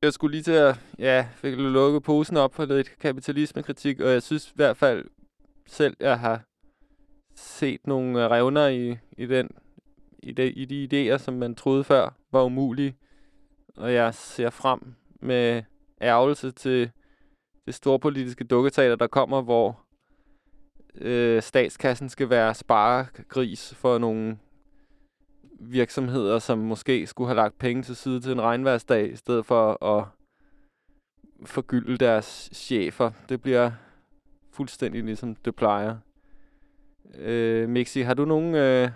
Jeg 0.02 0.14
skulle 0.14 0.32
lige 0.32 0.44
til 0.44 0.52
at 0.52 0.80
ja, 1.00 1.28
fik 1.36 1.58
lukke 1.58 2.02
posen 2.02 2.38
op 2.38 2.54
for 2.54 2.66
lidt 2.66 3.00
kapitalismekritik, 3.00 4.00
og 4.00 4.10
jeg 4.10 4.24
synes 4.24 4.50
i 4.50 4.54
hvert 4.56 4.78
fald 4.78 5.06
selv, 5.68 5.98
jeg 6.00 6.20
har 6.20 6.42
set 7.36 7.88
nogle 7.88 8.30
revner 8.30 8.68
i, 8.68 8.98
i, 9.18 9.26
den, 9.26 9.50
i, 10.24 10.32
de, 10.32 10.52
i 10.52 10.66
de 10.66 11.14
idéer, 11.14 11.18
som 11.18 11.34
man 11.34 11.56
troede 11.56 11.84
før 11.84 12.10
var 12.32 12.44
umulige. 12.44 12.96
Og 13.78 13.94
jeg 13.94 14.14
ser 14.14 14.50
frem 14.50 14.96
med 15.22 15.64
ærgelse 16.02 16.52
til 16.52 16.92
det 17.66 17.76
store 17.76 18.00
politiske 18.00 18.44
dukketeater, 18.44 18.96
der 18.96 19.08
kommer, 19.08 19.42
hvor 19.42 19.86
øh, 20.96 21.42
statskassen 21.42 22.10
skal 22.10 22.30
være 22.30 22.54
sparegris 22.54 23.76
for 23.76 23.98
nogle 23.98 24.38
virksomheder, 25.60 26.40
som 26.40 26.58
måske 26.58 27.08
skulle 27.08 27.28
have 27.28 27.36
lagt 27.36 27.58
penge 27.60 27.84
til 27.84 27.96
side 27.96 28.22
til 28.22 28.32
en 28.32 28.42
regnværsdag, 28.42 29.12
i 29.12 29.16
stedet 29.16 29.46
for 29.46 29.86
at 29.86 30.06
forgylde 31.46 31.98
deres 31.98 32.50
chefer. 32.54 33.12
Det 33.30 33.42
bliver 33.42 33.72
fuldstændig 34.52 35.04
ligesom 35.04 35.36
det 35.36 35.56
plejer. 35.56 35.98
Øh, 37.16 37.70
Mixi, 37.70 38.02
har 38.02 38.14
du 38.14 38.26
nogen... 38.26 38.56
Øh... 38.56 38.90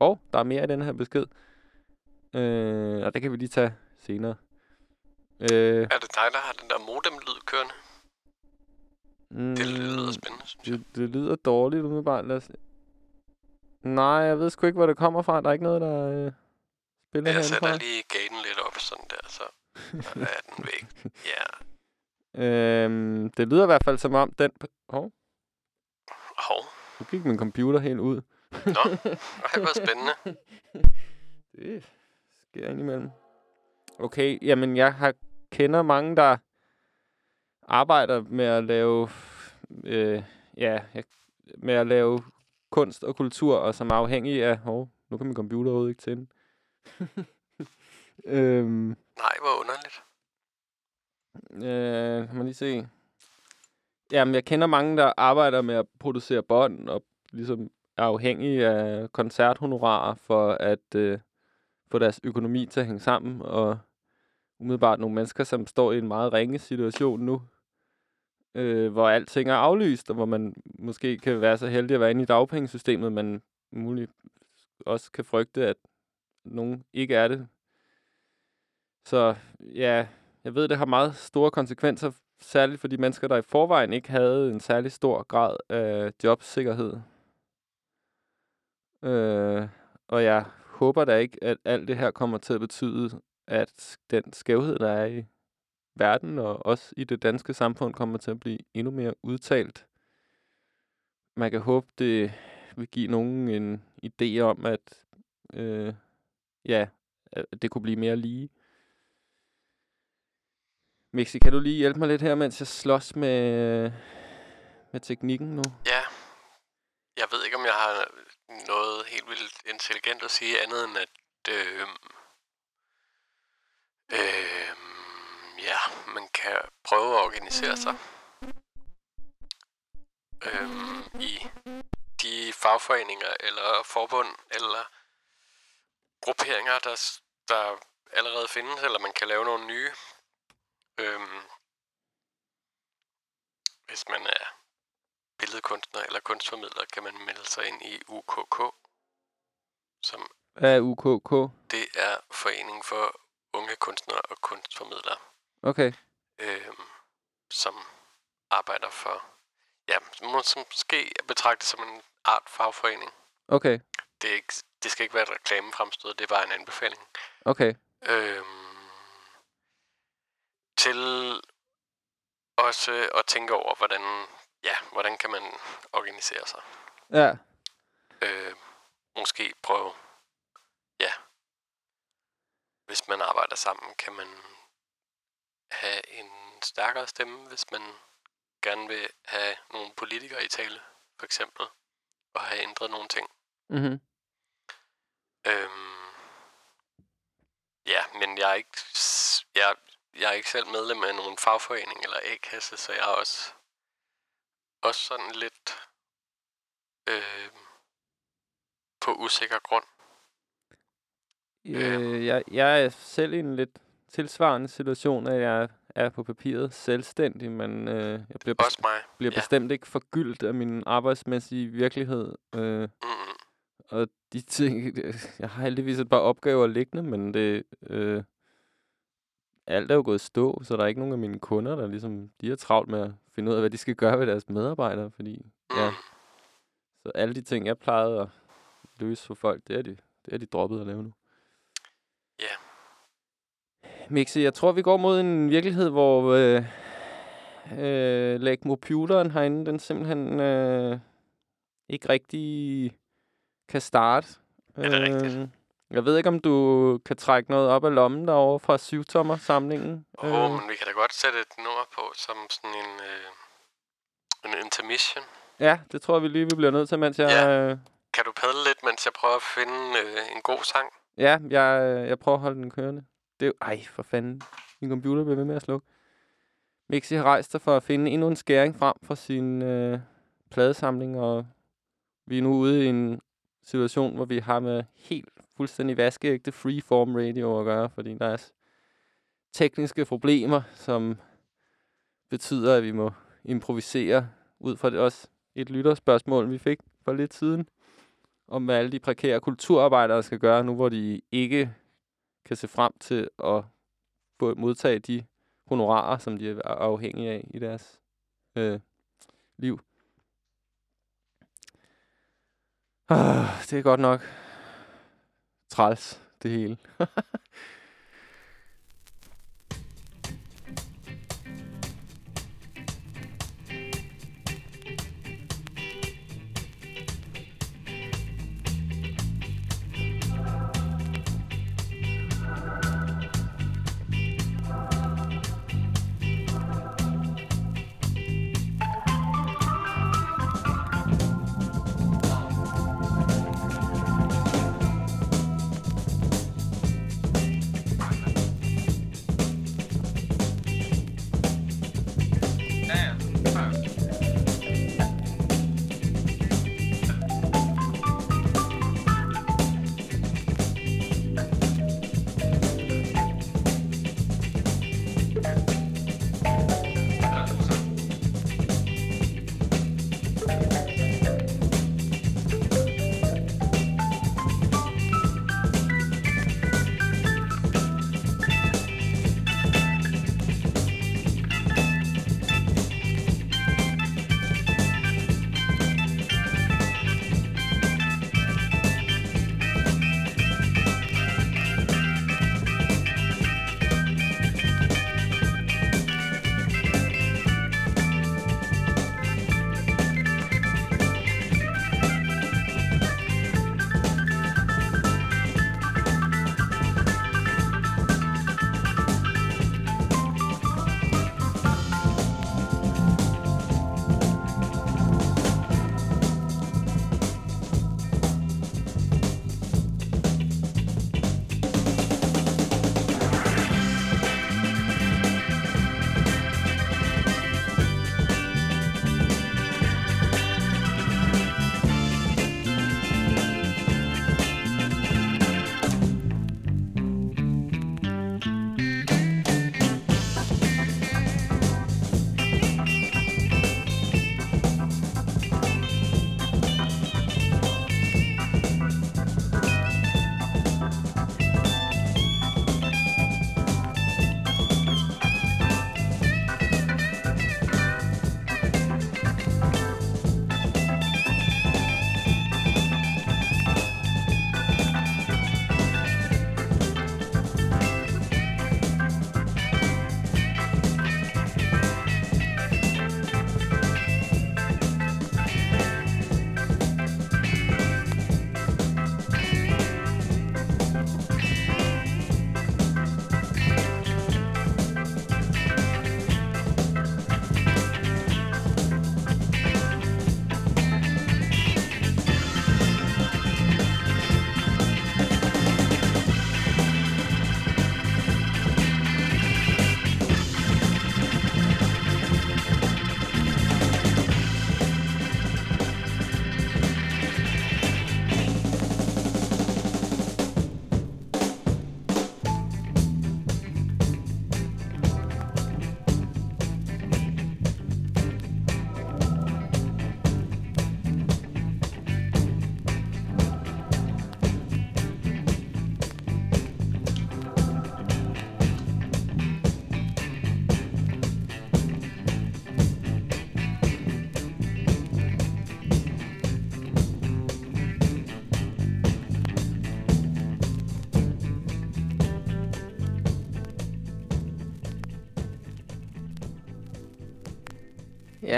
Åh, 0.00 0.10
oh, 0.10 0.16
der 0.32 0.38
er 0.38 0.42
mere 0.42 0.64
i 0.64 0.66
den 0.66 0.82
her 0.82 0.92
besked. 0.92 1.26
Øh, 2.34 3.06
og 3.06 3.14
det 3.14 3.22
kan 3.22 3.32
vi 3.32 3.36
lige 3.36 3.48
tage 3.48 3.74
senere. 3.98 4.34
Øh, 5.40 5.82
Er 5.82 5.98
det 6.02 6.10
dig, 6.14 6.28
der 6.32 6.38
har 6.46 6.52
den 6.60 6.68
der 6.70 6.78
modem-lyd 6.78 7.40
kørende? 7.46 7.72
Mm, 9.30 9.56
Det 9.56 9.66
lyder 9.66 10.12
spændende, 10.12 10.46
synes 10.46 10.62
det, 10.64 10.96
det 10.96 11.10
lyder 11.10 11.36
dårligt 11.36 11.84
umiddelbart. 11.84 12.26
Lad 12.26 12.36
os... 12.36 12.50
Nej, 13.82 14.04
jeg 14.04 14.38
ved 14.38 14.50
sgu 14.50 14.66
ikke, 14.66 14.76
hvor 14.76 14.86
det 14.86 14.96
kommer 14.96 15.22
fra. 15.22 15.40
Der 15.40 15.48
er 15.48 15.52
ikke 15.52 15.64
noget, 15.64 15.80
der 15.80 16.26
øh, 16.26 16.32
spiller 17.10 17.30
Jeg 17.32 17.44
sætter 17.44 17.78
lige 17.78 18.02
gaten 18.08 18.36
lidt 18.46 18.58
op, 18.66 18.78
sådan 18.78 19.04
der, 19.10 19.28
så 19.28 19.42
er 20.20 20.40
den 20.56 20.64
væk. 20.64 21.12
Ja. 21.26 21.44
Øhm, 22.44 23.30
det 23.30 23.48
lyder 23.48 23.62
i 23.62 23.66
hvert 23.66 23.84
fald 23.84 23.98
som 23.98 24.14
om 24.14 24.32
den... 24.32 24.50
Hov, 24.88 25.12
Hov. 26.48 26.64
nu 27.00 27.06
gik 27.10 27.24
min 27.24 27.38
computer 27.38 27.80
helt 27.80 28.00
ud. 28.00 28.20
Nå, 28.52 28.80
ej, 29.44 29.62
hvor 29.62 29.74
spændende. 29.76 30.12
Det 31.56 31.90
sker 32.48 32.68
indimellem. 32.68 33.10
Okay, 33.98 34.38
jamen 34.42 34.76
jeg 34.76 34.94
har 34.94 35.14
kender 35.52 35.82
mange, 35.82 36.16
der 36.16 36.36
arbejder 37.70 38.22
med 38.22 38.44
at 38.44 38.64
lave, 38.64 39.08
øh, 39.84 40.22
ja, 40.56 40.82
jeg- 40.94 41.04
med 41.58 41.74
at 41.74 41.86
lave 41.86 42.18
kunst 42.70 43.04
og 43.04 43.16
kultur, 43.16 43.56
og 43.56 43.74
som 43.74 43.90
er 43.90 43.94
afhængige 43.94 44.46
af, 44.46 44.58
hov, 44.58 44.88
nu 45.10 45.16
kan 45.18 45.26
min 45.26 45.36
computer 45.36 45.70
overhovedet 45.70 45.90
ikke 45.90 46.02
tænde. 46.02 46.26
øhm, 48.24 48.96
Nej, 49.18 49.34
hvor 49.40 49.60
underligt. 49.60 50.02
Øh, 51.66 52.28
kan 52.28 52.36
man 52.36 52.44
lige 52.46 52.54
se. 52.54 52.86
Jamen, 54.12 54.34
jeg 54.34 54.44
kender 54.44 54.66
mange, 54.66 54.96
der 54.96 55.12
arbejder 55.16 55.62
med 55.62 55.74
at 55.74 55.86
producere 55.98 56.42
bånd, 56.42 56.88
og 56.88 57.02
ligesom 57.32 57.70
er 57.96 58.04
afhængige 58.04 58.66
af 58.66 59.12
koncerthonorarer 59.12 60.14
for 60.14 60.50
at 60.52 60.94
øh, 60.96 61.18
få 61.90 61.98
deres 61.98 62.20
økonomi 62.24 62.66
til 62.66 62.80
at 62.80 62.86
hænge 62.86 63.00
sammen, 63.00 63.42
og 63.42 63.78
umiddelbart 64.60 65.00
nogle 65.00 65.14
mennesker, 65.14 65.44
som 65.44 65.66
står 65.66 65.92
i 65.92 65.98
en 65.98 66.08
meget 66.08 66.32
ringe 66.32 66.58
situation 66.58 67.20
nu, 67.20 67.42
øh, 68.54 68.92
hvor 68.92 69.08
alting 69.08 69.50
er 69.50 69.54
aflyst, 69.54 70.10
og 70.10 70.14
hvor 70.14 70.24
man 70.24 70.54
måske 70.78 71.18
kan 71.18 71.40
være 71.40 71.58
så 71.58 71.66
heldig 71.66 71.94
at 71.94 72.00
være 72.00 72.10
inde 72.10 72.22
i 72.22 72.26
dagpengesystemet, 72.26 73.12
men 73.12 73.42
muligt 73.72 74.12
også 74.86 75.12
kan 75.12 75.24
frygte, 75.24 75.66
at 75.66 75.76
nogen 76.44 76.84
ikke 76.92 77.14
er 77.14 77.28
det. 77.28 77.48
Så 79.04 79.34
ja, 79.60 80.06
jeg 80.44 80.54
ved, 80.54 80.68
det 80.68 80.78
har 80.78 80.86
meget 80.86 81.14
store 81.16 81.50
konsekvenser, 81.50 82.10
særligt 82.40 82.80
for 82.80 82.88
de 82.88 82.96
mennesker, 82.96 83.28
der 83.28 83.36
i 83.36 83.42
forvejen 83.42 83.92
ikke 83.92 84.10
havde 84.10 84.50
en 84.50 84.60
særlig 84.60 84.92
stor 84.92 85.22
grad 85.22 85.56
af 85.68 86.12
jobsikkerhed. 86.24 87.00
Øh, 89.02 89.68
og 90.08 90.24
jeg 90.24 90.44
håber 90.66 91.04
da 91.04 91.16
ikke, 91.16 91.44
at 91.44 91.56
alt 91.64 91.88
det 91.88 91.96
her 91.96 92.10
kommer 92.10 92.38
til 92.38 92.54
at 92.54 92.60
betyde, 92.60 93.20
at 93.46 93.98
den 94.10 94.32
skævhed, 94.32 94.78
der 94.78 94.88
er 94.88 95.06
i 95.06 95.24
verden 96.00 96.38
og 96.38 96.66
også 96.66 96.94
i 96.96 97.04
det 97.04 97.22
danske 97.22 97.54
samfund, 97.54 97.94
kommer 97.94 98.18
til 98.18 98.30
at 98.30 98.40
blive 98.40 98.58
endnu 98.74 98.90
mere 98.90 99.14
udtalt. 99.22 99.86
Man 101.36 101.50
kan 101.50 101.60
håbe, 101.60 101.86
det 101.98 102.32
vil 102.76 102.88
give 102.88 103.10
nogen 103.10 103.48
en 103.48 103.84
idé 104.04 104.40
om, 104.40 104.66
at 104.66 105.06
øh, 105.54 105.94
ja, 106.64 106.86
det 107.62 107.70
kunne 107.70 107.82
blive 107.82 107.96
mere 107.96 108.16
lige. 108.16 108.50
Mixi, 111.12 111.38
kan 111.38 111.52
du 111.52 111.60
lige 111.60 111.76
hjælpe 111.76 111.98
mig 111.98 112.08
lidt 112.08 112.22
her, 112.22 112.34
mens 112.34 112.60
jeg 112.60 112.66
slås 112.66 113.16
med, 113.16 113.92
med 114.92 115.00
teknikken 115.00 115.56
nu? 115.56 115.62
Ja. 115.86 116.02
Jeg 117.16 117.28
ved 117.30 117.44
ikke, 117.44 117.56
om 117.56 117.64
jeg 117.64 117.72
har 117.72 117.94
noget 118.72 119.06
helt 119.06 119.28
vildt 119.28 119.56
intelligent 119.72 120.22
at 120.22 120.30
sige 120.30 120.62
andet 120.62 120.84
end, 120.84 120.96
at 120.98 121.14
øh, 121.48 121.86
øh, 124.12 124.89
ja, 125.62 125.78
man 126.06 126.28
kan 126.28 126.56
prøve 126.84 127.18
at 127.18 127.24
organisere 127.24 127.76
sig 127.76 127.94
øh, 130.46 130.70
i 131.20 131.46
de 132.22 132.52
fagforeninger 132.52 133.32
eller 133.40 133.82
forbund 133.84 134.36
eller 134.50 134.84
grupperinger, 136.24 136.78
der, 136.78 137.20
der 137.48 137.76
allerede 138.12 138.48
findes, 138.48 138.82
eller 138.82 138.98
man 138.98 139.12
kan 139.12 139.28
lave 139.28 139.44
nogle 139.44 139.66
nye. 139.66 139.92
Øhm, 140.98 141.42
hvis 143.86 144.04
man 144.08 144.26
er 144.26 144.44
billedkunstner 145.38 146.02
eller 146.02 146.20
kunstformidler, 146.20 146.84
kan 146.92 147.02
man 147.02 147.24
melde 147.26 147.46
sig 147.46 147.66
ind 147.68 147.82
i 147.82 148.02
UKK, 148.08 148.56
som 150.02 150.30
Hvad 150.52 150.76
er 150.76 150.80
UKK? 150.80 151.30
det 151.70 151.86
er 151.96 152.16
Foreningen 152.30 152.82
for 152.82 153.20
Unge 153.52 153.76
Kunstnere 153.76 154.20
og 154.20 154.40
Kunstformidlere, 154.40 155.16
Okay. 155.62 155.92
øhm, 156.38 156.82
som 157.50 157.74
arbejder 158.50 158.90
for, 158.90 159.24
ja, 159.88 159.98
som 160.42 160.58
måske 160.58 161.12
er 161.18 161.22
betragtet 161.28 161.68
som 161.68 161.82
en 161.82 162.02
art 162.24 162.42
fagforening. 162.46 163.12
Okay. 163.48 163.80
Det, 164.22 164.30
er 164.30 164.34
ikke, 164.34 164.54
det 164.82 164.90
skal 164.90 165.02
ikke 165.04 165.14
være 165.14 165.22
et 165.22 165.30
reklamefremstød, 165.30 166.14
det 166.14 166.24
er 166.24 166.34
bare 166.34 166.46
en 166.46 166.52
anbefaling. 166.52 167.02
Okay. 167.44 167.74
Øhm, 168.02 168.70
til 170.76 171.00
også 172.56 173.10
at 173.14 173.26
tænke 173.26 173.54
over, 173.54 173.74
hvordan, 173.74 174.26
ja, 174.64 174.76
hvordan 174.92 175.18
kan 175.18 175.30
man 175.30 175.42
organisere 175.92 176.46
sig. 176.46 176.62
Ja. 177.12 177.32
Øh, 178.22 178.54
måske 179.16 179.54
prøve, 179.62 179.92
ja, 181.00 181.12
hvis 182.86 183.08
man 183.08 183.20
arbejder 183.20 183.56
sammen, 183.56 183.94
kan 183.94 184.12
man 184.12 184.28
have 185.72 186.08
en 186.08 186.30
stærkere 186.62 187.06
stemme, 187.06 187.48
hvis 187.48 187.64
man 187.72 187.82
gerne 188.62 188.88
vil 188.88 189.08
have 189.24 189.56
nogle 189.72 189.92
politikere 189.96 190.44
i 190.44 190.48
tale, 190.48 190.80
for 191.18 191.26
eksempel, 191.26 191.66
og 192.34 192.40
have 192.40 192.62
ændret 192.62 192.90
nogle 192.90 193.08
ting. 193.08 193.30
Mm-hmm. 193.68 194.00
Øhm, 195.46 196.00
ja, 197.86 198.02
men 198.18 198.38
jeg 198.38 198.50
er 198.50 198.54
ikke, 198.54 198.78
jeg, 199.54 199.74
jeg 200.14 200.28
er 200.28 200.32
ikke 200.32 200.50
selv 200.50 200.66
medlem 200.66 201.04
af 201.04 201.14
nogen 201.14 201.38
fagforening 201.38 202.04
eller 202.04 202.20
A-kasse, 202.24 202.76
så 202.76 202.92
jeg 202.92 203.00
er 203.00 203.14
også, 203.14 203.52
også 204.82 205.00
sådan 205.00 205.32
lidt 205.34 205.90
øh, 207.08 207.50
på 209.00 209.14
usikker 209.14 209.58
grund. 209.58 209.84
Øh, 211.66 212.26
jeg, 212.26 212.44
jeg 212.50 212.84
er 212.84 212.88
selv 212.88 213.34
en 213.34 213.56
lidt 213.56 213.78
tilsvarende 214.12 214.68
situation, 214.68 215.26
at 215.26 215.40
jeg 215.40 215.68
er 215.94 216.08
på 216.08 216.22
papiret 216.22 216.72
selvstændig, 216.72 217.52
men 217.52 217.88
øh, 217.88 218.12
jeg 218.12 218.36
bliver, 218.40 218.54
Også 218.58 218.78
mig, 218.82 219.16
bliver 219.18 219.32
ja. 219.34 219.38
bestemt 219.40 219.72
ikke 219.72 219.86
forgyldt 219.86 220.42
af 220.42 220.54
min 220.54 220.82
arbejdsmæssige 220.86 221.66
virkelighed. 221.68 222.34
Øh, 222.54 222.80
Mm-mm. 222.80 222.88
og 223.90 224.08
de 224.32 224.40
ting, 224.40 224.96
jeg 225.38 225.50
har 225.50 225.62
heldigvis 225.62 225.98
et 225.98 226.08
par 226.08 226.18
opgaver 226.18 226.66
liggende, 226.66 227.02
men 227.02 227.34
det, 227.34 227.62
øh, 227.86 228.22
alt 229.66 229.90
er 229.90 229.94
jo 229.94 230.02
gået 230.04 230.20
stå, 230.20 230.60
så 230.64 230.76
der 230.76 230.82
er 230.82 230.86
ikke 230.86 231.00
nogen 231.00 231.12
af 231.12 231.18
mine 231.18 231.38
kunder, 231.38 231.76
der 231.76 231.86
ligesom, 231.86 232.30
de 232.40 232.52
er 232.52 232.56
travlt 232.56 232.88
med 232.90 233.00
at 233.00 233.10
finde 233.34 233.50
ud 233.50 233.56
af, 233.56 233.62
hvad 233.62 233.70
de 233.70 233.76
skal 233.78 233.94
gøre 233.94 234.18
ved 234.18 234.26
deres 234.26 234.48
medarbejdere, 234.48 235.10
fordi, 235.10 235.46
ja, 235.76 235.92
så 237.02 237.12
alle 237.14 237.34
de 237.34 237.40
ting, 237.42 237.66
jeg 237.66 237.78
plejede 237.78 238.20
at 238.20 238.28
løse 239.00 239.26
for 239.26 239.34
folk, 239.34 239.62
det 239.68 239.76
er 239.78 239.82
de, 239.82 239.96
det 240.24 240.34
er 240.34 240.38
de 240.38 240.46
droppet 240.46 240.80
at 240.80 240.86
lave 240.86 241.02
nu. 241.02 241.12
Ja. 242.40 242.69
Mixi, 244.10 244.42
jeg 244.42 244.54
tror, 244.54 244.72
vi 244.72 244.82
går 244.82 244.96
mod 244.96 245.20
en 245.20 245.50
virkelighed, 245.50 245.90
hvor 245.90 246.32
øh, 246.32 246.64
øh, 247.78 248.40
lag 248.40 248.58
computeren 248.62 249.30
herinde, 249.30 249.66
den 249.66 249.78
simpelthen 249.78 250.40
øh, 250.40 250.98
ikke 251.88 252.08
rigtig 252.08 252.92
kan 253.68 253.80
starte. 253.80 254.28
Er 254.76 254.88
det 254.88 255.00
rigtigt? 255.00 255.36
Øh, 255.36 255.48
jeg 255.90 256.04
ved 256.04 256.16
ikke, 256.16 256.28
om 256.28 256.38
du 256.38 256.98
kan 257.06 257.16
trække 257.16 257.50
noget 257.50 257.70
op 257.70 257.84
af 257.84 257.94
lommen 257.94 258.28
derovre 258.28 258.60
fra 258.60 258.78
syvtommer-samlingen. 258.78 260.06
Åh, 260.18 260.32
oh, 260.32 260.50
men 260.50 260.68
vi 260.68 260.74
kan 260.74 260.86
da 260.86 260.92
godt 260.92 261.14
sætte 261.14 261.38
et 261.40 261.52
nummer 261.58 261.86
på 261.94 262.00
som 262.16 262.36
sådan 262.50 262.70
en, 262.70 262.92
øh, 263.10 263.28
en 264.44 264.64
intermission. 264.64 265.24
Ja, 265.60 265.78
det 265.92 266.02
tror 266.02 266.14
jeg, 266.14 266.22
vi 266.22 266.28
lige 266.28 266.44
vi 266.50 266.56
bliver 266.56 266.70
nødt 266.70 266.88
til, 266.88 266.98
mens 266.98 267.18
jeg... 267.18 267.28
Ja. 267.28 267.50
Øh, 267.50 267.76
Kan 268.12 268.24
du 268.24 268.32
padle 268.36 268.64
lidt, 268.68 268.84
mens 268.84 269.06
jeg 269.06 269.12
prøver 269.12 269.36
at 269.36 269.42
finde 269.42 269.78
øh, 270.04 270.36
en 270.36 270.42
god 270.42 270.62
sang? 270.64 270.86
ja, 271.18 271.38
jeg, 271.50 271.68
jeg 272.08 272.18
prøver 272.18 272.36
at 272.36 272.42
holde 272.42 272.56
den 272.62 272.70
kørende. 272.70 273.02
Det 273.40 273.46
er 273.46 273.46
jo... 273.46 273.52
Ej, 273.60 273.82
for 273.82 274.02
fanden. 274.02 274.42
Min 274.80 274.90
computer 274.90 275.24
bliver 275.24 275.36
ved 275.36 275.44
med 275.44 275.56
at 275.56 275.62
slukke. 275.62 275.86
Mixi 276.88 277.14
har 277.14 277.24
rejst 277.24 277.50
sig 277.50 277.60
for 277.60 277.76
at 277.76 277.82
finde 277.82 278.10
endnu 278.10 278.28
en 278.28 278.36
skæring 278.36 278.76
frem 278.76 278.94
fra 279.02 279.16
sin 279.16 279.62
øh, 279.62 279.98
pladesamling, 280.50 281.20
og 281.20 281.46
vi 282.26 282.38
er 282.38 282.42
nu 282.42 282.54
ude 282.54 282.84
i 282.84 282.88
en 282.88 283.20
situation, 283.62 284.14
hvor 284.14 284.24
vi 284.24 284.38
har 284.38 284.60
med 284.60 284.84
helt 284.94 285.28
fuldstændig 285.56 285.96
vaskeægte 285.96 286.52
freeform 286.52 287.14
radio 287.14 287.58
at 287.58 287.64
gøre, 287.64 287.90
fordi 287.90 288.14
der 288.14 288.26
er 288.26 288.50
tekniske 289.52 290.04
problemer, 290.04 290.62
som 290.74 291.16
betyder, 292.30 292.76
at 292.76 292.82
vi 292.82 292.92
må 292.92 293.12
improvisere 293.44 294.28
ud 294.60 294.76
fra 294.76 294.90
det 294.90 294.98
også 294.98 295.28
et 295.54 295.70
lytterspørgsmål, 295.70 296.50
vi 296.50 296.58
fik 296.58 296.78
for 297.04 297.12
lidt 297.12 297.34
siden, 297.34 297.68
om 298.48 298.64
hvad 298.64 298.76
alle 298.76 298.92
de 298.92 298.98
prekære 298.98 299.40
kulturarbejdere 299.40 300.22
skal 300.22 300.38
gøre 300.38 300.64
nu, 300.64 300.74
hvor 300.74 300.88
de 300.88 301.20
ikke 301.32 301.74
kan 302.50 302.56
se 302.56 302.68
frem 302.68 302.92
til 303.00 303.30
at 303.44 303.64
få 304.38 304.54
modtage 304.54 304.98
de 304.98 305.26
honorarer, 305.66 306.18
som 306.18 306.38
de 306.38 306.50
er 306.50 306.62
afhængige 306.62 307.30
af 307.30 307.46
i 307.50 307.58
deres 307.58 308.00
øh, 308.56 308.80
liv. 309.56 309.80
Ah, 313.08 313.46
det 313.70 313.72
er 313.72 313.82
godt 313.82 314.00
nok 314.00 314.20
træls, 315.68 316.22
det 316.42 316.50
hele. 316.50 316.76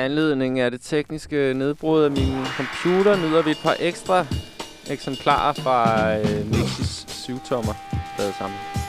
anledning 0.05 0.61
af 0.61 0.70
det 0.70 0.81
tekniske 0.81 1.55
nedbrud 1.57 2.03
af 2.03 2.11
min 2.11 2.45
computer 2.57 3.16
nyder 3.16 3.43
vi 3.43 3.51
et 3.51 3.61
par 3.62 3.77
ekstra 3.81 4.27
eksemplarer 4.91 5.53
fra 5.53 6.11
øh, 6.19 6.47
Mixis 6.47 7.07
7-tommer 7.09 7.74
lavet 8.19 8.35
sammen. 8.39 8.82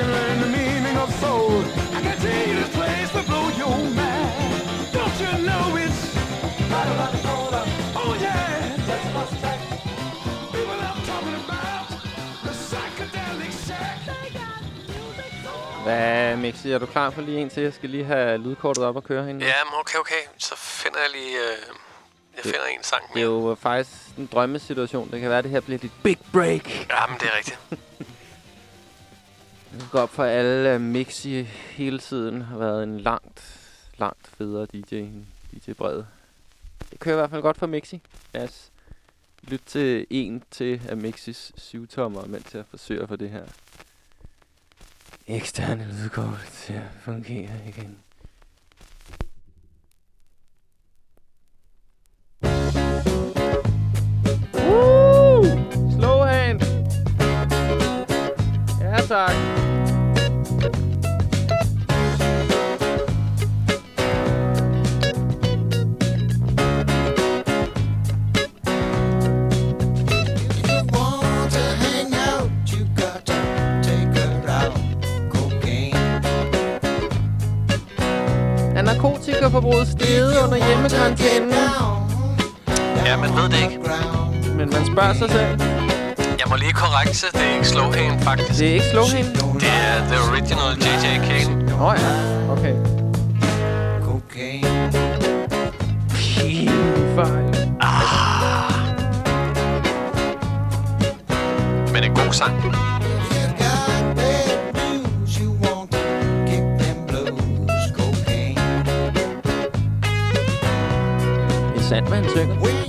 Can 0.00 0.10
learn 0.18 0.40
the 0.40 0.50
meaning 0.58 0.96
of 1.04 1.08
soul. 1.22 1.52
I 1.96 2.00
can 2.06 2.16
tell 2.24 2.42
you 2.48 2.54
this 2.60 2.72
place 2.78 3.08
will 3.14 3.26
blow 3.30 3.46
your 3.62 3.78
mind. 4.00 4.52
Don't 4.96 5.16
you 5.24 5.32
know 5.48 5.64
it's 5.84 6.00
right 6.72 6.88
around 6.94 7.12
the 7.16 7.22
corner? 7.28 7.64
Oh 8.00 8.12
yeah, 8.26 8.76
that's 8.88 9.08
what's 9.14 9.32
track. 9.40 9.60
People 10.54 10.78
I'm 10.88 11.00
talking 11.10 11.36
about, 11.44 11.84
the 12.46 12.52
psychedelic 12.66 13.54
shack. 13.66 13.98
Hvad, 15.84 16.36
Mixi, 16.36 16.72
er 16.72 16.78
du 16.78 16.86
klar 16.86 17.10
for 17.10 17.22
lige 17.22 17.40
en 17.40 17.50
til? 17.50 17.62
Jeg 17.62 17.74
skal 17.74 17.90
lige 17.90 18.04
have 18.04 18.38
lydkortet 18.38 18.84
op 18.84 18.96
og 18.96 19.04
køre 19.04 19.24
hende. 19.24 19.46
Ja, 19.46 19.80
okay, 19.80 19.98
okay. 19.98 20.22
Så 20.38 20.56
finder 20.56 20.98
jeg 20.98 21.10
lige... 21.12 21.36
Øh, 21.38 21.74
jeg 22.36 22.44
finder 22.44 22.66
en 22.78 22.82
sang 22.82 23.02
Det 23.14 23.20
er 23.20 23.24
jo 23.24 23.56
faktisk 23.60 23.90
en 24.18 24.28
drømmesituation. 24.32 25.10
Det 25.10 25.20
kan 25.20 25.28
være, 25.28 25.38
at 25.38 25.44
det 25.44 25.50
her 25.50 25.60
bliver 25.60 25.78
dit 25.78 25.92
big 26.02 26.18
break. 26.32 26.88
Ja, 26.90 27.06
men 27.06 27.18
det 27.20 27.28
er 27.32 27.36
rigtigt. 27.38 27.58
Kan 29.80 29.88
gå 29.92 29.98
op 29.98 30.10
for 30.10 30.24
alle, 30.24 30.68
øh, 30.68 30.74
at 30.74 30.80
Mixi 30.80 31.42
hele 31.70 31.98
tiden 31.98 32.42
har 32.42 32.58
været 32.58 32.82
en 32.82 33.00
langt, 33.00 33.60
langt 33.98 34.26
federe 34.26 34.66
DJ 34.66 34.94
end 34.94 35.24
DJ 35.52 35.72
Brede. 35.72 36.06
Det 36.90 37.00
kører 37.00 37.14
i 37.14 37.18
hvert 37.18 37.30
fald 37.30 37.42
godt 37.42 37.56
for 37.56 37.66
Mixi. 37.66 38.00
Lad 38.34 38.44
os 38.44 38.70
lytte 39.42 39.64
til 39.66 40.06
en 40.10 40.42
til 40.50 40.82
af 40.88 40.96
Mixis 40.96 41.52
syvtommer, 41.56 42.26
mens 42.26 42.54
jeg 42.54 42.64
forsøger 42.70 43.06
for 43.06 43.16
det 43.16 43.30
her 43.30 43.44
eksterne 45.26 45.88
lydkort 46.02 46.48
til 46.52 46.72
at 46.72 46.82
fungere 47.00 47.50
igen. 47.68 47.98
Woo! 54.54 55.44
Slow 55.98 56.24
hand! 56.24 56.60
Ja, 58.80 58.96
tak. 59.08 59.59
narkotikaforbruget 78.94 79.88
steget 79.88 80.36
under 80.44 80.66
hjemmekarantænen. 80.66 81.52
Ja, 83.06 83.16
man 83.16 83.30
ved 83.36 83.48
det 83.52 83.60
ikke. 83.64 83.78
Men 84.58 84.70
man 84.74 84.86
spørger 84.92 85.14
sig 85.14 85.30
selv. 85.30 85.60
Jeg 86.40 86.46
må 86.48 86.56
lige 86.56 86.72
korrekte, 86.72 87.26
det 87.32 87.46
er 87.48 87.54
ikke 87.54 87.68
Slowhane, 87.68 88.20
faktisk. 88.20 88.60
Det 88.60 88.68
er 88.68 88.72
ikke 88.72 88.86
Slowhane? 88.86 89.28
Det 89.64 89.72
er 89.88 89.96
The 90.10 90.16
Original 90.30 90.72
J.J. 90.84 91.06
Kane. 91.26 91.66
Nå 91.66 91.86
oh, 91.86 91.96
ja, 92.04 92.12
okay. 92.52 92.74
Cocaine. 94.02 94.92
Pige, 96.14 96.70
ah. 97.80 98.72
Men 101.92 102.04
en 102.04 102.14
god 102.14 102.32
sang. 102.32 102.89
Det 111.90 111.98
er 111.98 112.79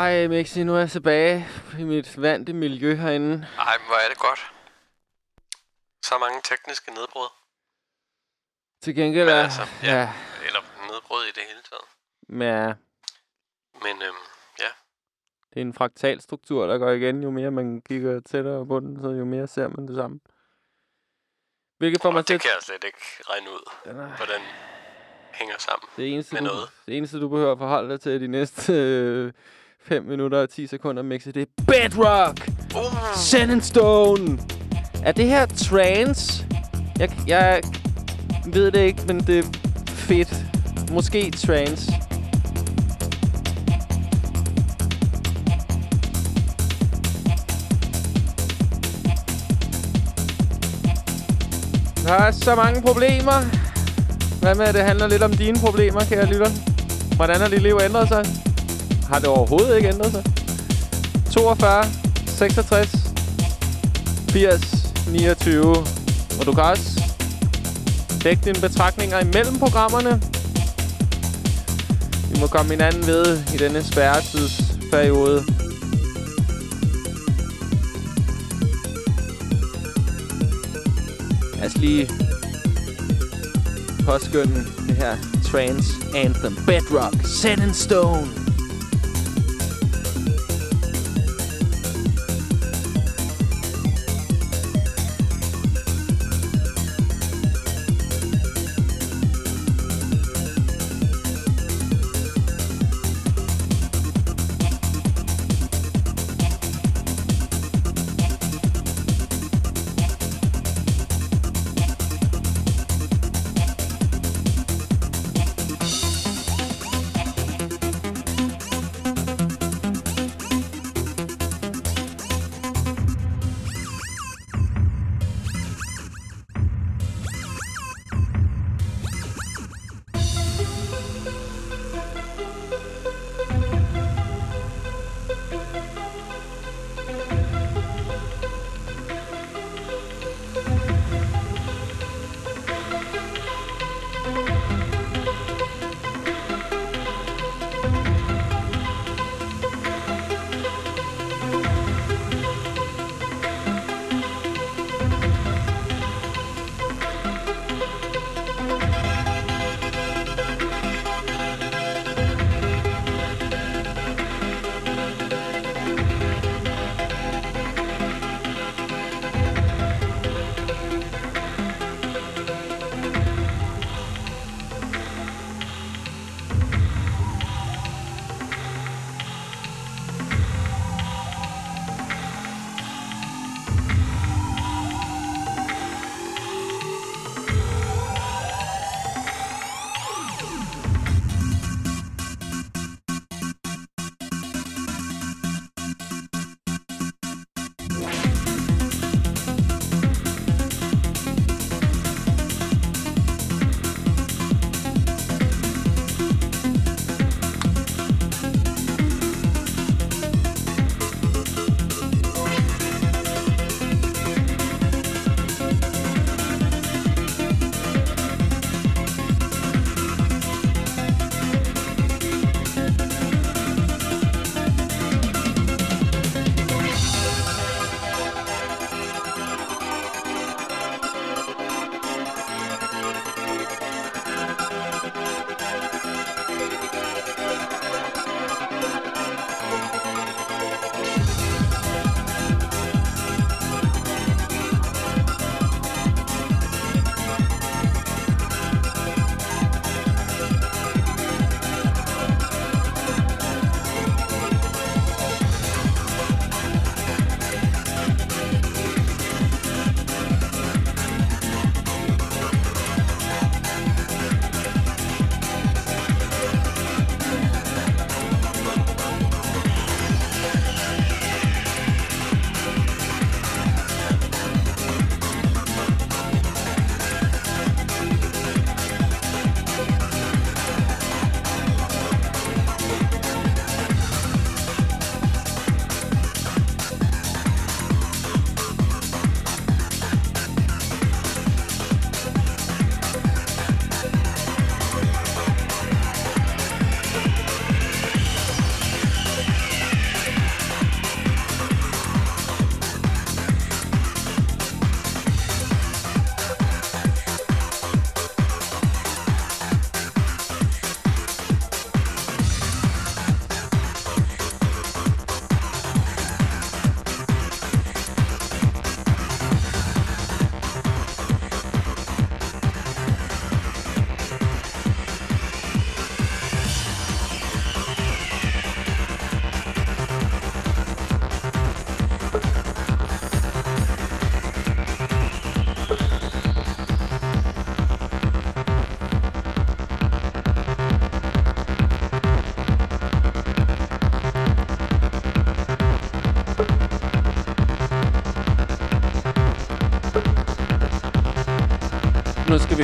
Ej, 0.00 0.26
Mixi, 0.28 0.62
nu 0.64 0.74
er 0.74 0.78
jeg 0.78 0.90
tilbage 0.90 1.48
i 1.78 1.82
mit 1.84 2.22
vante 2.22 2.52
miljø 2.52 2.94
herinde. 2.94 3.46
Ej, 3.58 3.76
hvor 3.86 3.94
er 4.04 4.08
det 4.08 4.18
godt. 4.18 4.52
Så 6.02 6.18
mange 6.18 6.40
tekniske 6.44 6.90
nedbrud. 6.90 7.28
Til 8.82 8.94
gengæld 8.94 9.26
Men 9.26 9.34
er... 9.34 9.42
altså, 9.42 9.62
ja. 9.82 9.88
ja. 9.88 10.12
Eller 10.46 10.60
nedbrud 10.90 11.22
i 11.24 11.32
det 11.34 11.42
hele 11.48 11.62
taget. 11.70 11.86
ja, 12.56 12.74
Men 13.84 14.02
øhm, 14.02 14.24
ja, 14.58 14.70
det 15.50 15.56
er 15.56 15.60
en 15.60 15.74
fraktal 15.74 16.20
struktur, 16.20 16.66
der 16.66 16.78
går 16.78 16.90
igen. 16.90 17.22
Jo 17.22 17.30
mere 17.30 17.50
man 17.50 17.82
kigger 17.82 18.20
tættere 18.20 18.66
på 18.66 18.80
den, 18.80 19.02
så 19.02 19.08
jo 19.08 19.24
mere 19.24 19.46
ser 19.46 19.68
man 19.68 19.88
det 19.88 19.96
samme. 19.96 20.20
Hvilket 21.78 22.02
får 22.02 22.10
mig 22.10 22.18
og 22.18 22.26
til 22.26 22.34
det 22.34 22.42
kan 22.42 22.50
jeg 22.50 22.62
slet 22.62 22.84
ikke 22.84 22.98
regne 23.30 23.50
ud, 23.50 23.70
hvordan 24.16 24.40
hænger 25.32 25.58
sammen 25.58 25.88
Det 25.96 26.12
eneste, 26.12 26.34
med 26.34 26.40
du, 26.42 26.46
noget. 26.46 26.68
det 26.86 26.96
eneste, 26.96 27.20
du 27.20 27.28
behøver 27.28 27.52
at 27.52 27.58
forholde 27.58 27.88
dig 27.90 28.00
til 28.00 28.20
de 28.20 28.28
næste 28.28 28.72
øh, 28.72 29.32
5 29.82 30.04
minutter 30.04 30.38
og 30.38 30.50
10 30.50 30.66
sekunder, 30.66 31.02
Mixi, 31.02 31.30
det 31.30 31.42
er 31.42 31.62
Bedrock! 31.66 32.48
Uh. 32.76 33.16
Sand 33.16 33.52
and 33.52 33.60
Stone! 33.60 34.38
Er 35.04 35.12
det 35.12 35.26
her 35.26 35.46
trance? 35.46 36.46
Jeg, 36.98 37.10
jeg 37.26 37.62
ved 38.46 38.72
det 38.72 38.80
ikke, 38.80 39.02
men 39.06 39.20
det 39.20 39.38
er 39.38 39.42
fedt. 39.86 40.34
Måske 40.92 41.30
trance. 41.30 41.92
Der 52.06 52.12
er 52.12 52.30
så 52.30 52.54
mange 52.54 52.82
problemer. 52.82 53.38
Hvad 54.40 54.54
med, 54.54 54.64
at 54.64 54.74
det 54.74 54.82
handler 54.82 55.08
lidt 55.08 55.22
om 55.22 55.32
dine 55.32 55.58
problemer, 55.58 56.00
kære 56.00 56.26
lytter? 56.26 56.50
Hvordan 57.16 57.40
har 57.40 57.48
dit 57.48 57.62
liv 57.62 57.78
ændret 57.82 58.08
sig? 58.08 58.49
Har 59.10 59.18
det 59.18 59.28
overhovedet 59.28 59.76
ikke 59.76 59.88
ændret 59.88 60.12
sig? 60.12 60.24
42, 61.32 61.84
66, 62.26 63.12
80, 64.30 64.94
29. 65.12 65.70
Og 66.40 66.46
du 66.46 66.52
kan 66.52 66.64
også 66.64 67.02
lægge 68.24 68.42
dine 68.44 68.60
betragtninger 68.60 69.20
imellem 69.20 69.58
programmerne. 69.58 70.22
Vi 72.32 72.40
må 72.40 72.46
komme 72.46 72.70
hinanden 72.70 73.06
ved 73.06 73.38
i 73.54 73.56
denne 73.56 73.84
spærretidsperiode. 73.84 75.44
Lad 81.58 81.66
os 81.66 81.76
lige 81.76 82.08
påskynde 84.04 84.64
det 84.88 84.96
her 84.96 85.16
Trans 85.44 85.86
anthem. 86.14 86.56
Bedrock, 86.66 87.14
Set 87.24 87.58
in 87.58 87.74
Stone. 87.74 88.39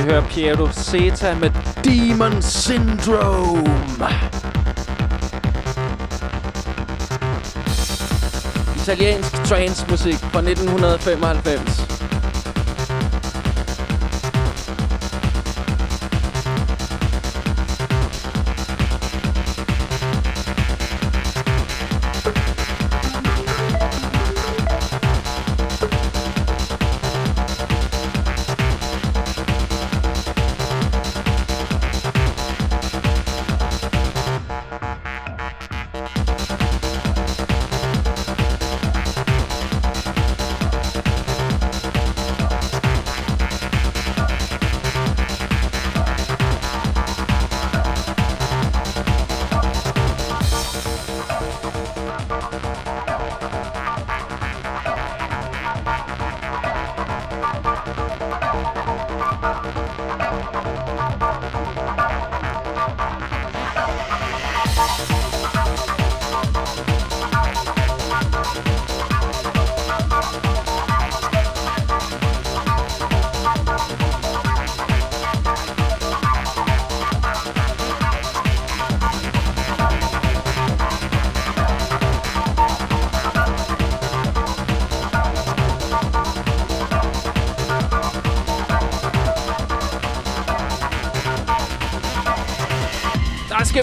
Høre 0.07 0.23
Piero 0.29 0.67
Zeta 0.71 1.35
med 1.35 1.51
Demon 1.83 2.41
Syndrome. 2.41 4.07
Italiensk 8.75 9.33
trance-musik 9.33 10.15
fra 10.15 10.39
1995. 10.39 11.86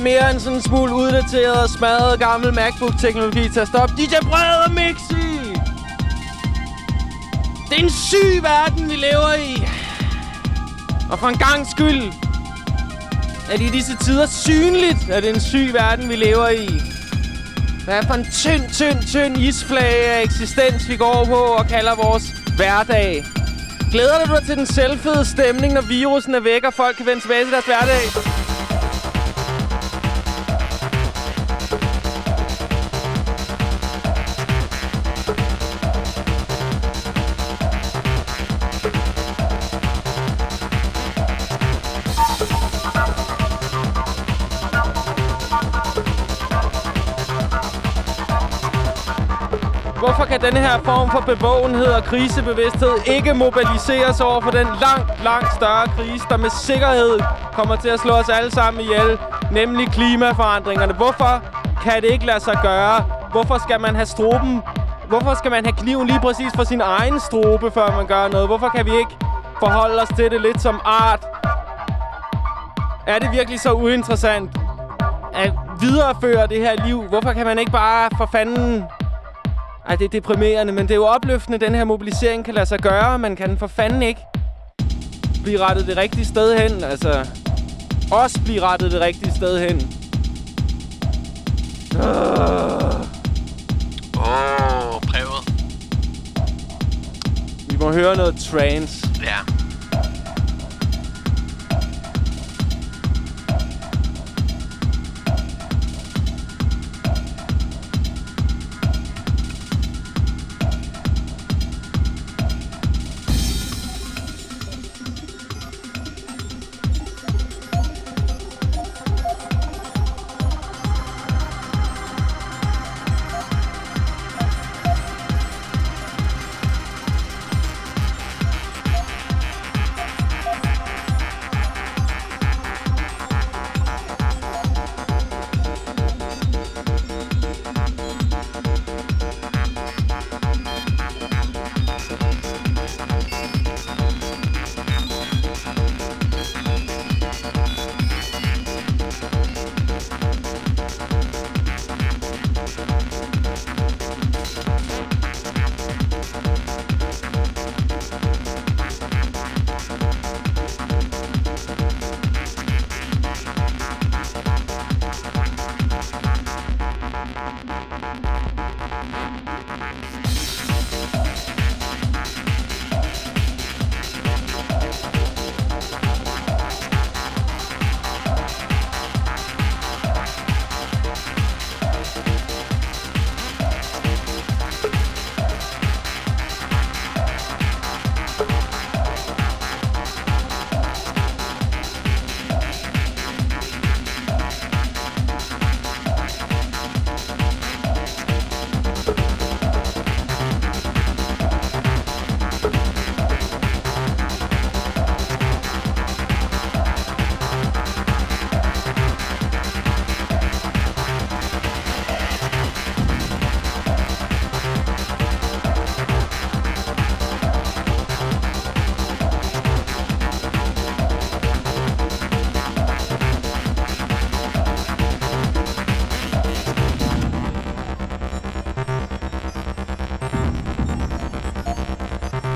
mere 0.05 0.31
end 0.31 0.40
sådan 0.40 0.56
en 0.56 0.62
smule 0.62 0.94
uddateret 0.94 1.62
og 1.62 1.68
smadret 1.68 2.18
gammel 2.18 2.55
MacBook-teknologi 2.55 3.48
til 3.48 3.60
at 3.60 3.68
stoppe 3.68 3.94
DJ 3.97 4.14
Brede 4.22 4.64
og 4.64 4.70
Mixi! 4.70 5.24
Det 7.68 7.78
er 7.78 7.82
en 7.82 7.90
syg 7.90 8.43
verden, 8.43 8.90
vi 8.90 8.97
lever 8.97 9.35
i. 9.35 9.66
Og 11.10 11.18
for 11.18 11.28
en 11.28 11.39
gang 11.39 11.66
skyld 11.70 12.02
er 13.51 13.56
det 13.56 13.60
i 13.60 13.70
disse 13.70 13.97
tider 13.97 14.26
synligt, 14.26 15.10
at 15.10 15.22
det 15.22 15.31
er 15.31 15.35
en 15.35 15.40
syg 15.40 15.70
verden, 15.74 16.09
vi 16.09 16.16
lever 16.16 16.48
i. 16.48 16.68
Hvad 17.85 17.97
er 17.98 18.02
for 18.02 18.14
en 18.14 18.26
tynd, 18.32 18.64
tynd, 18.72 19.02
tynd 19.06 19.36
isflage 19.39 20.06
af 20.06 20.22
eksistens, 20.22 20.89
vi 20.89 20.97
går 20.97 21.24
på 21.24 21.40
og 21.59 21.66
kalder 21.66 21.94
vores 21.94 22.24
hverdag? 22.56 23.24
Glæder 23.90 24.24
du 24.24 24.35
dig 24.35 24.47
til 24.47 24.56
den 24.56 24.66
selvfede 24.66 25.24
stemning, 25.24 25.72
når 25.72 25.82
virusen 25.82 26.35
er 26.35 26.40
væk, 26.40 26.64
og 26.64 26.74
folk 26.74 26.97
kan 26.97 27.06
vende 27.06 27.20
tilbage 27.20 27.44
til 27.44 27.52
deres 27.52 27.66
hverdag? 27.66 28.44
Kan 50.35 50.43
denne 50.43 50.61
her 50.61 50.78
form 50.82 51.11
for 51.11 51.20
bevågenhed 51.20 51.86
og 51.86 52.05
krisebevidsthed 52.05 52.94
ikke 53.06 53.35
mobiliseres 53.35 54.20
over 54.20 54.40
for 54.40 54.51
den 54.51 54.66
langt, 54.66 55.24
langt 55.24 55.55
større 55.55 55.86
krise, 55.97 56.24
der 56.28 56.36
med 56.36 56.51
sikkerhed 56.51 57.20
kommer 57.52 57.77
til 57.77 57.89
at 57.89 58.01
slå 58.01 58.12
os 58.12 58.28
alle 58.28 58.51
sammen 58.51 58.81
ihjel, 58.81 59.19
nemlig 59.51 59.89
klimaforandringerne? 59.89 60.93
Hvorfor 60.93 61.43
kan 61.82 62.02
det 62.02 62.11
ikke 62.11 62.27
lade 62.27 62.40
sig 62.40 62.59
gøre? 62.62 63.05
Hvorfor 63.31 63.59
skal 63.59 63.81
man 63.81 63.94
have 63.94 64.06
stroben? 64.06 64.62
Hvorfor 65.09 65.35
skal 65.35 65.51
man 65.51 65.65
have 65.65 65.77
kniven 65.77 66.06
lige 66.06 66.20
præcis 66.20 66.52
for 66.56 66.65
sin 66.65 66.81
egen 66.81 67.20
strobe, 67.20 67.70
før 67.70 67.97
man 67.97 68.06
gør 68.06 68.28
noget? 68.28 68.47
Hvorfor 68.47 68.69
kan 68.69 68.86
vi 68.86 68.97
ikke 68.98 69.16
forholde 69.59 70.02
os 70.02 70.09
til 70.16 70.31
det 70.31 70.40
lidt 70.40 70.61
som 70.61 70.81
art? 70.85 71.27
Er 73.06 73.19
det 73.19 73.32
virkelig 73.32 73.61
så 73.61 73.73
uinteressant 73.73 74.51
at 75.35 75.52
videreføre 75.81 76.47
det 76.47 76.59
her 76.59 76.86
liv? 76.86 77.02
Hvorfor 77.02 77.32
kan 77.32 77.47
man 77.47 77.59
ikke 77.59 77.73
bare 77.73 78.11
for 78.19 78.27
fanden 78.32 78.85
ej, 79.89 79.97
det 79.97 80.05
er 80.05 80.09
deprimerende, 80.09 80.73
men 80.73 80.82
det 80.82 80.90
er 80.90 80.97
jo 80.97 81.06
opløftende, 81.06 81.59
den 81.59 81.74
her 81.74 81.85
mobilisering 81.85 82.44
kan 82.44 82.55
lade 82.55 82.66
sig 82.66 82.78
gøre. 82.78 83.19
Man 83.19 83.36
kan 83.36 83.59
for 83.59 83.66
fanden 83.66 84.02
ikke 84.02 84.20
blive 85.43 85.59
rettet 85.59 85.86
det 85.86 85.97
rigtige 85.97 86.24
sted 86.24 86.59
hen. 86.59 86.85
Altså, 86.85 87.27
også 88.12 88.40
blive 88.44 88.61
rettet 88.61 88.93
det 88.93 89.01
rigtige 89.01 89.32
sted 89.32 89.59
hen. 89.69 89.77
Åh, 91.97 93.01
oh, 94.16 95.01
brevet. 95.02 95.55
Vi 97.70 97.77
må 97.77 97.93
høre 97.93 98.16
noget 98.16 98.36
trance. 98.36 99.09
Ja. 99.23 99.64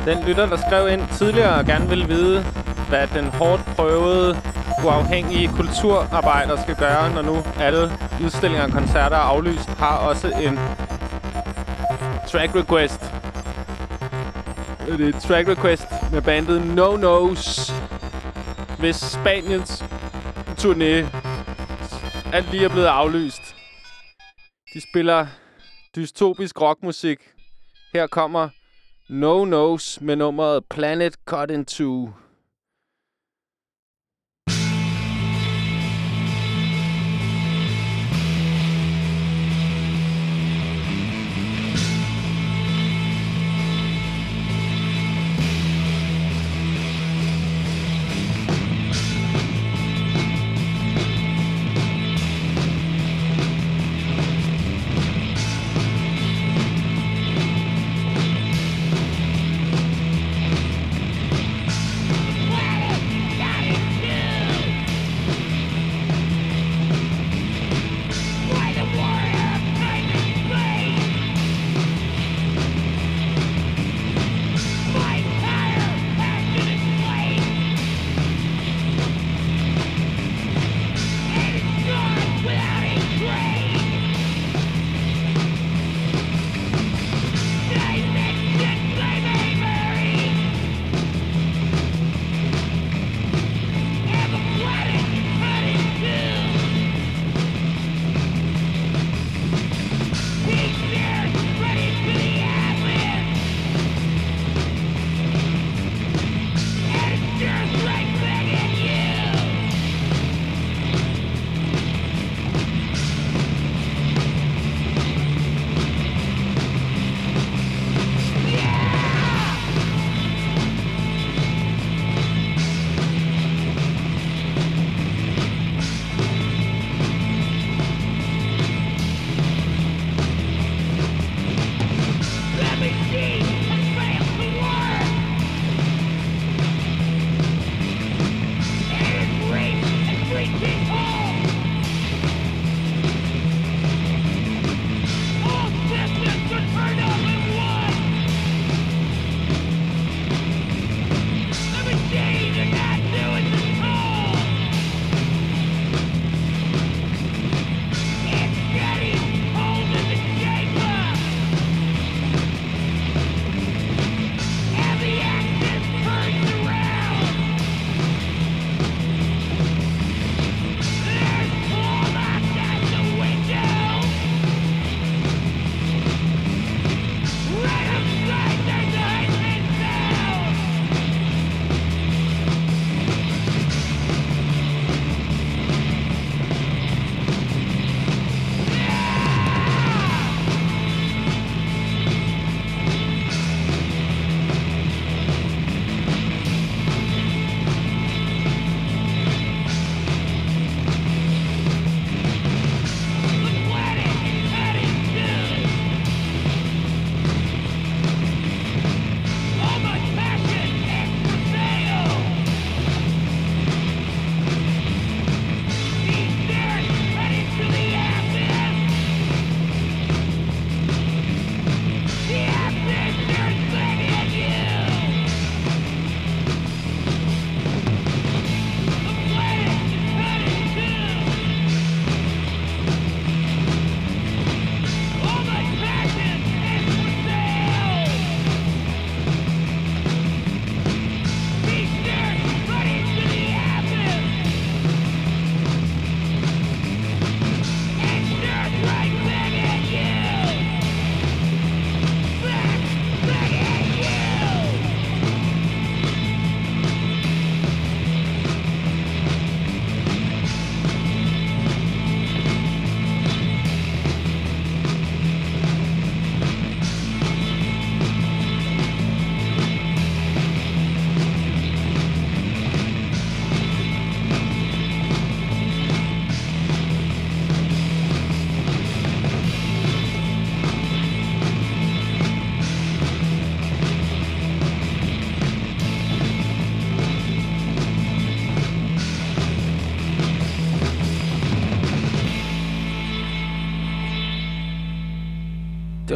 Den 0.08 0.24
lytter, 0.24 0.46
der 0.46 0.56
skrev 0.56 0.88
ind 0.88 1.02
tidligere 1.18 1.54
og 1.54 1.64
gerne 1.64 1.88
ville 1.88 2.06
vide, 2.06 2.42
hvad 2.88 3.06
den 3.06 3.24
hårdt 3.24 3.62
prøvede, 3.76 4.36
uafhængige 4.84 5.48
kulturarbejder 5.48 6.62
skal 6.62 6.76
gøre, 6.76 7.14
når 7.14 7.22
nu 7.22 7.36
alle 7.60 7.90
udstillinger 8.24 8.64
og 8.64 8.70
koncerter 8.70 9.16
er 9.16 9.20
aflyst, 9.20 9.68
har 9.68 9.96
også 9.96 10.28
en 10.28 10.58
track 12.28 12.54
request. 12.54 13.00
Det 14.86 15.14
er 15.14 15.20
track 15.20 15.48
request 15.48 15.86
med 16.12 16.22
bandet 16.22 16.66
No 16.66 16.96
Nos, 16.96 17.72
hvis 18.78 18.96
Spaniens 18.96 19.84
turné 20.58 21.06
alt 22.32 22.50
lige 22.50 22.64
er 22.64 22.68
blevet 22.68 22.86
aflyst. 22.86 23.56
De 24.74 24.80
spiller 24.90 25.26
dystopisk 25.96 26.60
rockmusik. 26.60 27.18
Her 27.94 28.06
kommer 28.06 28.48
No 29.10 29.44
Nos 29.44 30.00
med 30.00 30.16
nummeret 30.16 30.64
Planet 30.64 31.16
Cut 31.26 31.50
in 31.50 31.64
Two. 31.64 32.08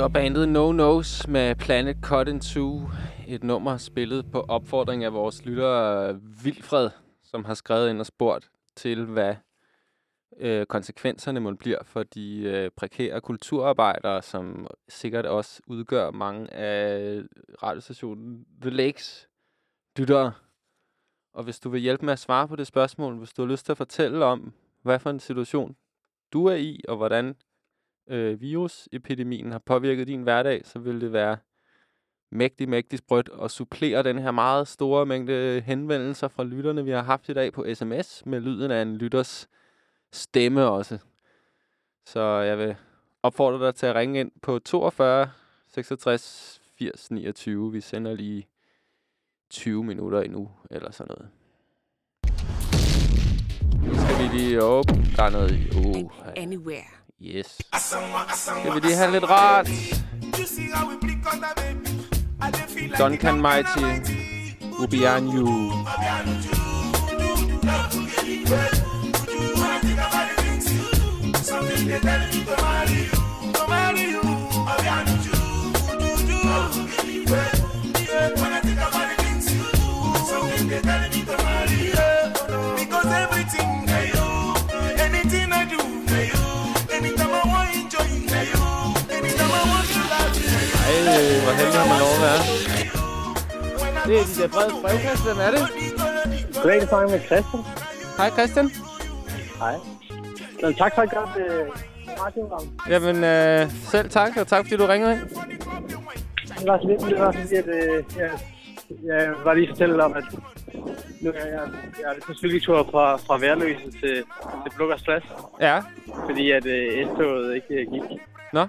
Det 0.02 0.14
var 0.14 0.20
bandet 0.20 0.48
No 0.48 0.72
Nose 0.72 1.30
med 1.30 1.54
Planet 1.54 1.96
Cut 2.02 2.28
in 2.28 2.40
Two. 2.40 2.80
Et 3.28 3.44
nummer 3.44 3.76
spillet 3.76 4.30
på 4.32 4.40
opfordring 4.40 5.04
af 5.04 5.12
vores 5.12 5.44
lytter 5.44 6.08
øh, 6.08 6.44
Vilfred, 6.44 6.90
som 7.22 7.44
har 7.44 7.54
skrevet 7.54 7.90
ind 7.90 8.00
og 8.00 8.06
spurgt 8.06 8.50
til, 8.76 9.04
hvad 9.04 9.34
øh, 10.38 10.66
konsekvenserne 10.66 11.40
må 11.40 11.54
bliver 11.54 11.78
for 11.84 12.02
de 12.02 12.42
øh, 12.42 12.70
prekære 12.76 13.20
kulturarbejdere, 13.20 14.22
som 14.22 14.66
sikkert 14.88 15.26
også 15.26 15.62
udgør 15.66 16.10
mange 16.10 16.54
af 16.54 17.22
radiostationen 17.62 18.46
The 18.60 18.70
Lakes 18.70 19.28
lyttere. 19.98 20.32
Og 21.34 21.44
hvis 21.44 21.60
du 21.60 21.68
vil 21.68 21.80
hjælpe 21.80 22.04
med 22.04 22.12
at 22.12 22.18
svare 22.18 22.48
på 22.48 22.56
det 22.56 22.66
spørgsmål, 22.66 23.18
hvis 23.18 23.32
du 23.32 23.42
har 23.42 23.50
lyst 23.50 23.64
til 23.64 23.72
at 23.72 23.78
fortælle 23.78 24.24
om, 24.24 24.52
hvad 24.82 24.98
for 24.98 25.10
en 25.10 25.20
situation 25.20 25.76
du 26.32 26.46
er 26.46 26.54
i, 26.54 26.80
og 26.88 26.96
hvordan 26.96 27.34
øh, 28.08 28.40
virusepidemien 28.40 29.52
har 29.52 29.58
påvirket 29.58 30.06
din 30.06 30.22
hverdag, 30.22 30.60
så 30.64 30.78
vil 30.78 31.00
det 31.00 31.12
være 31.12 31.36
mægtig, 32.30 32.68
mægtig 32.68 32.98
sprødt 32.98 33.30
at 33.42 33.50
supplere 33.50 34.02
den 34.02 34.18
her 34.18 34.30
meget 34.30 34.68
store 34.68 35.06
mængde 35.06 35.62
henvendelser 35.66 36.28
fra 36.28 36.44
lytterne, 36.44 36.84
vi 36.84 36.90
har 36.90 37.02
haft 37.02 37.28
i 37.28 37.32
dag 37.32 37.52
på 37.52 37.66
sms, 37.74 38.26
med 38.26 38.40
lyden 38.40 38.70
af 38.70 38.82
en 38.82 38.96
lytters 38.96 39.48
stemme 40.12 40.64
også. 40.66 40.98
Så 42.06 42.20
jeg 42.20 42.58
vil 42.58 42.76
opfordre 43.22 43.66
dig 43.66 43.74
til 43.74 43.86
at 43.86 43.94
ringe 43.94 44.20
ind 44.20 44.30
på 44.42 44.58
42 44.58 45.30
66 45.68 46.60
80 46.78 47.10
29. 47.10 47.72
Vi 47.72 47.80
sender 47.80 48.14
lige 48.14 48.48
20 49.50 49.84
minutter 49.84 50.20
endnu, 50.20 50.50
eller 50.70 50.90
sådan 50.90 51.16
noget. 51.18 51.30
Nu 53.86 53.94
skal 53.94 54.18
vi 54.18 54.38
lige 54.38 54.62
op. 54.62 54.86
Der 55.16 55.22
er 55.22 55.30
noget... 55.30 55.52
Uh, 55.76 56.12
Anywhere. 56.36 57.01
Yes. 57.22 57.58
Skal 58.34 58.74
vi 58.74 58.80
lige 58.80 58.96
have 58.96 59.12
lidt 59.12 59.24
rart? 59.30 59.68
Duncan 62.98 63.40
Mighty. 63.40 64.12
Ubian 64.82 65.28
You. 65.28 65.72
Something 71.42 71.88
they 71.88 71.98
tell 72.00 72.20
me 72.20 72.44
to 72.44 72.56
marry 72.62 72.92
you, 72.92 73.21
Ej, 91.02 91.08
hvor 91.44 91.52
heldig 91.58 91.78
har 91.80 91.88
man 91.92 91.98
lov 92.04 92.12
at 92.16 92.22
være. 92.26 92.40
Det 94.06 94.14
er 94.20 94.24
de 94.30 94.34
der 94.42 94.48
brede 94.54 94.72
brevkast. 94.82 95.22
Hvem 95.26 95.38
er 95.46 95.50
det? 95.56 95.62
Goddag, 96.62 96.80
det 96.80 96.88
snakker 96.88 97.10
med 97.14 97.20
Christian. 97.28 97.62
Hej 98.18 98.30
Christian. 98.36 98.66
Hej. 99.62 99.76
Men 100.62 100.74
tak 100.74 100.92
for 100.94 101.02
et 101.02 101.10
godt 101.10 101.32
øh, 101.44 101.64
radioprogram. 102.22 102.66
Jamen, 102.92 103.16
øh, 103.24 103.70
selv 103.92 104.10
tak, 104.10 104.36
og 104.40 104.46
tak 104.46 104.64
fordi 104.64 104.76
du 104.76 104.86
ringede 104.86 105.12
ind. 105.12 105.22
Det 106.58 106.66
var 106.70 106.78
så 106.82 106.86
lidt, 106.88 107.00
det 107.10 107.18
var 107.18 107.32
fordi, 107.32 107.54
at 107.54 107.68
øh, 107.68 108.04
jeg, 108.18 108.30
jeg 109.04 109.32
var 109.44 109.54
lige 109.54 109.68
fortælle 109.68 110.04
om, 110.04 110.12
at 110.12 110.24
nu 111.20 111.30
er 111.30 111.46
jeg, 111.46 111.64
jeg 112.00 112.08
er 112.10 112.26
på 112.26 112.34
cykeltur 112.34 112.88
fra, 112.90 113.16
fra 113.16 113.38
Værløse 113.38 113.90
til, 114.00 114.16
til 114.62 114.70
Blukkers 114.76 115.02
Plads. 115.02 115.24
Ja. 115.60 115.76
Fordi 116.28 116.50
at 116.50 116.66
øh, 116.66 117.06
S-toget 117.06 117.54
ikke 117.54 117.74
øh, 117.74 117.92
gik 117.92 118.02
Nå, 118.52 118.62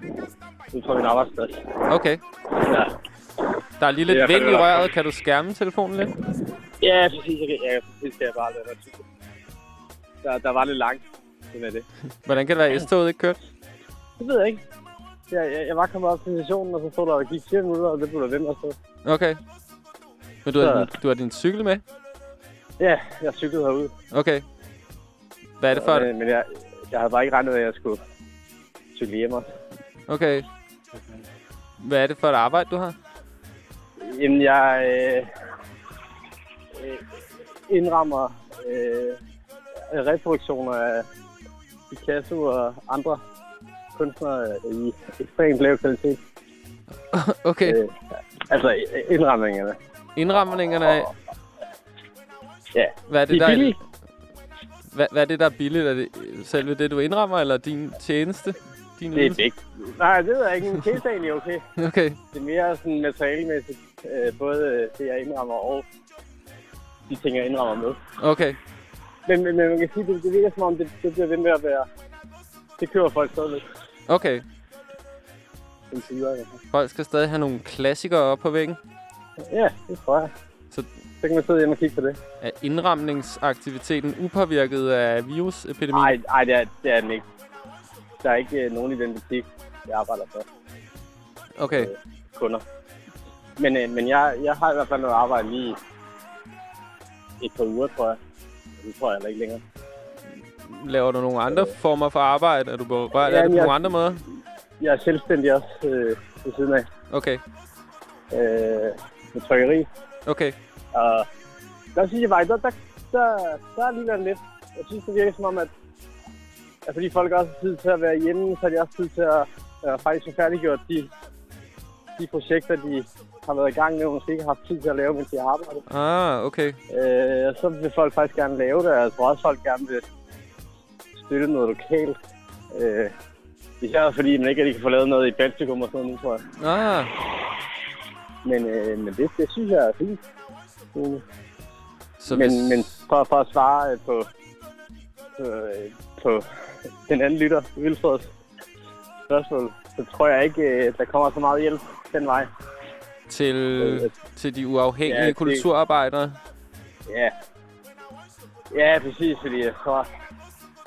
ud 0.73 0.81
fra 0.85 0.95
min 0.95 1.05
arbejdsplads. 1.05 1.51
okay. 1.91 2.17
Ja. 2.51 2.83
Der 3.79 3.87
er 3.87 3.91
lige 3.91 4.05
lidt 4.05 4.29
vind 4.29 4.43
i 4.49 4.55
røret. 4.55 4.91
Kan 4.91 5.03
du 5.03 5.11
skærme 5.11 5.53
telefonen 5.53 5.97
lidt? 5.97 6.09
Ja, 6.81 7.07
præcis. 7.09 7.39
Jeg, 7.39 7.47
kan- 7.47 7.59
ja, 7.71 7.79
præcis 7.79 8.15
skal 8.15 8.25
jeg 8.25 8.33
bare 8.37 8.51
lade. 8.53 8.77
Der, 10.23 10.37
der 10.37 10.49
var 10.49 10.65
lidt 10.65 10.77
langt. 10.77 11.03
Sådan 11.51 11.63
er 11.63 11.69
det. 11.71 11.83
Hvordan 12.25 12.47
kan 12.47 12.57
det 12.57 12.63
være, 12.65 12.73
at 12.75 12.81
S-toget 12.81 13.07
ikke 13.07 13.17
kørte? 13.17 13.39
Det 14.19 14.27
ved 14.27 14.37
jeg 14.39 14.47
ikke. 14.47 14.59
Jeg, 15.31 15.51
jeg, 15.53 15.67
jeg 15.67 15.75
var 15.77 15.85
kommet 15.87 16.11
op 16.11 16.23
til 16.23 16.37
stationen, 16.37 16.75
og 16.75 16.81
så 16.81 16.89
stod 16.93 17.07
der, 17.07 17.13
der 17.17 17.23
gik 17.23 17.41
4 17.49 17.61
minutter, 17.61 17.85
og 17.85 17.99
det 17.99 18.09
blev 18.09 18.21
der 18.21 18.27
vente 18.27 18.47
og 18.47 18.57
så. 18.61 18.77
Okay. 19.05 19.35
Men 20.45 20.53
du 20.53 20.59
har, 20.59 20.77
din, 20.77 20.87
du 21.03 21.07
har 21.07 21.15
din 21.15 21.31
cykel 21.31 21.63
med? 21.63 21.77
Ja, 22.79 22.99
jeg 23.21 23.33
cyklede 23.33 23.63
herude. 23.63 23.89
Okay. 24.11 24.41
Hvad 25.59 25.69
er 25.69 25.73
det 25.73 25.83
for? 25.83 25.99
Men, 25.99 26.19
men 26.19 26.27
jeg, 26.27 26.43
jeg 26.91 26.99
havde 26.99 27.11
bare 27.11 27.23
ikke 27.25 27.35
regnet 27.35 27.53
med, 27.53 27.59
at 27.61 27.65
jeg 27.65 27.73
skulle 27.75 28.01
cykle 28.97 29.17
hjem 29.17 29.31
også. 29.33 29.47
Okay. 30.07 30.43
Hvad 31.77 32.03
er 32.03 32.07
det 32.07 32.17
for 32.17 32.29
et 32.29 32.33
arbejde, 32.33 32.69
du 32.69 32.77
har? 32.77 32.93
Jamen, 34.19 34.41
jeg 34.41 34.85
øh, 34.87 35.27
øh, 36.85 36.97
indrammer 37.69 38.35
øh, 38.67 39.13
reproduktioner 40.05 40.73
af 40.73 41.03
Picasso 41.89 42.41
og 42.43 42.75
andre 42.89 43.19
kunstnere 43.97 44.57
i 44.71 44.93
ekstremt 45.19 45.59
lav 45.59 45.77
kvalitet. 45.77 46.19
okay. 47.43 47.75
Øh, 47.75 47.89
altså 48.49 48.75
indramningerne. 49.09 49.75
Indramningerne 50.17 50.87
af... 50.87 51.03
Ja, 52.75 52.85
Hvad 53.09 53.21
er 53.21 53.25
det, 53.25 53.39
de 53.41 53.45
er 53.45 53.55
der. 53.55 53.73
Hvad, 54.93 55.07
hvad 55.11 55.21
er 55.21 55.25
det, 55.25 55.39
der 55.39 55.45
er 55.45 55.49
billigt? 55.57 55.87
Er 55.87 55.93
det 55.93 56.09
selve 56.43 56.75
det, 56.75 56.91
du 56.91 56.99
indrammer, 56.99 57.39
eller 57.39 57.57
din 57.57 57.93
tjeneste? 57.99 58.53
Din 58.99 59.11
Det 59.11 59.25
er 59.25 59.33
begge. 59.33 59.57
Nej, 59.97 60.21
det 60.21 60.29
ved 60.29 60.45
jeg 60.45 60.55
ikke. 60.55 60.71
Min 60.71 60.81
tjeneste 60.81 61.07
er 61.09 61.11
egentlig 61.11 61.33
okay. 61.33 61.59
Okay. 61.87 62.11
Det 62.33 62.39
er 62.39 62.41
mere 62.41 62.77
sådan 62.77 63.01
materialemæssigt. 63.01 63.79
Øh, 64.05 64.37
både 64.39 64.89
det, 64.97 65.07
jeg 65.07 65.21
indrammer, 65.21 65.55
og 65.55 65.85
de 67.09 67.15
ting, 67.15 67.37
jeg 67.37 67.45
indrammer 67.45 67.87
med. 67.87 67.95
Okay. 68.21 68.55
Men, 69.27 69.43
men, 69.43 69.55
men 69.57 69.69
man 69.69 69.79
kan 69.79 69.89
sige, 69.93 70.05
det, 70.13 70.23
det 70.23 70.33
virker 70.33 70.49
som 70.53 70.63
om, 70.63 70.77
det, 70.77 70.89
det 71.03 71.13
bliver 71.13 71.27
ved 71.27 71.37
med 71.37 71.51
at 71.51 71.63
være... 71.63 71.85
Det 72.79 72.91
kører 72.91 73.09
folk 73.09 73.31
stadigvæk. 73.31 73.61
Okay. 74.07 74.41
Hvert 75.89 76.03
fald. 76.37 76.71
Folk 76.71 76.89
skal 76.89 77.05
stadig 77.05 77.29
have 77.29 77.39
nogle 77.39 77.59
klassikere 77.59 78.19
op 78.21 78.39
på 78.39 78.49
væggen. 78.49 78.75
Ja, 79.51 79.69
det 79.87 79.99
tror 80.05 80.19
jeg. 80.19 80.29
Så, 80.69 80.83
så 81.21 81.27
kan 81.27 81.35
man 81.35 81.43
sidde 81.43 81.59
hjemme 81.59 81.73
og 81.73 81.79
kigge 81.79 81.95
på 81.95 82.01
det. 82.01 82.17
Er 82.41 82.49
indramningsaktiviteten 82.61 84.15
upåvirket 84.19 84.89
af 84.89 85.27
virusepidemien? 85.27 85.95
Nej, 86.03 86.19
nej, 86.27 86.43
det 86.43 86.53
er, 86.53 86.65
det 86.83 86.91
er 86.91 87.01
den 87.01 87.11
ikke. 87.11 87.25
Der 88.23 88.29
er 88.31 88.35
ikke 88.35 88.61
øh, 88.61 88.71
nogen 88.71 88.91
i 88.91 88.95
den 88.95 89.13
butik, 89.13 89.45
jeg 89.87 89.99
arbejder 89.99 90.23
for. 90.31 90.41
Okay. 91.63 91.81
Øh, 91.81 91.87
kunder. 92.35 92.59
Men, 93.59 93.77
øh, 93.77 93.89
men 93.89 94.07
jeg, 94.07 94.35
jeg 94.43 94.53
har 94.55 94.71
i 94.71 94.75
hvert 94.75 94.87
fald 94.87 95.01
noget 95.01 95.13
arbejde 95.15 95.49
lige 95.49 95.75
et 97.43 97.51
par 97.57 97.63
uger, 97.63 97.87
tror 97.97 98.07
jeg. 98.07 98.17
Det 98.85 98.95
tror 98.99 99.11
jeg 99.11 99.17
heller 99.17 99.29
ikke 99.29 99.39
længere. 99.39 99.61
Laver 100.85 101.11
du 101.11 101.21
nogle 101.21 101.41
andre 101.41 101.65
former 101.77 102.09
for 102.09 102.19
arbejde? 102.19 102.71
Er 102.71 102.75
du 102.77 102.83
berørt 102.85 103.33
Ja, 103.33 103.37
af 103.37 103.43
det 103.43 103.51
på 103.51 103.55
jeg- 103.55 103.63
nogle 103.65 103.73
andre 103.75 103.89
måder? 103.89 104.13
Jeg 104.81 104.93
er 104.93 104.97
selvstændig 104.97 105.53
også 105.53 105.67
øh, 105.83 106.17
ved 106.45 106.53
siden 106.55 106.73
af. 106.73 106.83
Okay. 107.11 107.37
Øh, 108.33 108.39
med 109.33 109.41
trykkeri. 109.47 109.85
Okay. 110.27 110.51
Og 110.93 111.25
der 111.95 112.07
synes 112.07 112.21
jeg 112.21 112.29
bare, 112.29 112.45
der, 112.45 112.57
der, 112.57 112.69
der, 113.11 113.37
der 113.75 113.87
er 113.87 113.91
lige 113.91 114.07
været 114.07 114.19
lidt. 114.23 114.39
Jeg 114.77 114.85
synes, 114.87 115.03
det 115.05 115.15
virker 115.15 115.33
som 115.33 115.45
om, 115.45 115.57
at, 115.57 115.67
at 116.87 116.93
fordi 116.93 117.09
folk 117.09 117.31
også 117.31 117.51
har 117.53 117.61
tid 117.67 117.75
til 117.77 117.89
at 117.89 118.01
være 118.01 118.19
hjemme, 118.19 118.51
så 118.55 118.57
har 118.61 118.69
de 118.69 118.81
også 118.81 118.93
tid 118.97 119.09
til 119.09 119.21
at 119.21 119.43
øh, 119.87 119.99
faktisk 119.99 120.25
få 120.25 120.31
færdiggjort 120.41 120.79
de, 120.89 121.09
de 122.19 122.27
projekter, 122.27 122.75
de 122.75 123.03
har 123.45 123.53
været 123.53 123.69
i 123.71 123.79
gang 123.79 123.95
med, 123.97 124.05
og 124.05 124.13
måske 124.13 124.31
ikke 124.31 124.43
har 124.43 124.49
haft 124.55 124.67
tid 124.67 124.81
til 124.81 124.89
at 124.89 124.95
lave, 124.95 125.13
mens 125.13 125.29
de 125.31 125.37
har 125.37 125.47
arbejdet. 125.47 125.83
Ah, 125.91 126.45
okay. 126.45 126.69
Øh, 126.69 127.47
og 127.49 127.55
så 127.61 127.69
vil 127.69 127.91
folk 127.95 128.13
faktisk 128.13 128.35
gerne 128.35 128.57
lave 128.57 128.79
det, 128.83 128.91
og 128.91 129.01
jeg 129.01 129.11
tror 129.11 129.29
også, 129.29 129.41
folk 129.41 129.63
gerne 129.63 129.87
vil 129.87 130.01
støtte 131.25 131.47
noget 131.47 131.67
lokalt. 131.77 132.17
Øh, 132.79 133.09
især 133.81 134.11
fordi 134.11 134.37
man 134.37 134.47
ikke 134.49 134.61
rigtig 134.61 134.75
kan 134.75 134.81
få 134.81 134.89
lavet 134.89 135.09
noget 135.09 135.27
i 135.27 135.31
Baltikum 135.31 135.81
og 135.81 135.89
sådan 135.91 136.05
noget 136.05 136.19
tror 136.21 136.33
jeg. 136.33 136.99
Ah, 136.99 137.05
Men, 138.45 138.65
øh, 138.65 138.99
men 138.99 139.13
det, 139.13 139.29
det 139.37 139.51
synes 139.51 139.71
jeg 139.71 139.77
er 139.87 139.91
fint. 139.97 140.19
Mm. 140.95 141.19
Så 142.19 142.35
men, 142.35 142.49
hvis- 142.49 142.69
men 142.69 142.83
for, 143.09 143.23
for 143.23 143.35
at 143.39 143.47
svare 143.51 143.91
øh, 143.91 143.97
på, 144.05 144.23
på, 145.37 145.43
øh, 145.43 145.91
på 146.23 146.41
den 147.09 147.21
anden 147.21 147.39
lytter, 147.39 147.61
Vilfreds 147.77 148.29
spørgsmål, 149.25 149.71
så 149.97 150.05
tror 150.11 150.27
jeg 150.27 150.43
ikke, 150.43 150.61
øh, 150.61 150.93
der 150.97 151.05
kommer 151.05 151.31
så 151.33 151.39
meget 151.39 151.61
hjælp 151.61 151.81
den 152.13 152.25
vej. 152.25 152.45
til, 153.29 154.11
til 154.35 154.55
de 154.55 154.67
uafhængige 154.67 155.21
Ja, 155.21 155.27
det- 155.27 155.35
kulturarbejdere? 155.35 156.33
Ja. 157.09 157.29
Ja, 158.75 158.99
præcis, 158.99 159.37
fordi 159.41 159.63
jeg 159.63 159.73
tror, 159.83 160.07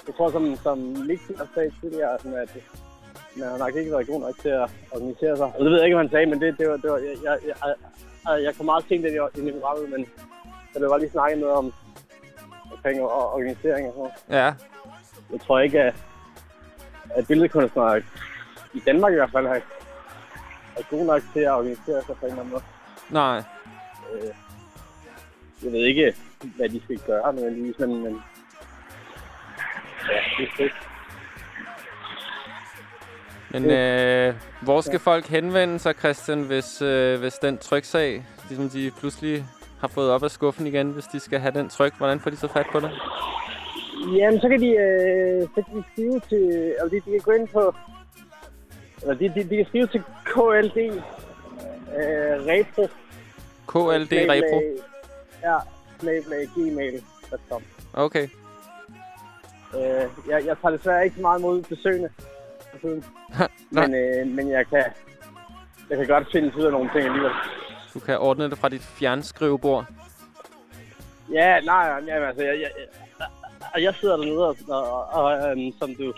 jeg 0.07 0.15
tror 0.17 0.31
som, 0.31 0.57
som 0.57 0.79
Mixi 0.79 1.33
også 1.41 1.53
sagde 1.55 1.73
tidligere, 1.81 2.19
sådan 2.23 2.39
at 2.39 2.57
man 3.37 3.49
har 3.49 3.59
nok 3.59 3.75
ikke 3.77 3.91
været 3.93 4.07
god 4.07 4.21
nok 4.21 4.35
til 4.43 4.49
at 4.49 4.71
organisere 4.93 5.37
sig. 5.37 5.47
Og 5.47 5.65
det 5.65 5.71
ved 5.71 5.77
jeg 5.79 5.85
ikke, 5.85 5.97
hvad 5.97 6.05
han 6.05 6.11
sagde, 6.11 6.27
men 6.27 6.41
det, 6.41 6.59
det 6.59 6.69
var, 6.71 6.77
det 6.77 6.91
var 6.91 6.97
jeg, 6.97 7.17
jeg, 7.25 7.39
jeg, 7.47 7.75
jeg, 8.29 8.43
jeg 8.45 8.55
kom 8.57 8.67
meget 8.67 8.85
sent 8.89 9.05
ind 9.05 9.49
i, 9.49 9.53
programmet, 9.61 9.91
men 9.91 10.07
så 10.73 10.79
det 10.79 10.91
var 10.91 10.99
lige 10.99 11.11
snakket 11.11 11.39
noget 11.39 11.55
om 11.55 11.73
omkring 12.73 13.03
og- 13.03 13.33
organisering 13.35 13.87
og 13.89 13.93
sådan 13.93 14.11
noget. 14.29 14.45
Ja. 14.45 14.53
Jeg 15.33 15.41
tror 15.41 15.61
ikke, 15.61 15.81
at, 15.81 15.95
at 17.11 17.27
billedkunstnere 17.27 18.03
i 18.75 18.81
Danmark 18.87 19.13
i 19.13 19.17
hvert 19.17 19.31
fald 19.31 19.47
har, 19.47 19.55
er 20.77 20.83
gode 20.91 21.07
nok 21.07 21.23
til 21.33 21.41
at 21.41 21.53
organisere 21.53 22.03
sig 22.07 22.17
på 22.17 22.27
en 22.27 22.33
eller 22.33 22.43
anden 22.43 22.53
måde. 22.53 22.63
Nej. 23.11 23.43
Øh, 24.13 24.35
jeg 25.63 25.73
ved 25.73 25.81
ikke, 25.81 26.15
hvad 26.57 26.69
de 26.69 26.81
skal 26.85 26.99
gøre 26.99 27.35
nødvendigvis, 27.35 27.79
men, 27.79 28.03
men 28.03 28.23
ja, 30.09 30.19
det 30.39 30.49
er 30.49 30.57
fedt. 30.57 30.73
Men 33.51 33.71
øh, 33.71 34.35
hvor 34.63 34.81
skal 34.81 35.01
folk 35.01 35.27
henvende 35.27 35.79
sig, 35.79 35.95
Christian, 35.95 36.43
hvis, 36.43 36.83
øh, 36.83 37.21
hvis 37.21 37.35
den 37.35 37.59
tryksag, 37.59 38.27
ligesom 38.49 38.69
de 38.71 38.91
pludselig 38.99 39.47
har 39.81 39.89
fået 39.89 40.11
op 40.11 40.23
af 40.23 40.31
skuffen 40.31 40.67
igen, 40.67 40.91
hvis 40.91 41.05
de 41.05 41.21
skal 41.21 41.41
have 41.41 41.55
den 41.55 41.69
tryk? 41.69 41.97
Hvordan 41.97 42.21
får 42.21 42.31
de 42.31 42.37
så 42.37 42.49
fat 42.49 42.67
på 42.73 42.81
det? 42.81 42.91
Jamen, 44.15 44.41
så 44.41 44.49
kan 44.49 44.61
de, 44.61 44.69
øh, 44.69 45.43
så 45.55 45.63
kan 45.63 45.77
de 45.79 45.85
skrive 45.93 46.21
til, 46.29 46.75
altså 46.81 46.97
de, 46.97 46.97
de 46.97 47.11
kan 47.11 47.21
gå 47.25 47.31
ind 47.33 47.49
på, 47.49 47.75
eller 49.03 49.15
de, 49.15 49.29
de, 49.29 49.51
de 49.51 49.57
kan 49.57 49.67
skrive 49.67 49.87
til 49.87 50.03
KLD 50.25 50.79
øh, 51.97 52.37
Retro. 52.51 52.87
KLD 53.67 54.13
Repro? 54.31 54.63
Ja, 55.43 55.57
snabelag 56.01 56.47
gmail.com. 56.55 57.63
Okay. 57.93 58.29
Øh, 59.77 59.81
jeg, 60.29 60.47
jeg 60.47 60.57
tager 60.63 60.77
desværre 60.77 61.05
ikke 61.05 61.17
så 61.17 61.23
meget 61.23 61.39
imod 61.39 61.63
besøgende 61.63 62.09
for 62.71 62.79
tiden. 62.79 63.05
men, 63.71 63.95
øh, 63.95 64.27
men 64.27 64.51
jeg 64.51 64.67
kan, 64.67 64.85
jeg 65.91 65.99
kan 65.99 66.07
godt 66.07 66.29
finde 66.33 66.53
ud 66.57 66.65
af 66.65 66.73
nogle 66.73 66.91
ting 66.91 67.05
alligevel. 67.05 67.33
Du 67.95 68.01
kan 68.01 68.19
ordne 68.19 68.51
det 68.51 68.59
fra 68.59 68.69
dit 68.69 68.83
fjernskrivebord. 68.83 69.85
Ja, 71.33 71.61
nej, 71.61 71.89
nej, 72.01 72.15
jamen, 72.15 72.29
altså, 72.29 72.45
jeg, 72.45 72.61
jeg, 72.61 72.71
jeg, 73.77 73.85
jeg 73.85 73.95
sidder 73.95 74.17
dernede, 74.17 74.49
og, 74.49 74.57
og, 74.69 75.09
og 75.25 75.51
øhm, 75.51 75.73
som 75.79 75.95
du 75.95 76.13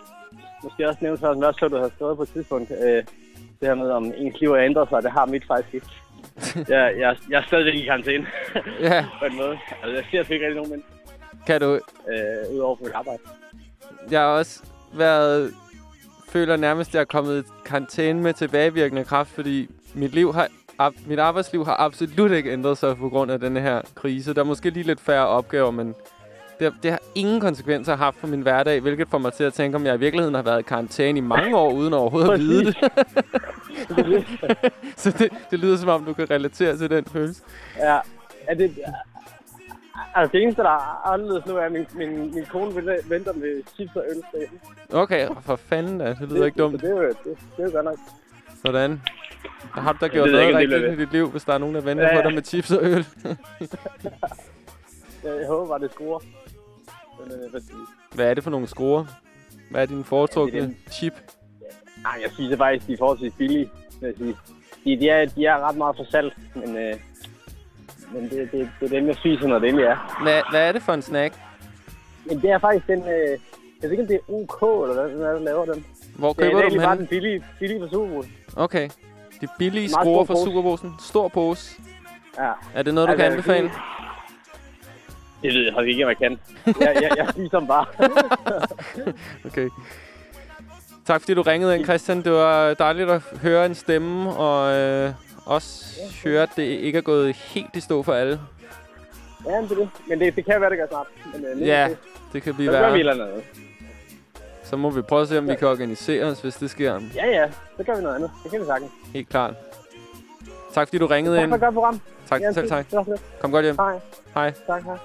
måske 0.64 0.88
også 0.88 0.98
nævnte, 1.02 1.20
så 1.20 1.26
jeg 1.26 1.44
også 1.44 1.58
så, 1.58 1.68
du 1.68 1.76
har 1.76 1.90
skrevet 1.96 2.16
på 2.16 2.22
et 2.22 2.28
tidspunkt, 2.28 2.70
øh, 2.70 3.04
det 3.60 3.68
her 3.68 3.74
med, 3.74 3.90
om 3.90 4.12
ens 4.16 4.40
liv 4.40 4.50
har 4.54 4.62
ændret 4.62 4.88
sig, 4.88 5.02
det 5.02 5.12
har 5.12 5.26
mit 5.26 5.44
faktisk 5.46 5.74
ikke. 5.74 5.86
jeg, 6.74 6.94
jeg, 6.98 7.16
jeg 7.30 7.38
er 7.38 7.46
stadigvæk 7.46 7.74
i 7.74 7.84
karantæne. 7.84 8.26
Ja. 8.80 9.06
på 9.20 9.24
en 9.24 9.36
måde. 9.36 9.58
Altså, 9.82 10.16
jeg 10.16 10.26
ser 10.26 10.34
ikke 10.34 10.46
rigtig 10.46 10.56
nogen 10.56 10.70
mænd, 10.70 10.82
Kan 11.46 11.60
du... 11.60 11.74
øh, 11.74 12.54
udover 12.54 12.76
på 12.76 12.84
mit 12.84 12.92
arbejde. 12.92 13.18
Jeg 14.10 14.20
har 14.20 14.26
også 14.26 14.62
været... 14.92 15.54
Føler 16.28 16.56
nærmest, 16.56 16.90
at 16.90 16.94
jeg 16.94 17.00
er 17.00 17.04
kommet 17.04 17.42
i 17.42 17.48
karantæne 17.64 18.22
med 18.22 18.34
tilbagevirkende 18.34 19.04
kraft, 19.04 19.30
fordi 19.30 19.68
mit 19.94 20.14
liv 20.14 20.32
har... 20.32 20.48
Ab, 20.78 20.92
mit 21.06 21.18
arbejdsliv 21.18 21.64
har 21.64 21.76
absolut 21.80 22.32
ikke 22.32 22.52
ændret 22.52 22.78
sig 22.78 22.96
på 22.96 23.08
grund 23.08 23.30
af 23.30 23.40
denne 23.40 23.60
her 23.60 23.82
krise. 23.94 24.34
Der 24.34 24.40
er 24.40 24.44
måske 24.44 24.70
lige 24.70 24.86
lidt 24.86 25.00
færre 25.00 25.26
opgaver, 25.26 25.70
men 25.70 25.94
det, 26.60 26.74
det 26.82 26.90
har 26.90 27.00
ingen 27.14 27.40
konsekvenser 27.40 27.96
haft 27.96 28.16
for 28.16 28.26
min 28.26 28.40
hverdag, 28.42 28.80
hvilket 28.80 29.08
får 29.08 29.18
mig 29.18 29.32
til 29.32 29.44
at 29.44 29.52
tænke, 29.52 29.76
om 29.76 29.86
jeg 29.86 29.94
i 29.94 29.98
virkeligheden 29.98 30.34
har 30.34 30.42
været 30.42 30.60
i 30.60 30.62
karantæne 30.62 31.18
i 31.18 31.20
mange 31.20 31.56
år, 31.56 31.72
uden 31.72 31.94
overhovedet 31.94 32.32
at 32.32 32.40
vide 32.40 32.64
det. 32.64 32.76
Så 34.96 35.10
det, 35.18 35.28
det 35.50 35.58
lyder 35.58 35.76
som 35.76 35.88
om, 35.88 36.04
du 36.04 36.12
kan 36.12 36.30
relatere 36.30 36.76
til 36.76 36.90
den 36.90 37.04
følelse. 37.04 37.42
Ja, 37.78 37.98
er 38.46 38.54
det... 38.54 38.78
Altså, 40.14 40.32
det 40.32 40.42
eneste, 40.42 40.62
der 40.62 40.68
er 40.70 41.12
anderledes 41.12 41.46
nu, 41.46 41.56
er, 41.56 41.60
at 41.60 41.72
min, 41.72 41.86
min, 41.94 42.34
min 42.34 42.44
kone 42.44 42.74
venter- 43.08 43.32
med 43.32 43.62
chips 43.74 43.96
og 43.96 44.04
øl. 44.10 44.22
Okay, 44.92 45.28
for 45.40 45.56
fanden 45.56 45.98
da. 45.98 46.08
Det 46.20 46.32
lyder 46.32 46.44
ikke 46.46 46.58
dumt. 46.58 46.80
Det 46.80 46.90
er 46.90 46.96
jo, 46.96 47.08
det, 47.08 47.16
det 47.24 47.34
er 47.58 47.62
jo 47.64 47.70
godt 47.72 47.84
nok. 47.84 47.98
Sådan. 48.66 49.02
Der 49.74 49.80
har 49.80 49.92
du 49.92 49.98
da 50.00 50.08
gjort 50.08 50.30
noget 50.30 50.48
ikke, 50.48 50.74
det 50.74 50.82
rigtigt 50.82 51.00
i 51.00 51.04
dit 51.04 51.12
liv, 51.12 51.30
hvis 51.30 51.44
der 51.44 51.54
er 51.54 51.58
nogen, 51.58 51.74
der 51.74 51.80
venter 51.80 52.04
Ja, 52.04 52.10
på 52.10 52.16
ja. 52.16 52.22
dig 52.22 52.34
med 52.34 52.42
chips 52.42 52.70
og 52.70 52.84
øl. 52.84 53.06
Jeg, 55.24 55.36
jeg 55.40 55.46
håber 55.48 55.68
bare, 55.68 55.78
det 55.78 55.92
skruer. 55.92 56.18
Øh, 57.24 57.50
hvad 57.50 57.60
siger 57.60 57.76
Hvad 58.14 58.30
er 58.30 58.34
det 58.34 58.44
for 58.44 58.50
nogle 58.50 58.66
skruer? 58.66 59.04
Hvad 59.70 59.82
er 59.82 59.86
din 59.86 60.04
foretrukne 60.04 60.58
Ja, 60.58 60.64
det 60.64 60.76
chip? 60.90 61.12
Nej, 62.02 62.18
jeg 62.22 62.30
synes 62.32 62.50
det 62.50 62.58
faktisk, 62.58 62.86
de 62.86 62.92
er 62.92 62.96
forholdsvis 62.98 63.32
billige, 63.38 63.70
jeg 64.00 64.14
sige. 64.18 64.36
De, 64.84 65.00
de, 65.00 65.08
er, 65.08 65.26
de 65.26 65.46
er 65.46 65.68
ret 65.68 65.76
meget 65.76 65.96
for 65.96 66.04
salt, 66.10 66.34
men, 66.54 66.76
øh, 66.76 66.94
men 68.12 68.22
det, 68.22 68.48
det, 68.52 68.70
det 68.80 68.86
er 68.86 68.88
dem, 68.88 69.06
jeg 69.06 69.16
spiser, 69.16 69.46
når 69.46 69.58
det 69.58 69.68
endelig 69.68 69.86
er. 69.86 70.18
Hvad, 70.22 70.42
hvad 70.50 70.68
er 70.68 70.72
det 70.72 70.82
for 70.82 70.92
en 70.92 71.02
snack? 71.02 71.34
Men 72.24 72.42
det 72.42 72.50
er 72.50 72.58
faktisk 72.58 72.86
den, 72.86 72.98
øh, 73.02 73.38
jeg 73.82 73.90
ved 73.90 73.90
ikke, 73.90 74.02
om 74.02 74.06
det 74.06 74.14
er 74.28 74.32
OK, 74.32 74.62
eller 74.62 75.02
hvad 75.02 75.14
den 75.14 75.22
er, 75.22 75.32
der 75.32 75.38
laver 75.38 75.64
den. 75.64 75.84
Hvor 76.16 76.32
det 76.32 76.44
er 76.44 76.50
køber 76.50 76.62
du 76.62 76.68
dem 76.74 76.82
bare 76.82 76.96
den 76.96 77.06
billige, 77.06 77.44
billige 77.58 77.80
for 77.80 77.88
Superbrugsen. 77.88 78.32
Okay. 78.56 78.88
De 79.40 79.48
billige 79.58 79.88
skruer 79.88 80.24
fra 80.24 80.34
pose. 80.34 80.44
Superbrusen. 80.44 80.92
Stor 81.00 81.28
pose. 81.28 81.80
Ja. 82.38 82.52
Er 82.74 82.82
det 82.82 82.94
noget, 82.94 83.08
du 83.08 83.12
Altså, 83.12 83.24
kan 83.24 83.32
anbefale? 83.32 83.70
Det 85.42 85.54
ved 85.54 85.64
jeg 85.64 85.72
faktisk 85.74 85.88
ikke, 85.88 86.04
om 86.04 86.08
jeg 86.08 86.16
kan. 86.16 86.38
Jeg, 86.80 86.94
jeg, 87.02 87.10
jeg 87.16 87.26
spiser 87.30 87.58
dem 87.58 87.68
bare. 87.68 87.86
Okay. 89.46 89.68
Tak 91.06 91.20
fordi 91.20 91.34
du 91.34 91.42
ringede 91.42 91.76
ind, 91.76 91.84
Christian. 91.84 92.22
Det 92.22 92.32
var 92.32 92.74
dejligt 92.74 93.10
at 93.10 93.22
høre 93.42 93.66
en 93.66 93.74
stemme, 93.74 94.30
og 94.30 94.72
øh, 94.76 95.10
også 95.46 95.96
høre, 96.24 96.42
at 96.42 96.50
det 96.56 96.62
ikke 96.62 96.98
er 96.98 97.02
gået 97.02 97.34
helt 97.36 97.76
i 97.76 97.80
stå 97.80 98.02
for 98.02 98.12
alle. 98.12 98.40
ja, 99.46 99.50
det 99.62 99.70
er 99.70 99.74
det. 99.76 99.88
Men 100.08 100.20
det, 100.20 100.36
det 100.36 100.44
kan 100.44 100.60
være, 100.60 100.70
det 100.70 100.78
gør 100.78 100.86
snart. 100.90 101.06
Men, 101.34 101.44
øh, 101.62 101.66
Ja, 101.68 101.88
det. 101.88 101.98
det 102.32 102.42
kan 102.42 102.54
blive 102.54 102.72
Så 102.72 102.76
vi 102.78 102.82
værre. 102.82 102.98
eller 102.98 103.12
andet. 103.26 103.42
Så 104.64 104.76
må 104.76 104.90
vi 104.90 105.02
prøve 105.02 105.22
at 105.22 105.28
se, 105.28 105.38
om 105.38 105.48
vi 105.48 105.54
kan 105.54 105.68
organisere 105.68 106.24
os, 106.24 106.40
hvis 106.40 106.54
det 106.56 106.70
sker. 106.70 107.00
Ja, 107.14 107.26
ja. 107.26 107.46
Så 107.76 107.84
gør 107.84 107.96
vi 107.96 108.02
noget 108.02 108.14
andet. 108.16 108.30
Det 108.42 108.50
kan 108.50 108.60
vi 108.60 108.66
sagtens. 108.66 108.90
Helt 109.14 109.28
klart. 109.28 109.54
Tak 110.74 110.88
fordi 110.88 110.98
du 110.98 111.06
ringede 111.06 111.36
Tak 111.36 111.42
ind. 111.42 111.50
for 111.50 111.54
et 111.56 111.60
godt 111.60 111.74
program. 111.74 112.00
Tak, 112.28 112.40
Ja, 112.40 112.52
selv 112.52 112.68
tak. 112.68 112.86
så. 112.90 113.18
Kom 113.40 113.50
godt 113.52 113.64
hjem. 113.64 113.76
Hej. 113.78 113.98
Hej. 114.34 114.52
Tak, 114.66 114.82
hej. 114.84 114.96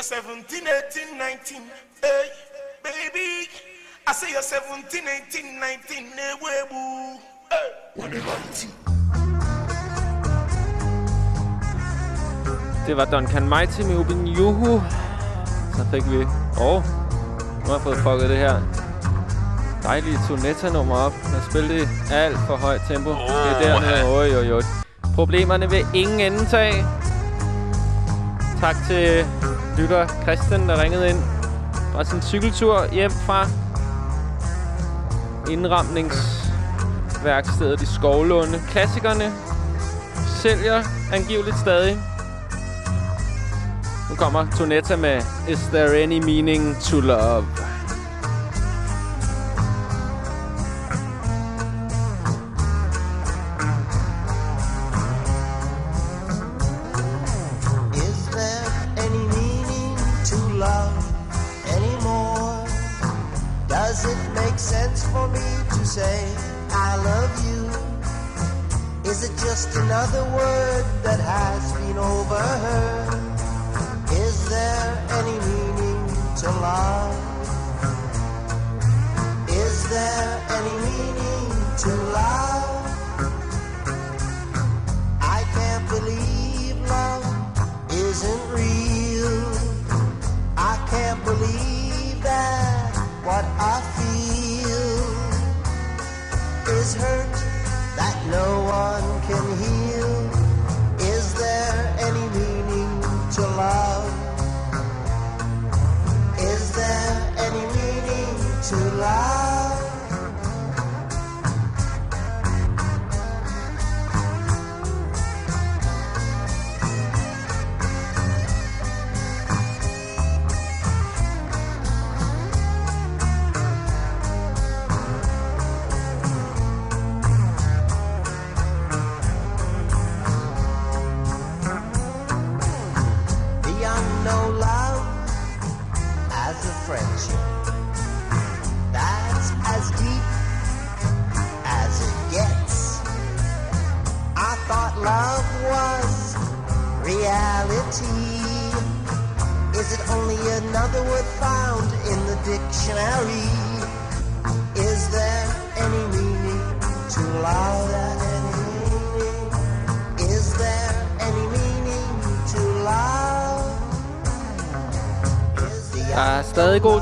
You're 0.00 0.02
17, 0.02 0.66
18, 0.66 1.18
19. 1.18 1.62
Hey. 2.02 2.39
I 4.10 4.12
say 4.12 4.32
you're 4.32 4.42
17, 4.42 5.06
18, 5.06 5.60
19. 5.60 6.04
Hey, 6.18 6.34
way. 6.42 6.58
Hey, 7.48 8.20
what? 8.26 8.66
Det 12.86 12.96
var 12.96 13.04
Duncan 13.04 13.48
Mighty 13.48 13.82
med 13.82 13.96
Ubin 13.96 14.26
Juhu. 14.26 14.82
Så 15.76 15.86
fik 15.92 16.10
vi... 16.10 16.16
Åh, 16.16 16.66
oh, 16.66 16.82
nu 17.60 17.66
har 17.66 17.72
jeg 17.72 17.80
fået 17.82 17.96
fucket 17.96 18.30
det 18.30 18.38
her 18.38 18.60
dejlige 19.82 20.18
Tonetta-nummer 20.28 20.96
op. 20.96 21.12
Man 21.32 21.42
spillede 21.50 21.80
det 21.80 21.82
i 21.82 22.12
alt 22.12 22.38
for 22.46 22.56
højt 22.56 22.80
tempo. 22.88 23.14
Skal 23.14 23.68
dernede. 23.68 24.16
Oj, 24.18 24.34
oj, 24.34 24.52
oj. 24.52 24.62
Problemerne 25.14 25.70
vil 25.70 25.86
ingen 25.94 26.20
ende 26.20 26.44
tage. 26.46 26.84
Tak 28.60 28.76
til 28.88 29.26
lytter 29.78 30.06
Christian, 30.22 30.68
der 30.68 30.82
ringede 30.82 31.10
ind 31.10 31.22
fra 31.92 32.04
sin 32.04 32.22
cykeltur 32.22 32.86
hjem 32.92 33.10
fra 33.10 33.46
indramningsværkstedet 35.52 37.82
i 37.82 37.86
Skovlunde. 37.86 38.60
Klassikerne 38.70 39.32
sælger 40.42 40.82
angiveligt 41.12 41.58
stadig. 41.58 41.98
Nu 44.10 44.16
kommer 44.16 44.46
Tonetta 44.58 44.96
med 44.96 45.22
Is 45.48 45.68
There 45.72 46.02
Any 46.02 46.24
Meaning 46.24 46.76
to 46.82 47.00
Love? 47.00 47.46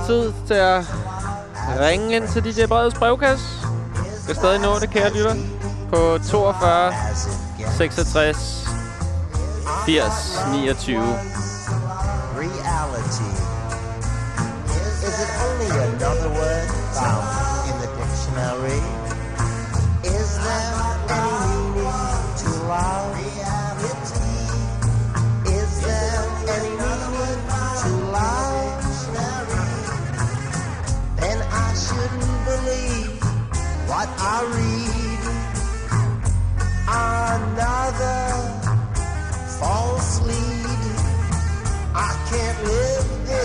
tid 0.08 0.32
til 0.46 0.54
at 0.54 0.84
ringe 1.80 2.16
ind 2.16 2.28
til 2.28 2.44
DJ 2.44 2.66
Breds 2.66 2.94
brevkasse. 2.94 3.46
Du 4.20 4.26
kan 4.26 4.34
stadig 4.34 4.60
nå 4.60 4.78
det, 4.78 4.90
kære 4.90 5.12
lytter, 5.12 5.34
på 5.92 6.18
42 6.30 6.92
66 7.76 8.68
80 9.86 10.38
29. 10.52 10.98
Reality. 12.42 13.30
Is 15.08 15.16
it 15.24 15.30
only 15.46 15.70
another 15.88 16.28
word 16.38 16.68
found 16.98 17.26
in 17.68 17.74
the 17.82 17.90
dictionary? 18.00 18.80
Is 20.04 20.28
there 20.44 20.77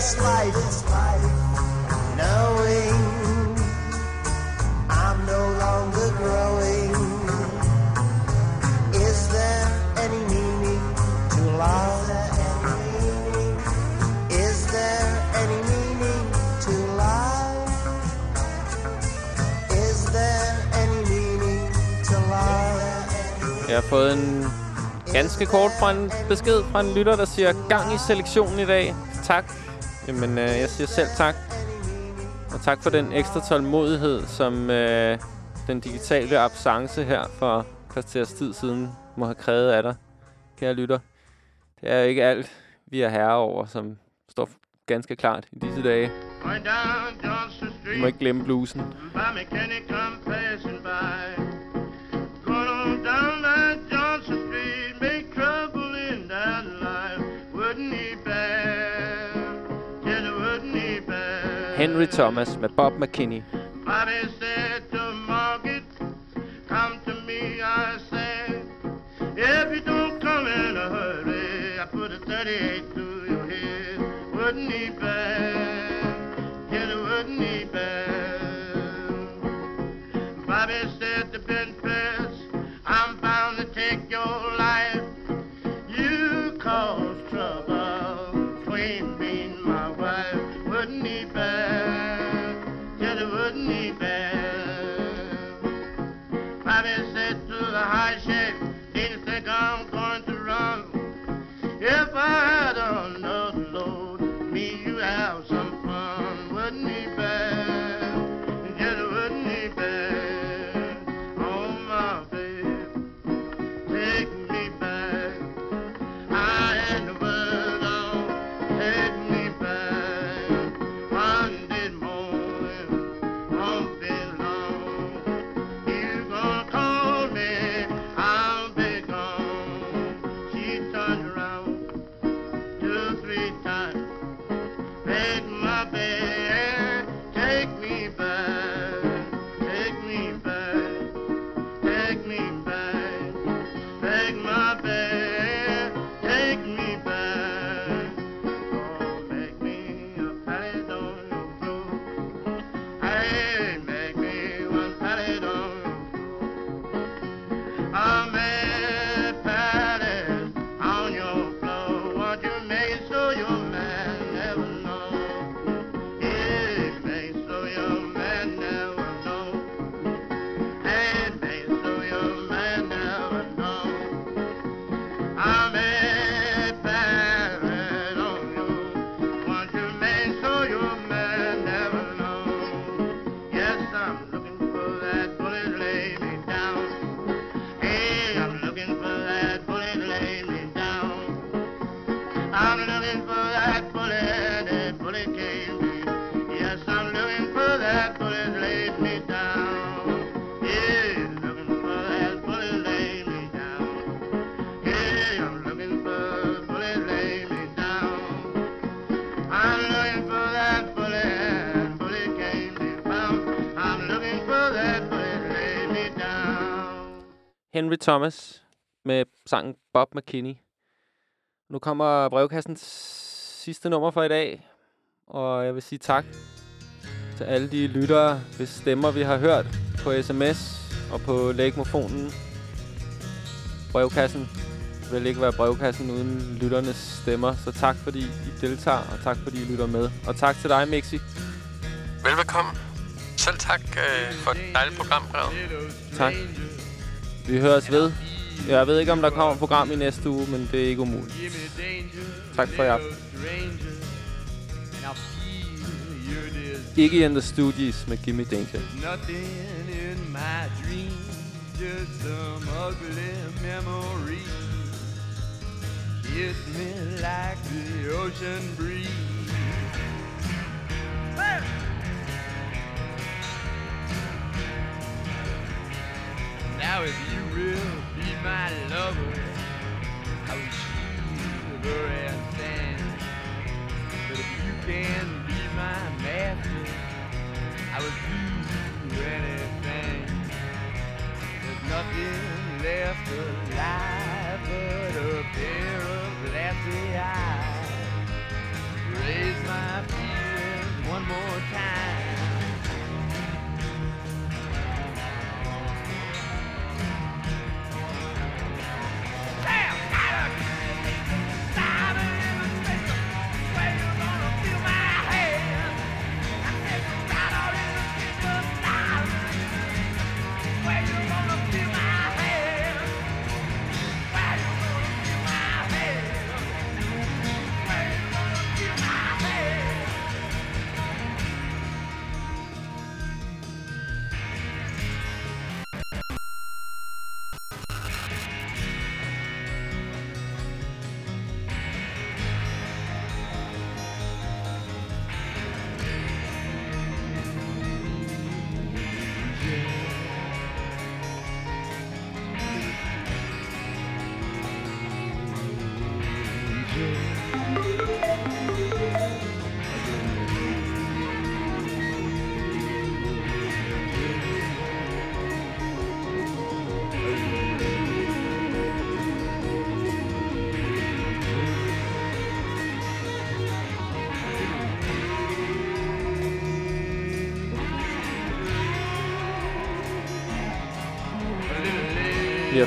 this 0.04 0.20
life, 0.20 1.24
knowing 2.20 2.96
I'm 4.90 5.20
no 5.26 5.44
longer 5.64 6.08
growing. 6.22 6.92
Is 9.08 9.20
there 9.36 9.66
any 10.04 10.22
meaning 10.34 10.84
to 11.36 11.42
love? 11.64 12.10
Is 14.46 14.58
there 14.76 15.10
any 15.42 15.60
meaning 15.72 16.26
to 16.66 16.74
love? 17.04 17.70
Is 19.72 20.00
there 20.18 20.50
any 20.82 21.00
meaning 21.12 21.62
to 22.10 22.16
love? 22.34 23.68
Jeg 23.68 23.76
har 23.76 23.82
fået 23.90 24.14
en 24.14 24.46
ganske 25.14 25.46
kort 25.46 25.72
fra 25.80 25.92
en 25.92 26.12
besked 26.30 26.64
fra 26.72 26.80
en 26.80 26.94
lytter, 26.94 27.16
der 27.16 27.26
siger, 27.26 27.54
gang 27.70 27.94
i 27.94 27.98
selektionen 28.08 28.60
i 28.60 28.66
dag. 28.66 28.96
Tak. 29.24 29.46
Jamen, 30.08 30.30
øh, 30.30 30.60
jeg 30.60 30.70
siger 30.70 30.88
selv 30.88 31.08
tak. 31.18 31.36
Og 32.54 32.62
tak 32.62 32.84
for 32.84 32.90
den 32.90 33.12
ekstra 33.12 33.42
tålmodighed, 33.50 34.22
som 34.28 34.70
øh, 34.70 35.20
den 35.68 35.80
digitale 35.80 36.40
absence 36.40 37.04
her 37.04 37.24
for 37.40 37.68
kvarters 37.90 38.34
tid 38.34 38.54
siden 38.54 38.90
må 39.18 39.26
have 39.26 39.36
krævet 39.36 39.72
af 39.72 39.84
dig, 39.84 39.96
kære 40.60 40.74
lytter. 40.74 41.00
Det 41.82 41.92
er 41.92 42.00
jo 42.00 42.08
ikke 42.08 42.24
alt, 42.24 42.52
vi 42.88 43.02
er 43.02 43.10
herre 43.10 43.36
over, 43.36 43.66
som 43.66 43.98
står 44.30 44.50
ganske 44.86 45.16
klart 45.16 45.46
i 45.52 45.60
disse 45.60 45.84
dage. 45.84 46.12
Du 47.96 48.00
må 48.00 48.06
ikke 48.06 48.20
glemme 48.20 48.44
blusen. 48.44 48.82
By. 50.26 51.33
Henry 61.84 62.08
Thomas 62.08 62.58
med 62.58 62.70
Bob 62.70 62.94
McKinney. 63.00 63.42
Henry 217.84 217.96
Thomas 218.02 218.64
med 219.06 219.26
sangen 219.46 219.76
Bob 219.94 220.16
McKinney. 220.16 220.56
Nu 221.70 221.80
kommer 221.80 222.30
brevkassens 222.30 222.82
sidste 223.64 223.90
nummer 223.90 224.12
for 224.12 224.24
i 224.24 224.28
dag, 224.28 224.70
og 225.28 225.66
jeg 225.66 225.76
vil 225.76 225.82
sige 225.82 226.00
tak 226.00 226.26
til 227.38 227.44
alle 227.44 227.72
de 227.72 227.88
lyttere, 227.88 228.42
hvis 228.58 228.70
stemmer 228.70 229.12
vi 229.12 229.22
har 229.22 229.38
hørt 229.38 229.66
på 230.04 230.22
sms 230.22 230.60
og 231.14 231.22
på 231.22 231.52
lægmofonen. 231.52 232.32
Brevkassen 233.92 234.50
vil 235.12 235.26
ikke 235.26 235.42
være 235.42 235.54
brevkassen 235.54 236.12
uden 236.12 236.58
lytternes 236.62 237.20
stemmer, 237.24 237.56
så 237.56 237.72
tak 237.72 237.96
fordi 237.96 238.20
I 238.20 238.52
deltager, 238.62 238.98
og 238.98 239.20
tak 239.24 239.38
fordi 239.38 239.62
I 239.62 239.66
lytter 239.66 239.88
med. 239.88 240.10
Og 240.28 240.36
tak 240.36 240.56
til 240.56 240.70
dig, 240.70 240.88
Mixi. 240.88 241.18
Velbekomme. 242.24 242.72
Selv 243.38 243.58
tak 243.58 243.82
øh, 243.82 244.34
for 244.34 244.52
et 244.52 244.58
dejligt 244.74 244.98
program, 244.98 245.24
Brev. 245.32 245.50
Tak. 246.18 246.34
Vi 247.48 247.60
høres 247.60 247.92
ved. 247.92 248.12
Jeg 248.68 248.88
ved 248.88 249.00
ikke, 249.00 249.12
om 249.12 249.22
der 249.22 249.30
kommer 249.30 249.54
et 249.54 249.60
program 249.60 249.92
i 249.92 249.96
næste 249.96 250.30
uge, 250.30 250.48
men 250.52 250.70
det 250.72 250.84
er 250.84 250.88
ikke 250.88 251.02
umuligt. 251.02 251.36
Tak 252.56 252.70
for 252.76 252.84
i 252.84 252.88
aften. 252.88 253.10
Ikke 256.98 257.26
in 257.26 257.32
the 257.32 257.42
studies 257.42 258.08
med 258.08 258.18
Gimme 258.18 258.44
Danger. 258.44 258.80
Nothing 259.02 259.48
in 259.90 260.32
my 260.32 260.70
dream, 260.84 261.12
just 261.80 262.22
some 262.22 262.68
ugly 262.88 263.34
memory. 263.62 264.46
Hit 266.24 266.56
me 266.78 266.94
like 267.16 267.60
the 267.70 268.12
ocean 268.16 268.76
breeze. 268.78 269.34
Now 276.84 277.02
if 277.04 277.18
you 277.32 277.42
will 277.56 277.96
be 278.14 278.30
my 278.44 278.68
lover, 278.90 279.34
I 280.50 280.54
will 280.54 280.74
shiver 280.82 282.06
and 282.08 282.40
stand. 282.54 283.02
But 284.28 284.38
if 284.38 284.50
you 284.66 284.74
can 284.86 285.26
be 285.48 285.62
my 285.78 286.02
master, 286.22 286.84
I 287.96 287.98
would 288.04 288.20
do 289.10 289.22
anything. 289.24 290.28
There's 291.62 291.84
nothing 291.96 292.42
left 292.84 293.28
alive 293.32 294.60
but 294.68 295.16
a 295.16 295.44
pair 295.56 296.02
of 296.20 296.32
glassy 296.44 297.06
eyes. 297.16 297.92
Raise 299.22 299.62
my 299.66 300.04
feelings 300.12 301.08
one 301.08 301.26
more 301.28 301.60
time. 301.72 302.23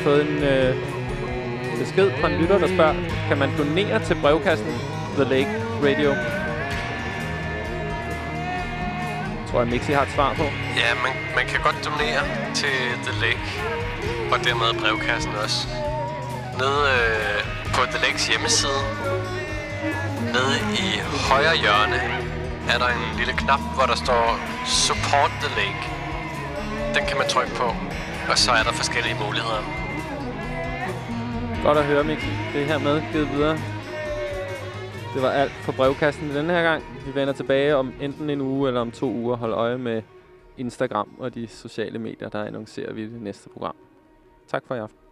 Fået 0.07 0.29
en 0.29 0.43
øh, 0.53 0.75
besked 1.79 2.11
fra 2.21 2.29
en 2.29 2.37
lytter, 2.41 2.59
der 2.59 2.69
spørger, 2.75 2.95
kan 3.29 3.39
man 3.39 3.51
donere 3.59 3.99
til 4.05 4.17
brevkassen 4.23 4.73
The 5.19 5.25
Lake 5.33 5.53
Radio? 5.87 6.11
Tror 9.49 9.59
jeg, 9.61 9.69
Mixi 9.69 9.93
har 9.93 10.03
et 10.03 10.13
svar 10.15 10.35
på. 10.35 10.47
Ja, 10.83 10.91
man, 11.05 11.15
man 11.39 11.47
kan 11.51 11.61
godt 11.67 11.79
donere 11.89 12.23
til 12.61 12.77
The 13.07 13.15
Lake, 13.25 13.47
og 14.33 14.39
dermed 14.45 14.81
brevkassen 14.81 15.33
også. 15.45 15.59
Nede 16.61 16.83
øh, 16.97 17.41
på 17.75 17.81
The 17.93 17.99
Lakes 18.05 18.27
hjemmeside, 18.29 18.83
nede 20.37 20.55
i 20.85 20.87
højre 21.31 21.57
hjørne, 21.65 22.01
er 22.73 22.79
der 22.83 22.89
en 22.99 23.05
lille 23.19 23.33
knap, 23.33 23.63
hvor 23.77 23.87
der 23.93 23.97
står 24.05 24.25
Support 24.67 25.33
the 25.43 25.51
Lake. 25.61 25.83
Den 26.95 27.03
kan 27.09 27.17
man 27.21 27.29
trykke 27.29 27.55
på, 27.55 27.69
og 28.31 28.39
så 28.39 28.51
er 28.59 28.63
der 28.63 28.73
forskellige 28.73 29.17
muligheder. 29.25 29.86
Godt 31.67 31.79
at 31.79 31.85
høre, 31.85 32.05
Mikkel. 32.05 32.29
Det 32.53 32.63
er 32.63 32.67
hermed 32.67 33.03
givet 33.13 33.29
videre. 33.31 33.57
Det 35.15 35.23
var 35.23 35.31
alt 35.31 35.51
for 35.51 35.73
brevkassen 35.73 36.31
denne 36.31 36.53
her 36.53 36.63
gang. 36.63 36.83
Vi 37.07 37.15
vender 37.15 37.35
tilbage 37.35 37.77
om 37.77 37.93
enten 38.01 38.31
en 38.31 38.41
uge 38.41 38.69
eller 38.69 38.81
om 38.81 38.91
to 38.91 39.13
uger. 39.13 39.37
Hold 39.37 39.53
øje 39.53 39.79
med 39.79 40.03
Instagram 40.57 41.09
og 41.19 41.35
de 41.35 41.47
sociale 41.47 41.99
medier, 41.99 42.29
der 42.29 42.45
annoncerer 42.45 42.93
vi 42.93 43.03
det 43.03 43.23
næste 43.23 43.49
program. 43.49 43.77
Tak 44.49 44.63
for 44.67 44.75
i 44.75 44.79
aften. 44.79 45.06